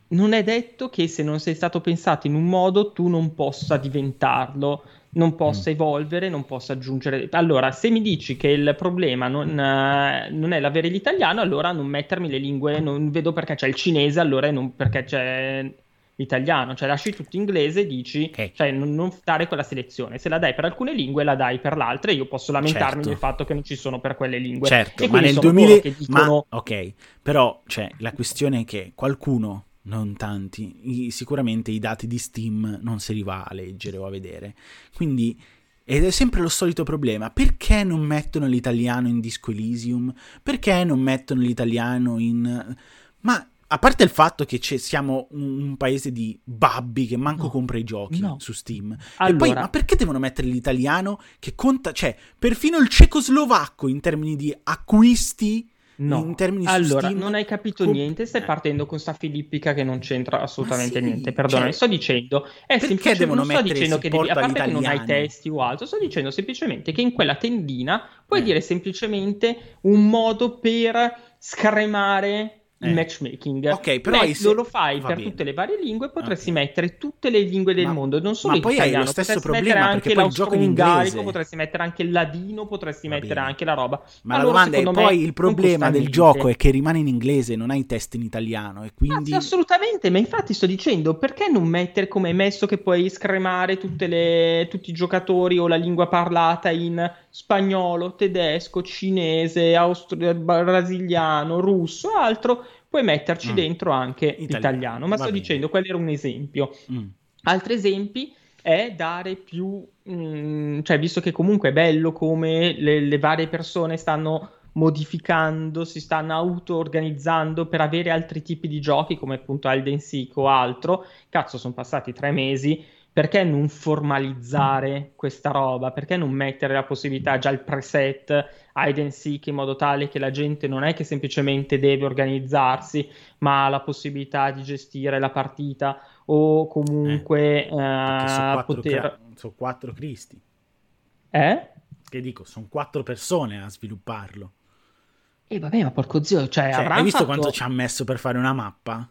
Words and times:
non 0.10 0.34
è 0.34 0.44
detto 0.44 0.90
che 0.90 1.08
se 1.08 1.24
non 1.24 1.40
sei 1.40 1.56
stato 1.56 1.80
pensato 1.80 2.28
in 2.28 2.36
un 2.36 2.46
modo 2.46 2.92
tu 2.92 3.08
non 3.08 3.34
possa 3.34 3.78
diventarlo, 3.78 4.84
non 5.14 5.36
possa 5.36 5.70
mm. 5.70 5.74
evolvere, 5.74 6.30
non 6.30 6.46
possa 6.46 6.74
aggiungere. 6.74 7.28
Allora, 7.32 7.72
se 7.72 7.90
mi 7.90 8.02
dici 8.02 8.38
che 8.38 8.50
il 8.50 8.76
problema 8.78 9.28
non, 9.28 9.50
uh, 9.50 10.36
non, 10.36 10.52
è 10.52 10.60
l'avere 10.60 10.88
l'italiano, 10.88 11.42
allora 11.42 11.72
non 11.72 11.88
mettermi 11.88 12.30
le 12.30 12.38
lingue, 12.38 12.80
non 12.80 13.12
vedo 13.12 13.34
perché 13.34 13.56
c'è 13.56 13.68
il 13.68 13.76
cinese, 13.76 14.20
allora 14.20 14.50
non 14.52 14.76
perché 14.76 15.04
c'è 15.04 15.72
l'italiano, 16.16 16.76
cioè 16.76 16.88
lasci 16.88 17.12
tutto 17.12 17.36
inglese 17.36 17.82
e 17.82 17.88
dici, 17.88 18.30
okay. 18.32 18.52
cioè 18.54 18.72
non, 18.72 18.94
non, 18.94 19.12
dare 19.24 19.48
quella 19.48 19.64
selezione, 19.64 20.18
se 20.20 20.30
la 20.30 20.38
dai 20.38 20.54
per 20.54 20.66
alcune 20.66 20.94
lingue 20.94 21.24
la 21.24 21.36
dai 21.36 21.60
per 21.60 21.76
l'altra 21.76 22.12
e 22.12 22.16
io 22.16 22.28
posso 22.28 22.52
lamentarmi 22.52 22.96
certo. 22.96 23.10
del 23.10 23.18
fatto 23.18 23.44
che 23.44 23.54
non 23.54 23.64
ci 23.64 23.76
sono 23.76 24.00
per 24.00 24.16
quelle 24.16 24.38
lingue. 24.38 24.68
Certo, 24.68 25.08
ma 25.08 25.20
nel 25.20 25.36
2000... 25.36 25.80
Dicono... 25.98 26.46
Ma, 26.50 26.58
ok, 26.58 26.94
però 27.22 27.62
cioè, 27.66 27.90
la 27.98 28.14
questione 28.14 28.62
è 28.62 28.66
che 28.66 28.92
qualcuno 28.94 29.66
non 29.84 30.16
tanti, 30.16 31.06
I, 31.06 31.12
sicuramente 31.12 31.72
i 31.72 31.80
dati 31.80 32.08
di 32.08 32.18
Steam 32.18 32.80
non 32.82 33.00
si 33.00 33.12
arriva 33.12 33.48
a 33.48 33.54
leggere 33.54 33.98
o 33.98 34.06
a 34.06 34.10
vedere. 34.10 34.56
Quindi 34.94 35.40
ed 35.84 36.06
è 36.06 36.12
sempre 36.12 36.42
lo 36.42 36.50
solito 36.50 36.84
problema. 36.84 37.32
Perché 37.32 37.84
non 37.84 38.02
mettono 38.02 38.46
l'italiano 38.46 39.08
in 39.08 39.20
Disco 39.20 39.52
Elysium? 39.52 40.14
Perché 40.42 40.84
non 40.84 41.00
mettono 41.00 41.42
l'italiano 41.42 42.20
in... 42.20 42.76
Ma 43.22 43.50
a 43.68 43.80
parte 43.80 44.04
il 44.04 44.10
fatto 44.10 44.46
che 44.46 44.60
siamo 44.62 45.28
un, 45.32 45.62
un, 45.62 45.78
paese 45.78 46.12
di 46.12 46.40
babbi 46.44 47.08
che 47.08 47.18
manco 47.18 47.44
no, 47.44 47.50
compra 47.50 47.78
i 47.78 47.84
giochi 47.84 48.20
no. 48.20 48.38
su 48.40 48.54
Steam. 48.54 48.96
Allora, 49.18 49.34
e 49.34 49.38
poi, 49.38 49.54
ma 49.54 49.70
perché 49.70 49.96
devono 49.96 50.20
mettere 50.20 50.48
l'italiano 50.48 51.20
che 51.40 51.56
conta... 51.56 51.92
Cioè, 51.92 52.16
perfino 52.38 52.78
il 52.78 52.88
cecoslovacco 52.88 53.88
in 53.88 54.00
termini 54.00 54.36
di 54.36 54.56
acquisti 54.64 55.70
No, 56.02 56.24
in 56.26 56.36
termini 56.36 56.66
allora 56.66 57.08
Steam, 57.08 57.20
non 57.20 57.36
hai 57.36 57.46
capito 57.46 57.84
com- 57.84 57.94
niente. 57.94 58.26
Stai 58.26 58.42
partendo 58.42 58.86
con 58.86 59.00
sta 59.00 59.14
filippica 59.14 59.74
che 59.74 59.84
non 59.84 60.00
c'entra 60.00 60.42
assolutamente 60.42 61.00
sì, 61.00 61.06
niente. 61.06 61.32
Perdona, 61.32 61.66
cioè, 61.66 61.72
sto 61.74 61.88
dicendo. 61.88 62.48
È 62.66 62.80
perché 62.80 63.16
devono 63.16 63.44
non 63.44 63.52
sto 63.52 63.62
dicendo 63.62 63.98
che 64.00 64.10
devi, 64.10 64.30
a 64.30 64.34
parte 64.34 64.64
che 64.64 64.72
non 64.72 64.86
hai 64.86 65.04
testi 65.06 65.50
o 65.50 65.62
altro, 65.62 65.86
sto 65.86 66.00
dicendo 66.00 66.32
semplicemente 66.32 66.92
che 66.92 67.02
in 67.02 67.12
quella 67.12 67.36
tendina 67.36 68.08
puoi 68.26 68.40
eh. 68.40 68.44
dire 68.44 68.62
semplicemente 68.62 69.78
un 69.82 70.10
modo 70.10 70.58
per 70.58 71.36
scremare 71.38 72.61
il 72.82 72.90
eh. 72.90 72.94
matchmaking. 72.94 73.72
Ok, 73.72 74.00
però 74.00 74.20
Beh, 74.20 74.34
se... 74.34 74.54
lo 74.54 74.64
fai 74.64 75.00
Va 75.00 75.08
per 75.08 75.18
bene. 75.18 75.30
tutte 75.30 75.44
le 75.44 75.54
varie 75.54 75.80
lingue, 75.82 76.10
potresti 76.10 76.50
okay. 76.50 76.64
mettere 76.64 76.98
tutte 76.98 77.30
le 77.30 77.40
lingue 77.40 77.74
del 77.74 77.88
ma, 77.88 77.94
mondo, 77.94 78.20
non 78.20 78.36
solo 78.36 78.56
ma 78.56 78.60
poi 78.60 78.80
hai 78.80 78.94
lo 78.94 79.06
stesso 79.06 79.40
problema 79.40 79.90
anche 79.90 80.14
l'austro-ungarico, 80.14 81.24
potresti 81.24 81.56
mettere 81.56 81.84
anche 81.84 82.02
il 82.02 82.12
ladino, 82.12 82.66
potresti 82.66 83.08
Va 83.08 83.16
mettere 83.16 83.36
bene. 83.36 83.48
anche 83.48 83.66
la 83.66 83.74
roba. 83.74 84.02
Ma 84.24 84.36
allora, 84.36 84.66
la 84.66 84.70
domanda 84.70 84.78
è 84.78 85.04
poi 85.04 85.22
il 85.22 85.34
problema 85.34 85.90
del 85.90 86.10
gioco 86.10 86.48
è 86.48 86.56
che 86.56 86.72
rimane 86.72 87.00
in 87.00 87.08
inglese, 87.08 87.56
non 87.56 87.70
hai 87.70 87.86
test 87.86 88.16
in 88.16 88.24
italiano 88.24 88.84
e 88.84 88.92
quindi 88.94 89.34
ah, 89.34 89.38
assolutamente, 89.38 90.10
ma 90.10 90.18
infatti 90.18 90.54
sto 90.54 90.66
dicendo 90.66 91.16
perché 91.16 91.50
non 91.50 91.68
mettere 91.68 92.08
come 92.08 92.30
è 92.30 92.34
messo 92.34 92.66
che 92.66 92.78
puoi 92.78 93.10
scremare 93.10 93.78
le... 93.98 94.68
tutti 94.70 94.90
i 94.90 94.94
giocatori 94.94 95.58
o 95.58 95.68
la 95.68 95.76
lingua 95.76 96.08
parlata 96.08 96.70
in 96.70 97.12
spagnolo, 97.32 98.16
tedesco, 98.16 98.84
cinese, 98.84 99.76
austro- 99.76 100.36
brasiliano, 100.36 101.62
russo, 101.62 102.10
altro 102.16 102.66
puoi 102.90 103.04
metterci 103.04 103.54
mm. 103.54 103.56
dentro 103.56 103.92
anche 103.92 104.26
Italiano. 104.26 104.56
l'italiano. 104.56 105.08
Ma 105.08 105.16
Va 105.16 105.22
sto 105.22 105.32
bene. 105.32 105.40
dicendo, 105.40 105.70
quello 105.70 105.88
era 105.88 105.98
un 105.98 106.10
esempio. 106.10 106.76
Mm. 106.92 107.08
Altri 107.44 107.74
esempi 107.74 108.34
è 108.62 108.94
dare 108.96 109.36
più, 109.36 109.82
mh, 110.04 110.14
mm, 110.14 110.82
cioè 110.82 111.00
visto 111.00 111.22
che 111.22 111.32
comunque 111.32 111.70
è 111.70 111.74
bello 111.74 112.12
come 112.12 112.74
le, 112.78 113.00
le 113.00 113.18
varie 113.18 113.48
persone 113.48 113.96
stanno 113.96 114.52
modificando, 114.74 115.86
si 115.86 116.00
stanno 116.00 116.34
auto-organizzando 116.34 117.66
per 117.66 117.82
avere 117.82 118.10
altri 118.10 118.42
tipi 118.42 118.68
di 118.68 118.80
giochi 118.80 119.18
come 119.18 119.36
appunto 119.36 119.70
Alden 119.70 120.00
Seek 120.00 120.36
o 120.38 120.50
altro. 120.50 121.06
Cazzo, 121.30 121.58
sono 121.58 121.74
passati 121.74 122.12
tre 122.12 122.32
mesi 122.32 122.84
perché 123.14 123.44
non 123.44 123.68
formalizzare 123.68 125.12
questa 125.16 125.52
roba? 125.52 125.92
Perché 125.92 126.16
non 126.16 126.32
mettere 126.32 126.74
la 126.74 126.84
possibilità 126.84 127.38
già 127.38 127.50
il 127.50 127.60
preset 127.60 128.50
hide 128.74 129.02
and 129.02 129.12
seek 129.12 129.48
in 129.48 129.56
modo 129.56 129.76
tale 129.76 130.08
che 130.08 130.18
la 130.18 130.32
gente 130.32 130.68
non 130.68 130.84
è 130.84 130.94
che 130.94 131.04
semplicemente 131.04 131.78
deve 131.78 132.06
organizzarsi, 132.06 133.10
ma 133.40 133.66
ha 133.66 133.70
la 133.70 133.82
possibilità 133.82 134.52
di 134.52 134.64
gestire 134.64 135.20
la 135.20 135.30
partita 135.30 136.00
o 136.26 136.68
comunque 136.68 137.68
eh, 137.68 137.74
uh, 137.74 138.28
sono 138.28 138.64
poter... 138.66 139.20
Sono 139.36 139.54
quattro 139.58 139.92
cristi. 139.92 140.40
Eh? 141.32 141.70
Che 142.08 142.22
dico, 142.22 142.46
sono 142.46 142.68
quattro 142.70 143.04
persone 143.04 143.62
a 143.62 143.70
svilupparlo. 143.70 144.52
E 145.48 145.56
eh, 145.56 145.60
vabbè, 145.60 145.84
ma 145.84 145.92
porco 145.92 146.24
zio, 146.24 146.48
cioè, 146.48 146.72
cioè 146.72 146.86
hai 146.86 147.04
visto 147.04 147.20
fatto... 147.20 147.30
quanto 147.30 147.52
ci 147.52 147.64
ha 147.64 147.68
messo 147.68 148.06
per 148.06 148.20
fare 148.20 148.38
una 148.38 148.54
mappa? 148.54 149.10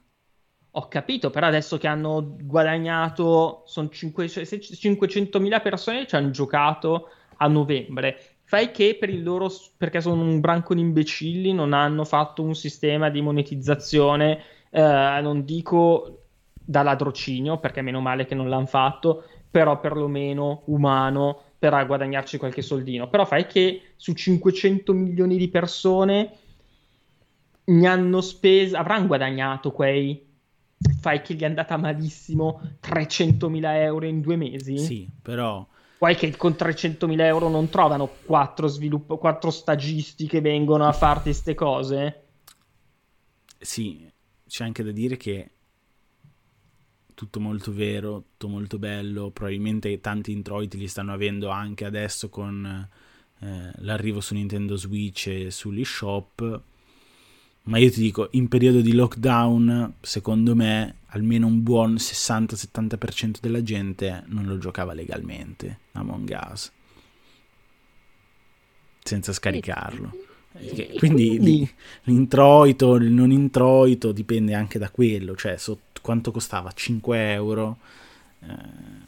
Ho 0.73 0.87
capito, 0.87 1.31
però 1.31 1.49
adesso 1.49 1.79
che 1.79 1.89
hanno 1.89 2.37
guadagnato, 2.41 3.63
sono 3.67 3.89
500.000 3.89 5.63
persone 5.63 6.01
che 6.01 6.07
ci 6.07 6.15
hanno 6.15 6.31
giocato 6.31 7.09
a 7.39 7.49
novembre. 7.49 8.19
Fai 8.45 8.71
che 8.71 8.97
per 8.99 9.11
il 9.11 9.23
loro, 9.23 9.51
perché 9.77 10.01
sono 10.01 10.23
un 10.23 10.39
branco 10.39 10.75
di 10.75 10.81
imbecilli, 10.81 11.53
non 11.53 11.73
hanno 11.73 12.05
fatto 12.05 12.43
un 12.43 12.55
sistema 12.55 13.11
di 13.11 13.21
monetizzazione, 13.21 14.43
eh, 14.71 15.19
non 15.23 15.45
dico 15.45 16.23
da 16.53 16.83
ladrocinio, 16.83 17.59
perché 17.59 17.83
meno 17.83 18.01
male 18.01 18.25
che 18.25 18.37
non 18.37 18.49
l'hanno 18.49 18.67
fatto, 18.67 19.25
però 19.51 19.81
perlomeno 19.81 20.63
umano 20.67 21.43
per 21.59 21.85
guadagnarci 21.85 22.39
qualche 22.39 22.63
soldino. 22.63 23.09
Però 23.09 23.25
fai 23.25 23.47
che 23.47 23.83
su 23.97 24.13
500 24.13 24.93
milioni 24.93 25.37
di 25.37 25.49
persone 25.49 26.31
ne 27.65 27.87
hanno 27.87 28.21
speso, 28.21 28.77
avranno 28.77 29.07
guadagnato 29.07 29.73
quei 29.73 30.29
fai 31.01 31.21
che 31.23 31.35
gli 31.35 31.43
è 31.43 31.47
andata 31.47 31.77
malissimo 31.77 32.61
300.000 32.83 33.75
euro 33.83 34.07
in 34.07 34.21
due 34.21 34.37
mesi. 34.37 34.79
Sì, 34.79 35.09
però... 35.21 35.67
Poi 35.99 36.17
che 36.17 36.35
con 36.35 36.53
300.000 36.53 37.21
euro 37.21 37.49
non 37.49 37.69
trovano 37.69 38.09
quattro, 38.25 38.67
svilupp- 38.69 39.13
quattro 39.19 39.51
stagisti 39.51 40.27
che 40.27 40.41
vengono 40.41 40.87
a 40.87 40.93
farti 40.93 41.25
queste 41.25 41.55
cose? 41.55 42.23
Sì, 43.59 44.11
c'è 44.47 44.65
anche 44.65 44.83
da 44.83 44.93
dire 44.93 45.19
che 45.19 45.51
tutto 47.13 47.39
molto 47.39 47.71
vero, 47.71 48.25
tutto 48.39 48.49
molto 48.49 48.79
bello, 48.79 49.31
probabilmente 49.31 50.01
tanti 50.01 50.33
introiti 50.33 50.79
li 50.79 50.89
stanno 50.89 51.13
avendo 51.13 51.51
anche 51.51 51.85
adesso 51.85 52.31
con 52.31 52.89
eh, 53.41 53.71
l'arrivo 53.77 54.23
su 54.23 54.33
Nintendo 54.33 54.77
Switch 54.77 55.27
e 55.27 55.51
sull'eShop 55.51 56.63
ma 57.65 57.79
io 57.79 57.91
ti 57.91 58.01
dico, 58.01 58.29
in 58.33 58.49
periodo 58.49 58.81
di 58.81 58.93
lockdown, 58.93 59.95
secondo 60.01 60.55
me, 60.55 60.97
almeno 61.07 61.47
un 61.47 61.63
buon 61.63 61.95
60-70% 61.95 63.37
della 63.41 63.63
gente 63.63 64.25
non 64.27 64.47
lo 64.47 64.59
giocava 64.59 64.93
legalmente 64.93 65.79
Among 65.93 66.37
Us. 66.51 66.73
Senza 69.03 69.33
scaricarlo. 69.33 70.13
Quindi 70.99 71.69
l'introito, 72.05 72.97
il 72.97 73.13
non 73.13 73.31
introito 73.31 74.11
dipende 74.13 74.55
anche 74.55 74.79
da 74.79 74.91
quello, 74.91 75.37
cioè 75.37 75.57
so, 75.57 75.81
quanto 76.03 76.33
costava? 76.33 76.73
5 76.73 77.33
euro. 77.33 77.79
Eh, 78.41 79.00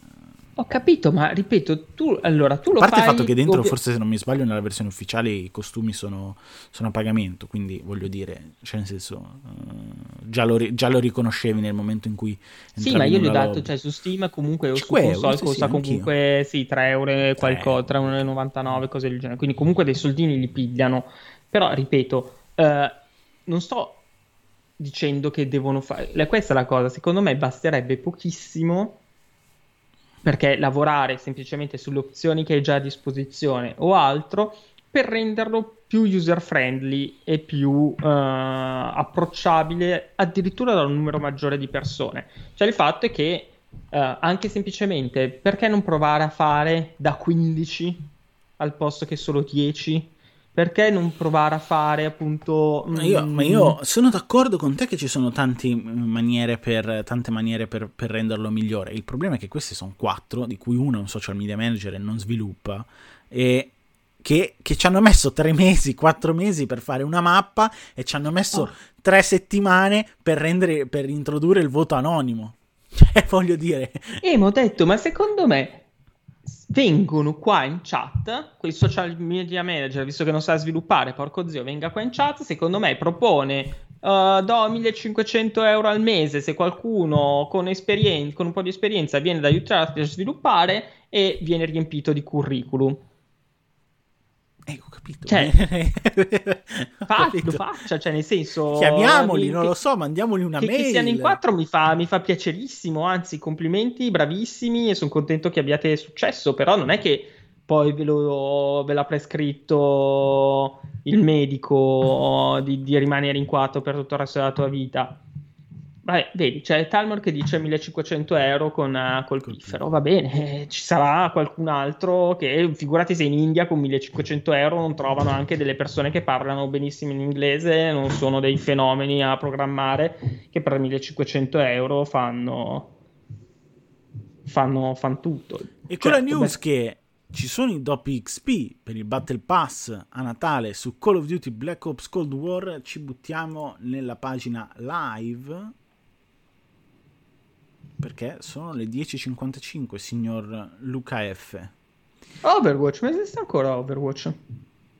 ho 0.55 0.66
capito, 0.66 1.12
ma 1.12 1.30
ripeto, 1.30 1.84
tu 1.94 2.18
allora 2.20 2.59
tu 2.59 2.72
lo 2.72 2.80
fai. 2.80 2.88
A 2.88 2.90
parte 2.90 3.05
fai 3.05 3.05
il 3.05 3.11
fatto 3.16 3.24
che 3.24 3.34
dentro, 3.34 3.57
dove... 3.57 3.68
forse 3.68 3.92
se 3.92 3.98
non 3.98 4.07
mi 4.07 4.18
sbaglio, 4.18 4.44
nella 4.44 4.61
versione 4.61 4.90
ufficiale 4.90 5.30
i 5.30 5.50
costumi 5.50 5.94
sono, 5.94 6.36
sono 6.70 6.88
a 6.88 6.90
pagamento, 6.90 7.46
quindi 7.46 7.80
voglio 7.82 8.07
dire, 8.07 8.53
cioè 8.62 8.78
nel 8.78 8.86
senso, 8.86 9.40
uh, 9.44 10.28
già, 10.28 10.44
lo, 10.44 10.59
già, 10.74 10.88
lo, 10.88 10.98
riconoscevi 10.98 11.61
nel 11.61 11.72
momento 11.72 12.09
in 12.09 12.16
cui. 12.16 12.38
Sì, 12.74 12.94
ma 12.94 13.05
io 13.05 13.18
gli 13.18 13.26
ho 13.26 13.30
dato, 13.30 13.46
lobby. 13.46 13.62
cioè 13.62 13.76
su 13.78 13.90
Steam 13.90 14.28
comunque 14.28 14.70
o 14.70 14.74
su 14.74 14.86
console 14.86 15.36
sì, 15.36 15.42
costa 15.42 15.66
sì, 15.66 15.70
comunque 15.70 16.46
sì, 16.46 16.66
3 16.66 16.88
euro 16.88 17.34
qualcosa, 17.34 17.98
3,99 17.98 18.88
cose 18.88 19.09
del 19.09 19.18
genere, 19.18 19.38
quindi 19.38 19.57
comunque 19.57 19.84
dei 19.84 19.94
soldini 19.94 20.38
li 20.38 20.48
pigliano. 20.48 21.05
Però 21.48 21.72
ripeto, 21.72 22.34
uh, 22.57 22.64
non 23.44 23.61
sto 23.62 23.94
dicendo 24.76 25.30
che 25.30 25.48
devono 25.48 25.80
fare. 25.80 26.26
Questa 26.26 26.53
è 26.53 26.57
la 26.57 26.66
cosa, 26.66 26.90
secondo 26.90 27.22
me 27.22 27.36
basterebbe 27.36 27.96
pochissimo 27.96 28.98
perché 30.22 30.56
lavorare 30.56 31.18
semplicemente 31.18 31.76
sulle 31.76 31.98
opzioni 31.98 32.44
che 32.44 32.54
hai 32.54 32.62
già 32.62 32.76
a 32.76 32.78
disposizione 32.78 33.74
o 33.78 33.94
altro 33.94 34.56
per 34.90 35.06
renderlo 35.06 35.78
più 35.86 36.02
user 36.02 36.40
friendly 36.40 37.18
e 37.24 37.38
più 37.38 37.70
uh, 37.70 37.96
approcciabile 37.98 40.10
addirittura 40.14 40.74
da 40.74 40.84
un 40.84 40.94
numero 40.94 41.18
maggiore 41.18 41.58
di 41.58 41.68
persone. 41.68 42.26
Cioè 42.54 42.68
il 42.68 42.74
fatto 42.74 43.06
è 43.06 43.10
che 43.10 43.48
uh, 43.68 43.98
anche 44.20 44.48
semplicemente 44.48 45.28
perché 45.28 45.68
non 45.68 45.82
provare 45.82 46.24
a 46.24 46.28
fare 46.28 46.92
da 46.96 47.14
15 47.14 48.10
al 48.56 48.74
posto 48.74 49.06
che 49.06 49.16
solo 49.16 49.40
10 49.40 50.10
perché 50.55 50.90
non 50.90 51.16
provare 51.16 51.55
a 51.55 51.59
fare 51.59 52.05
appunto... 52.05 52.84
Ma 52.86 53.03
io, 53.03 53.24
mm, 53.24 53.32
ma 53.32 53.42
io, 53.42 53.78
sono 53.82 54.11
d'accordo 54.11 54.59
con 54.59 54.74
te 54.74 54.86
che 54.86 54.98
ci 54.98 55.09
sono 55.09 55.32
maniere 55.34 56.59
per, 56.59 57.03
tante 57.07 57.30
maniere 57.30 57.66
per, 57.66 57.88
per, 57.94 58.11
renderlo 58.11 58.50
migliore. 58.50 58.92
Il 58.92 59.03
problema 59.03 59.36
è 59.36 59.38
che 59.38 59.48
questi 59.48 59.74
sono 59.74 59.94
quattro, 59.96 60.44
di 60.44 60.59
cui 60.59 60.76
uno 60.76 60.98
è 60.98 61.00
un 61.00 61.09
social 61.09 61.36
media 61.36 61.57
manager 61.57 61.94
e 61.94 61.98
non 61.98 62.18
sviluppa, 62.18 62.84
e 63.28 63.70
che, 64.20 64.57
che, 64.61 64.76
ci 64.76 64.86
hanno 64.86 65.00
messo 65.00 65.32
tre 65.32 65.55
mesi, 65.55 65.94
quattro 65.94 66.34
mesi 66.34 66.66
per 66.66 66.82
fare 66.82 67.03
una 67.03 67.22
mappa 67.22 67.72
e 67.94 68.05
ci 68.05 68.14
hanno 68.16 68.30
messo 68.30 68.62
oh. 68.62 68.70
tre 69.00 69.22
settimane 69.22 70.07
per, 70.22 70.36
rendere, 70.36 70.86
per 70.86 71.09
introdurre 71.09 71.61
il 71.61 71.68
voto 71.68 71.94
anonimo. 71.94 72.55
Cioè, 72.92 73.24
voglio 73.26 73.57
dire... 73.57 73.90
E 74.20 74.36
mi 74.36 74.44
ho 74.44 74.50
detto, 74.50 74.84
ma 74.84 74.98
secondo 74.98 75.46
me 75.46 75.81
vengono 76.68 77.34
qua 77.34 77.64
in 77.64 77.80
chat, 77.82 78.57
quei 78.59 78.72
social 78.72 79.16
media 79.18 79.62
manager, 79.62 80.05
visto 80.05 80.24
che 80.24 80.30
non 80.30 80.43
sa 80.43 80.57
sviluppare, 80.57 81.12
porco 81.12 81.49
zio, 81.49 81.62
venga 81.62 81.90
qua 81.90 82.03
in 82.03 82.11
chat, 82.11 82.43
secondo 82.43 82.78
me 82.78 82.97
propone 82.97 83.90
Uh, 84.03 84.43
do 84.43 84.68
1500 84.68 85.62
euro 85.62 85.86
al 85.86 86.01
mese 86.01 86.40
se 86.40 86.55
qualcuno 86.55 87.47
con, 87.49 87.68
esperien- 87.68 88.32
con 88.32 88.47
un 88.47 88.53
po' 88.53 88.61
di 88.61 88.68
esperienza 88.68 89.20
viene 89.20 89.38
ad 89.38 89.45
aiutarti 89.45 90.01
a 90.01 90.05
sviluppare 90.05 91.07
e 91.09 91.38
viene 91.43 91.66
riempito 91.66 92.12
di 92.12 92.24
curriculum. 92.24 92.97
Eh, 94.64 94.78
ho 94.80 94.88
capito. 94.90 95.26
Cioè, 95.26 95.50
ho 97.00 97.04
fa, 97.04 97.16
capito. 97.24 97.46
lo 97.46 97.52
faccia, 97.52 97.98
cioè 97.98 98.12
nel 98.12 98.22
senso... 98.22 98.76
Chiamiamoli, 98.78 99.50
non 99.50 99.62
che, 99.62 99.68
lo 99.68 99.74
so, 99.74 99.96
mandiamoli 99.96 100.44
una 100.44 100.60
che, 100.60 100.66
mail. 100.66 100.82
Che 100.82 100.88
siano 100.90 101.08
in 101.08 101.18
quattro 101.18 101.52
mi 101.52 101.66
fa, 101.66 101.94
mi 101.94 102.06
fa 102.06 102.20
piacerissimo, 102.20 103.02
anzi 103.02 103.38
complimenti, 103.38 104.10
bravissimi 104.10 104.90
e 104.90 104.94
sono 104.94 105.10
contento 105.10 105.50
che 105.50 105.60
abbiate 105.60 105.96
successo, 105.96 106.54
però 106.54 106.76
non 106.76 106.90
è 106.90 106.98
che 106.98 107.26
poi 107.64 107.92
ve, 107.92 108.04
lo, 108.04 108.84
ve 108.86 108.92
l'ha 108.92 109.04
prescritto 109.04 110.80
il 111.04 111.22
medico 111.22 112.60
di, 112.62 112.82
di 112.82 112.98
rimanere 112.98 113.38
in 113.38 113.46
quattro 113.46 113.80
per 113.80 113.94
tutto 113.94 114.14
il 114.14 114.20
resto 114.20 114.38
della 114.38 114.52
tua 114.52 114.68
vita. 114.68 115.21
Vabbè, 116.05 116.32
vedi, 116.34 116.62
c'è 116.62 116.88
Talmor 116.88 117.20
che 117.20 117.30
dice 117.30 117.61
1500 117.61 118.34
euro 118.34 118.72
con, 118.72 118.92
uh, 118.92 119.24
col 119.24 119.40
piffero, 119.40 119.88
va 119.88 120.00
bene, 120.00 120.62
eh, 120.62 120.68
ci 120.68 120.80
sarà 120.80 121.30
qualcun 121.30 121.68
altro 121.68 122.34
che, 122.34 122.72
figurati 122.74 123.14
se 123.14 123.22
in 123.22 123.34
India 123.34 123.68
con 123.68 123.78
1500 123.78 124.53
euro 124.53 124.80
non 124.80 124.96
trovano 124.96 125.30
anche 125.30 125.57
delle 125.57 125.76
persone 125.76 126.11
che 126.11 126.22
parlano 126.22 126.66
benissimo 126.66 127.12
in 127.12 127.20
inglese, 127.20 127.92
non 127.92 128.11
sono 128.11 128.40
dei 128.40 128.59
fenomeni 128.59 129.22
a 129.22 129.36
programmare, 129.36 130.18
che 130.50 130.61
per 130.61 130.76
1500 130.80 131.61
euro 131.61 132.05
fanno, 132.05 132.96
fanno, 134.44 134.96
fanno 134.96 135.20
tutto. 135.20 135.61
E 135.86 135.98
con 135.98 136.11
la 136.11 136.16
certo, 136.16 136.34
news 136.34 136.55
beh... 136.55 136.61
che 136.61 136.96
ci 137.30 137.46
sono 137.46 137.70
i 137.70 137.80
doppi 137.80 138.20
XP 138.20 138.74
per 138.82 138.96
il 138.96 139.05
Battle 139.05 139.38
Pass 139.38 140.07
a 140.09 140.20
Natale 140.20 140.74
su 140.74 140.98
Call 140.98 141.18
of 141.18 141.26
Duty 141.26 141.50
Black 141.50 141.86
Ops 141.86 142.09
Cold 142.09 142.32
War, 142.32 142.80
ci 142.82 142.98
buttiamo 142.98 143.76
nella 143.78 144.16
pagina 144.16 144.68
live 144.78 145.80
perché 148.03 148.38
sono 148.40 148.72
le 148.72 148.86
10.55, 148.86 149.94
signor 149.94 150.70
Luca 150.80 151.32
F. 151.32 151.57
Overwatch, 152.40 153.03
ma 153.03 153.11
esiste 153.11 153.38
ancora 153.38 153.76
Overwatch? 153.76 154.32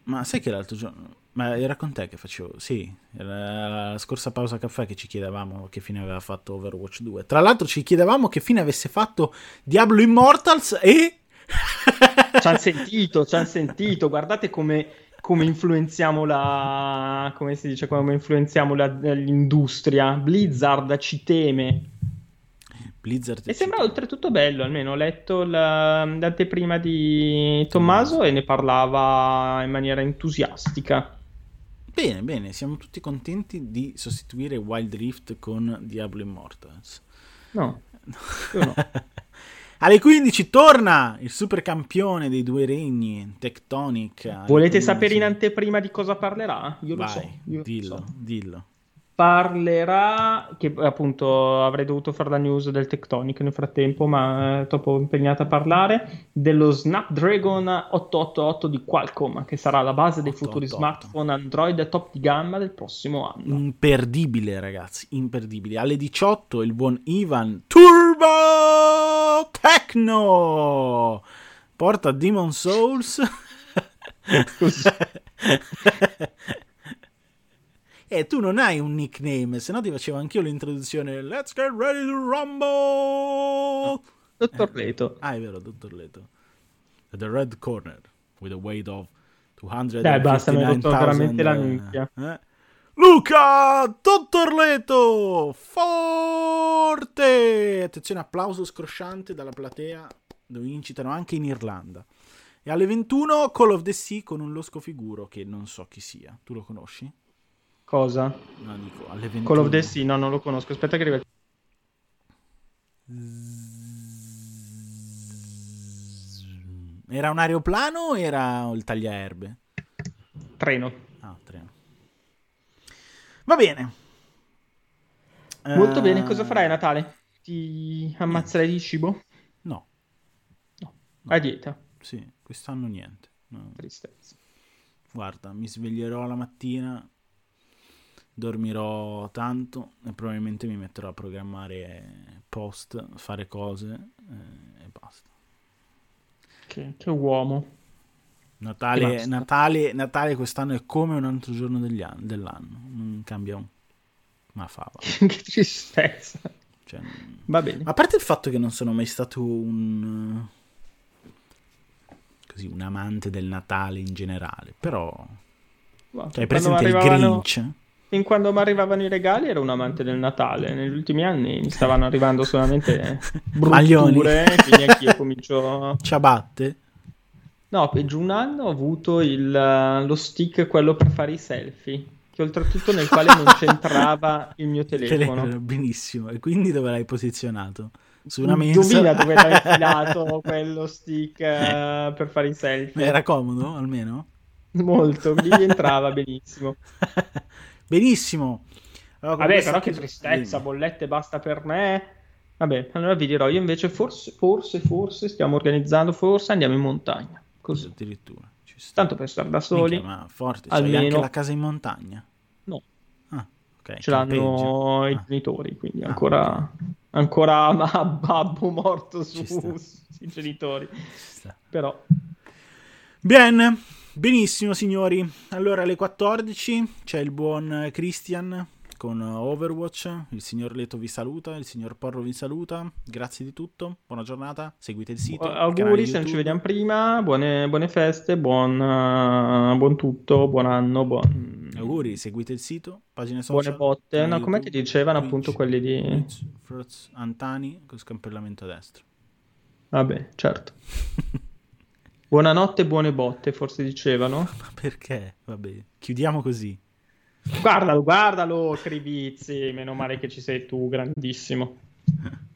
Ma 0.05 0.23
sai 0.23 0.39
che 0.39 0.51
l'altro 0.53 0.77
giorno... 0.77 1.17
Ma 1.33 1.59
era 1.59 1.75
con 1.75 1.91
te 1.93 2.07
che 2.07 2.17
facevo... 2.17 2.61
Sì, 2.61 2.95
era 3.17 3.91
la 3.91 3.99
scorsa 3.99 4.31
pausa 4.31 4.59
caffè 4.59 4.87
che 4.87 4.95
ci 4.95 5.09
chiedevamo 5.09 5.67
che 5.69 5.81
fine 5.81 5.99
aveva 5.99 6.21
fatto 6.21 6.55
Overwatch 6.55 7.01
2. 7.01 7.27
Tra 7.27 7.41
l'altro 7.41 7.67
ci 7.67 7.83
chiedevamo 7.83 8.29
che 8.29 8.39
fine 8.39 8.61
avesse 8.61 8.89
fatto 8.89 9.35
Diablo 9.65 10.01
Immortals 10.01 10.79
e... 10.81 11.23
ci 12.41 12.47
hanno 12.47 12.59
sentito, 12.59 13.27
ci 13.27 13.35
hanno 13.35 13.47
sentito. 13.47 14.09
Guardate 14.09 14.49
come, 14.49 14.87
come 15.21 15.45
influenziamo 15.45 16.25
la... 16.25 17.35
come 17.37 17.57
si 17.57 17.67
dice, 17.67 17.89
come 17.89 18.13
influenziamo 18.13 18.77
la, 18.77 18.87
l'industria. 18.87 20.13
Blizzard 20.13 20.97
ci 20.99 21.25
teme. 21.25 21.91
Blizzard 23.03 23.43
e 23.49 23.53
sembra 23.53 23.83
oltretutto 23.83 24.31
bello, 24.31 24.63
almeno 24.63 24.93
ho 24.93 24.95
letto 24.95 25.43
la, 25.43 26.05
l'anteprima 26.05 26.79
di 26.79 27.67
Tommaso 27.69 28.23
e 28.23 28.31
ne 28.31 28.45
parlava 28.45 29.61
in 29.65 29.71
maniera 29.73 30.01
entusiastica. 30.01 31.19
Bene, 31.93 32.23
bene, 32.23 32.53
siamo 32.53 32.77
tutti 32.77 33.01
contenti 33.01 33.73
di 33.73 33.95
sostituire 33.97 34.57
Wild 34.57 34.95
Rift 34.95 35.37
con 35.41 35.79
Diablo 35.83 36.23
Immortals. 36.23 37.03
No, 37.51 37.81
no. 38.53 38.75
Alle 39.79 39.99
15 39.99 40.49
torna 40.49 41.19
il 41.19 41.31
super 41.31 41.61
campione 41.61 42.29
dei 42.29 42.45
due 42.45 42.67
regni, 42.67 43.35
Tectonic. 43.37 44.47
Volete 44.47 44.81
sapere 44.81 45.15
in 45.15 45.25
anteprima 45.25 45.81
di 45.81 45.91
cosa 45.91 46.15
parlerà? 46.15 46.79
Io 46.83 46.95
Vai, 46.95 47.07
lo 47.07 47.21
so. 47.21 47.63
Dillo, 47.65 47.97
so. 47.97 48.05
dillo 48.17 48.67
parlerà, 49.15 50.49
che 50.59 50.73
appunto 50.77 51.65
avrei 51.65 51.85
dovuto 51.85 52.13
fare 52.13 52.31
la 52.31 52.39
news 52.39 52.71
del 52.71 52.87
Tectonic 52.87 53.41
nel 53.41 53.53
frattempo, 53.53 54.07
ma 54.07 54.61
è 54.61 54.67
troppo 54.67 54.97
impegnata 54.97 55.43
a 55.43 55.47
parlare, 55.47 56.29
dello 56.33 56.71
Snapdragon 56.71 57.69
888 57.91 58.67
di 58.69 58.85
Qualcomm, 58.85 59.43
che 59.43 59.57
sarà 59.57 59.83
la 59.83 59.93
base 59.93 60.23
dei 60.23 60.33
888. 60.33 60.45
futuri 60.45 60.67
smartphone 60.67 61.33
Android 61.33 61.89
top 61.89 62.09
di 62.13 62.21
gamma 62.21 62.59
del 62.59 62.71
prossimo 62.71 63.33
anno. 63.33 63.55
Imperdibile 63.57 64.61
ragazzi, 64.61 65.07
imperdibile. 65.11 65.79
Alle 65.79 65.97
18 65.97 66.63
il 66.63 66.73
buon 66.73 67.01
Ivan 67.05 67.65
Turbo 67.67 69.51
Techno 69.61 71.23
porta 71.77 72.13
Demon 72.13 72.53
Souls. 72.53 73.21
Scusa. 74.47 74.97
Eh, 78.15 78.27
tu 78.27 78.41
non 78.41 78.59
hai 78.59 78.79
un 78.79 78.95
nickname, 78.95 79.59
se 79.59 79.73
no 79.73 79.81
ti 79.81 79.91
facevo 79.91 80.19
anch'io 80.19 80.43
l'introduzione. 80.43 81.23
Let's 81.23 81.55
get 81.55 81.73
ready 81.75 82.05
to 82.05 82.13
rumble! 82.13 84.03
Dottor 84.37 84.71
Leto. 84.75 85.15
Eh, 85.15 85.19
ah, 85.21 85.35
è 85.35 85.41
vero, 85.41 85.59
Dottor 85.59 85.95
Leto. 85.95 86.29
The 87.09 87.31
red 87.31 87.59
corner, 87.59 88.03
with 88.41 88.53
a 88.53 88.57
weight 88.57 88.87
of 88.87 89.09
200 89.55 90.03
Dai, 90.03 90.21
basta, 90.21 90.53
mi 90.53 90.63
hai 90.63 90.75
rotto 90.75 90.91
veramente 90.91 91.43
la 91.43 91.55
nicchia. 91.55 92.11
Eh? 92.19 92.39
Luca, 92.97 93.87
Dottor 93.87 94.53
Leto, 94.53 95.55
forte! 95.57 97.15
Attenzione, 97.83 98.21
applauso 98.21 98.67
scrosciante 98.67 99.33
dalla 99.33 99.53
platea, 99.53 100.07
dove 100.45 100.69
incitano 100.69 101.09
anche 101.09 101.37
in 101.37 101.47
Irlanda. 101.47 102.05
E 102.63 102.71
alle 102.71 102.85
21 102.85 103.49
Call 103.49 103.71
of 103.71 103.81
the 103.81 103.95
Sea 103.95 104.21
con 104.23 104.41
un 104.41 104.53
losco 104.53 104.81
figuro 104.81 105.29
che 105.29 105.45
non 105.45 105.67
so 105.67 105.87
chi 105.89 106.03
sia. 106.03 106.39
Tu 106.45 106.53
lo 106.53 106.63
conosci? 106.63 107.11
Cosa? 107.93 108.35
No, 108.61 108.79
dico, 108.79 109.07
alle 109.11 109.29
21. 109.29 109.45
Call 109.45 109.59
of 109.59 109.69
Duty, 109.69 110.05
no, 110.05 110.17
non 110.17 110.31
lo 110.31 110.41
conosco. 110.41 110.73
Aspetta 110.73 110.97
che 110.97 111.03
arriva. 111.03 111.21
Era 117.07 117.31
un 117.31 117.39
aeroplano 117.39 117.99
o 117.99 118.17
era 118.17 118.71
il 118.71 118.83
tagliaerbe? 118.85 119.57
Treno. 120.57 120.91
Ah, 121.21 121.37
treno. 121.45 121.71
Va 123.45 123.57
bene. 123.57 123.93
Molto 125.65 125.99
uh... 125.99 126.03
bene, 126.03 126.23
cosa 126.23 126.47
farai 126.47 126.65
a 126.65 126.69
Natale? 126.69 127.17
Ti 127.43 128.17
ammazzerai 128.19 128.69
di 128.69 128.81
cibo? 128.81 129.21
No. 129.63 129.87
No. 130.79 130.95
A 131.27 131.39
dieta? 131.39 131.79
Sì, 132.01 132.27
quest'anno 132.41 132.87
niente. 132.87 133.29
No. 133.49 133.71
Tristezza. 133.77 134.35
Guarda, 135.13 135.53
mi 135.53 135.69
sveglierò 135.69 136.27
la 136.27 136.37
mattina 136.37 137.07
dormirò 138.35 139.31
tanto 139.31 139.93
e 140.05 140.13
probabilmente 140.13 140.67
mi 140.67 140.77
metterò 140.77 141.09
a 141.09 141.13
programmare 141.13 142.43
post, 142.49 143.05
fare 143.17 143.47
cose 143.47 144.09
eh, 144.31 144.85
e 144.85 144.89
basta. 144.91 145.29
Che, 146.67 146.95
che 146.97 147.11
uomo. 147.11 147.81
Natale, 148.59 149.27
Natale, 149.27 149.93
Natale, 149.93 150.37
quest'anno 150.37 150.75
è 150.75 150.83
come 150.87 151.17
un 151.17 151.25
altro 151.25 151.53
giorno 151.53 151.79
anni, 151.79 152.15
dell'anno, 152.19 152.81
non 152.87 153.23
cambia 153.25 153.57
un... 153.57 153.67
una 154.55 154.69
fava. 154.69 154.93
che 155.03 155.27
tristezza. 155.27 156.39
Cioè, 156.85 157.01
Va 157.47 157.61
bene. 157.61 157.83
A 157.85 157.93
parte 157.93 158.17
il 158.17 158.23
fatto 158.23 158.51
che 158.51 158.59
non 158.59 158.71
sono 158.71 158.93
mai 158.93 159.07
stato 159.07 159.43
un... 159.43 160.47
così, 162.47 162.67
un 162.67 162.81
amante 162.81 163.31
del 163.31 163.47
Natale 163.47 163.99
in 163.99 164.15
generale, 164.15 164.73
però... 164.79 165.13
Cioè, 166.13 166.41
hai 166.41 166.47
presente 166.47 166.85
il 166.85 166.93
Grinch? 166.93 167.65
Fin 168.13 168.25
quando 168.25 168.53
mi 168.53 168.59
arrivavano 168.59 169.03
i 169.03 169.09
regali 169.09 169.49
ero 169.49 169.63
un 169.63 169.71
amante 169.71 170.05
del 170.05 170.19
Natale. 170.19 170.75
Negli 170.75 170.95
ultimi 170.95 171.25
anni 171.25 171.61
mi 171.61 171.71
stavano 171.71 172.05
arrivando 172.05 172.45
solamente 172.45 173.19
brutture, 173.43 174.55
quindi 174.63 174.85
anch'io 174.87 175.17
comincio... 175.17 175.97
Ciabatte? 175.99 176.77
No, 177.71 177.89
peggio 177.89 178.19
un 178.19 178.29
anno 178.29 178.65
ho 178.65 178.69
avuto 178.69 179.23
il, 179.23 179.51
lo 179.51 180.15
stick, 180.15 180.67
quello 180.67 180.95
per 180.95 181.11
fare 181.11 181.33
i 181.33 181.39
selfie, 181.39 182.05
che 182.31 182.43
oltretutto 182.43 182.93
nel 182.93 183.09
quale 183.09 183.35
non 183.35 183.47
c'entrava 183.59 184.53
il 184.57 184.69
mio 184.69 184.85
telefono. 184.85 185.59
Benissimo, 185.59 186.29
e 186.29 186.39
quindi 186.39 186.71
dove 186.71 186.91
l'hai 186.91 187.07
posizionato? 187.07 187.93
Su 188.27 188.43
una 188.43 188.57
mensa? 188.57 188.79
Indovina 188.79 189.15
dove 189.15 189.33
l'hai 189.33 189.53
infilato 189.53 190.41
quello 190.45 190.87
stick 190.87 191.39
uh, 191.39 192.13
per 192.13 192.29
fare 192.31 192.49
i 192.49 192.55
selfie. 192.55 193.07
Era 193.07 193.23
comodo, 193.23 193.75
almeno? 193.75 194.27
Molto, 194.73 195.33
lì 195.33 195.51
entrava 195.51 196.11
benissimo. 196.11 196.77
Benissimo. 197.93 198.65
Allora, 199.21 199.37
Vabbè, 199.37 199.63
però 199.63 199.79
che 199.79 199.91
tristezza, 199.91 200.61
bollette 200.61 201.07
basta 201.07 201.41
per 201.41 201.63
me. 201.67 202.03
Vabbè, 202.57 202.89
allora 202.93 203.13
vi 203.13 203.27
dirò, 203.27 203.51
io 203.51 203.59
invece 203.59 203.91
forse, 203.91 204.31
forse, 204.31 204.81
forse 204.81 205.29
stiamo 205.29 205.57
organizzando, 205.57 206.11
forse 206.13 206.53
andiamo 206.53 206.73
in 206.73 206.81
montagna. 206.81 207.43
Così. 207.61 207.89
Addirittura. 207.89 208.51
Tanto 208.95 209.15
per 209.15 209.29
stare 209.29 209.51
da 209.51 209.61
soli. 209.61 209.97
Minchia, 209.97 210.09
ma 210.09 210.27
forte, 210.27 210.71
almeno... 210.71 210.97
C'hai 210.97 211.05
anche 211.05 211.21
la 211.21 211.31
casa 211.31 211.53
in 211.53 211.59
montagna? 211.59 212.25
No. 212.65 212.83
Ah, 213.29 213.47
ok. 213.81 213.99
Ce 213.99 214.11
l'hanno 214.11 215.07
i 215.09 215.13
ah. 215.13 215.25
genitori, 215.29 215.77
quindi 215.77 216.03
ah, 216.03 216.09
ancora, 216.09 216.73
okay. 216.73 216.95
ancora 217.11 217.75
babbo 218.09 218.71
morto 218.71 219.23
su, 219.23 219.45
sui 219.45 220.27
genitori. 220.29 220.89
Però... 221.69 222.05
Bene, 223.21 223.77
benissimo 224.15 224.73
signori. 224.75 225.29
Allora 225.51 225.83
alle 225.83 225.97
14 225.97 226.95
c'è 227.05 227.19
il 227.19 227.31
buon 227.31 227.89
Christian 227.93 228.67
con 228.97 229.21
Overwatch. 229.21 230.27
Il 230.31 230.43
signor 230.43 230.77
Leto 230.77 230.97
vi 230.97 231.09
saluta, 231.09 231.57
il 231.57 231.65
signor 231.65 231.97
Porro 231.97 232.21
vi 232.21 232.33
saluta. 232.33 232.91
Grazie 233.05 233.45
di 233.45 233.53
tutto, 233.53 233.99
buona 234.07 234.23
giornata. 234.23 234.75
Seguite 234.79 235.13
il 235.13 235.19
sito. 235.19 235.45
Uh, 235.45 235.53
auguri, 235.53 236.07
se 236.07 236.19
non 236.19 236.27
ci 236.27 236.37
vediamo 236.37 236.61
prima. 236.61 237.21
Buone, 237.23 237.69
buone 237.69 237.89
feste, 237.89 238.37
buon, 238.39 238.79
uh, 238.79 239.77
buon, 239.77 239.97
tutto, 239.97 240.47
buon 240.49 240.67
anno. 240.67 241.05
Buon... 241.05 241.71
Auguri, 241.77 242.17
seguite 242.17 242.53
il 242.53 242.61
sito, 242.61 243.03
pagine 243.13 243.43
social. 243.43 243.75
Buone 243.77 243.97
botte. 243.97 244.27
No, 244.27 244.41
com'è 244.41 244.61
che 244.61 244.71
dicevano 244.71 245.19
Twitch, 245.19 245.33
appunto 245.33 245.53
quelli 245.53 245.81
di. 245.81 246.01
Twitch, 246.01 246.41
Fruits, 246.63 247.11
Antani 247.15 247.83
con 247.87 247.99
scampellamento 247.99 248.65
a 248.65 248.69
destra. 248.69 249.03
Vabbè, 249.89 250.29
certo. 250.37 250.73
Buonanotte, 252.33 252.87
buone 252.87 253.13
botte, 253.13 253.53
forse 253.53 253.85
dicevano. 253.85 254.49
Ma 254.59 254.71
perché? 254.73 255.35
Vabbè, 255.45 255.85
chiudiamo 255.99 256.41
così. 256.41 256.75
Guardalo, 257.61 258.03
guardalo, 258.03 258.79
Crivizzi, 258.81 259.71
meno 259.75 259.93
male 259.93 260.19
che 260.19 260.31
ci 260.31 260.41
sei 260.41 260.65
tu, 260.65 260.89
grandissimo. 260.89 261.77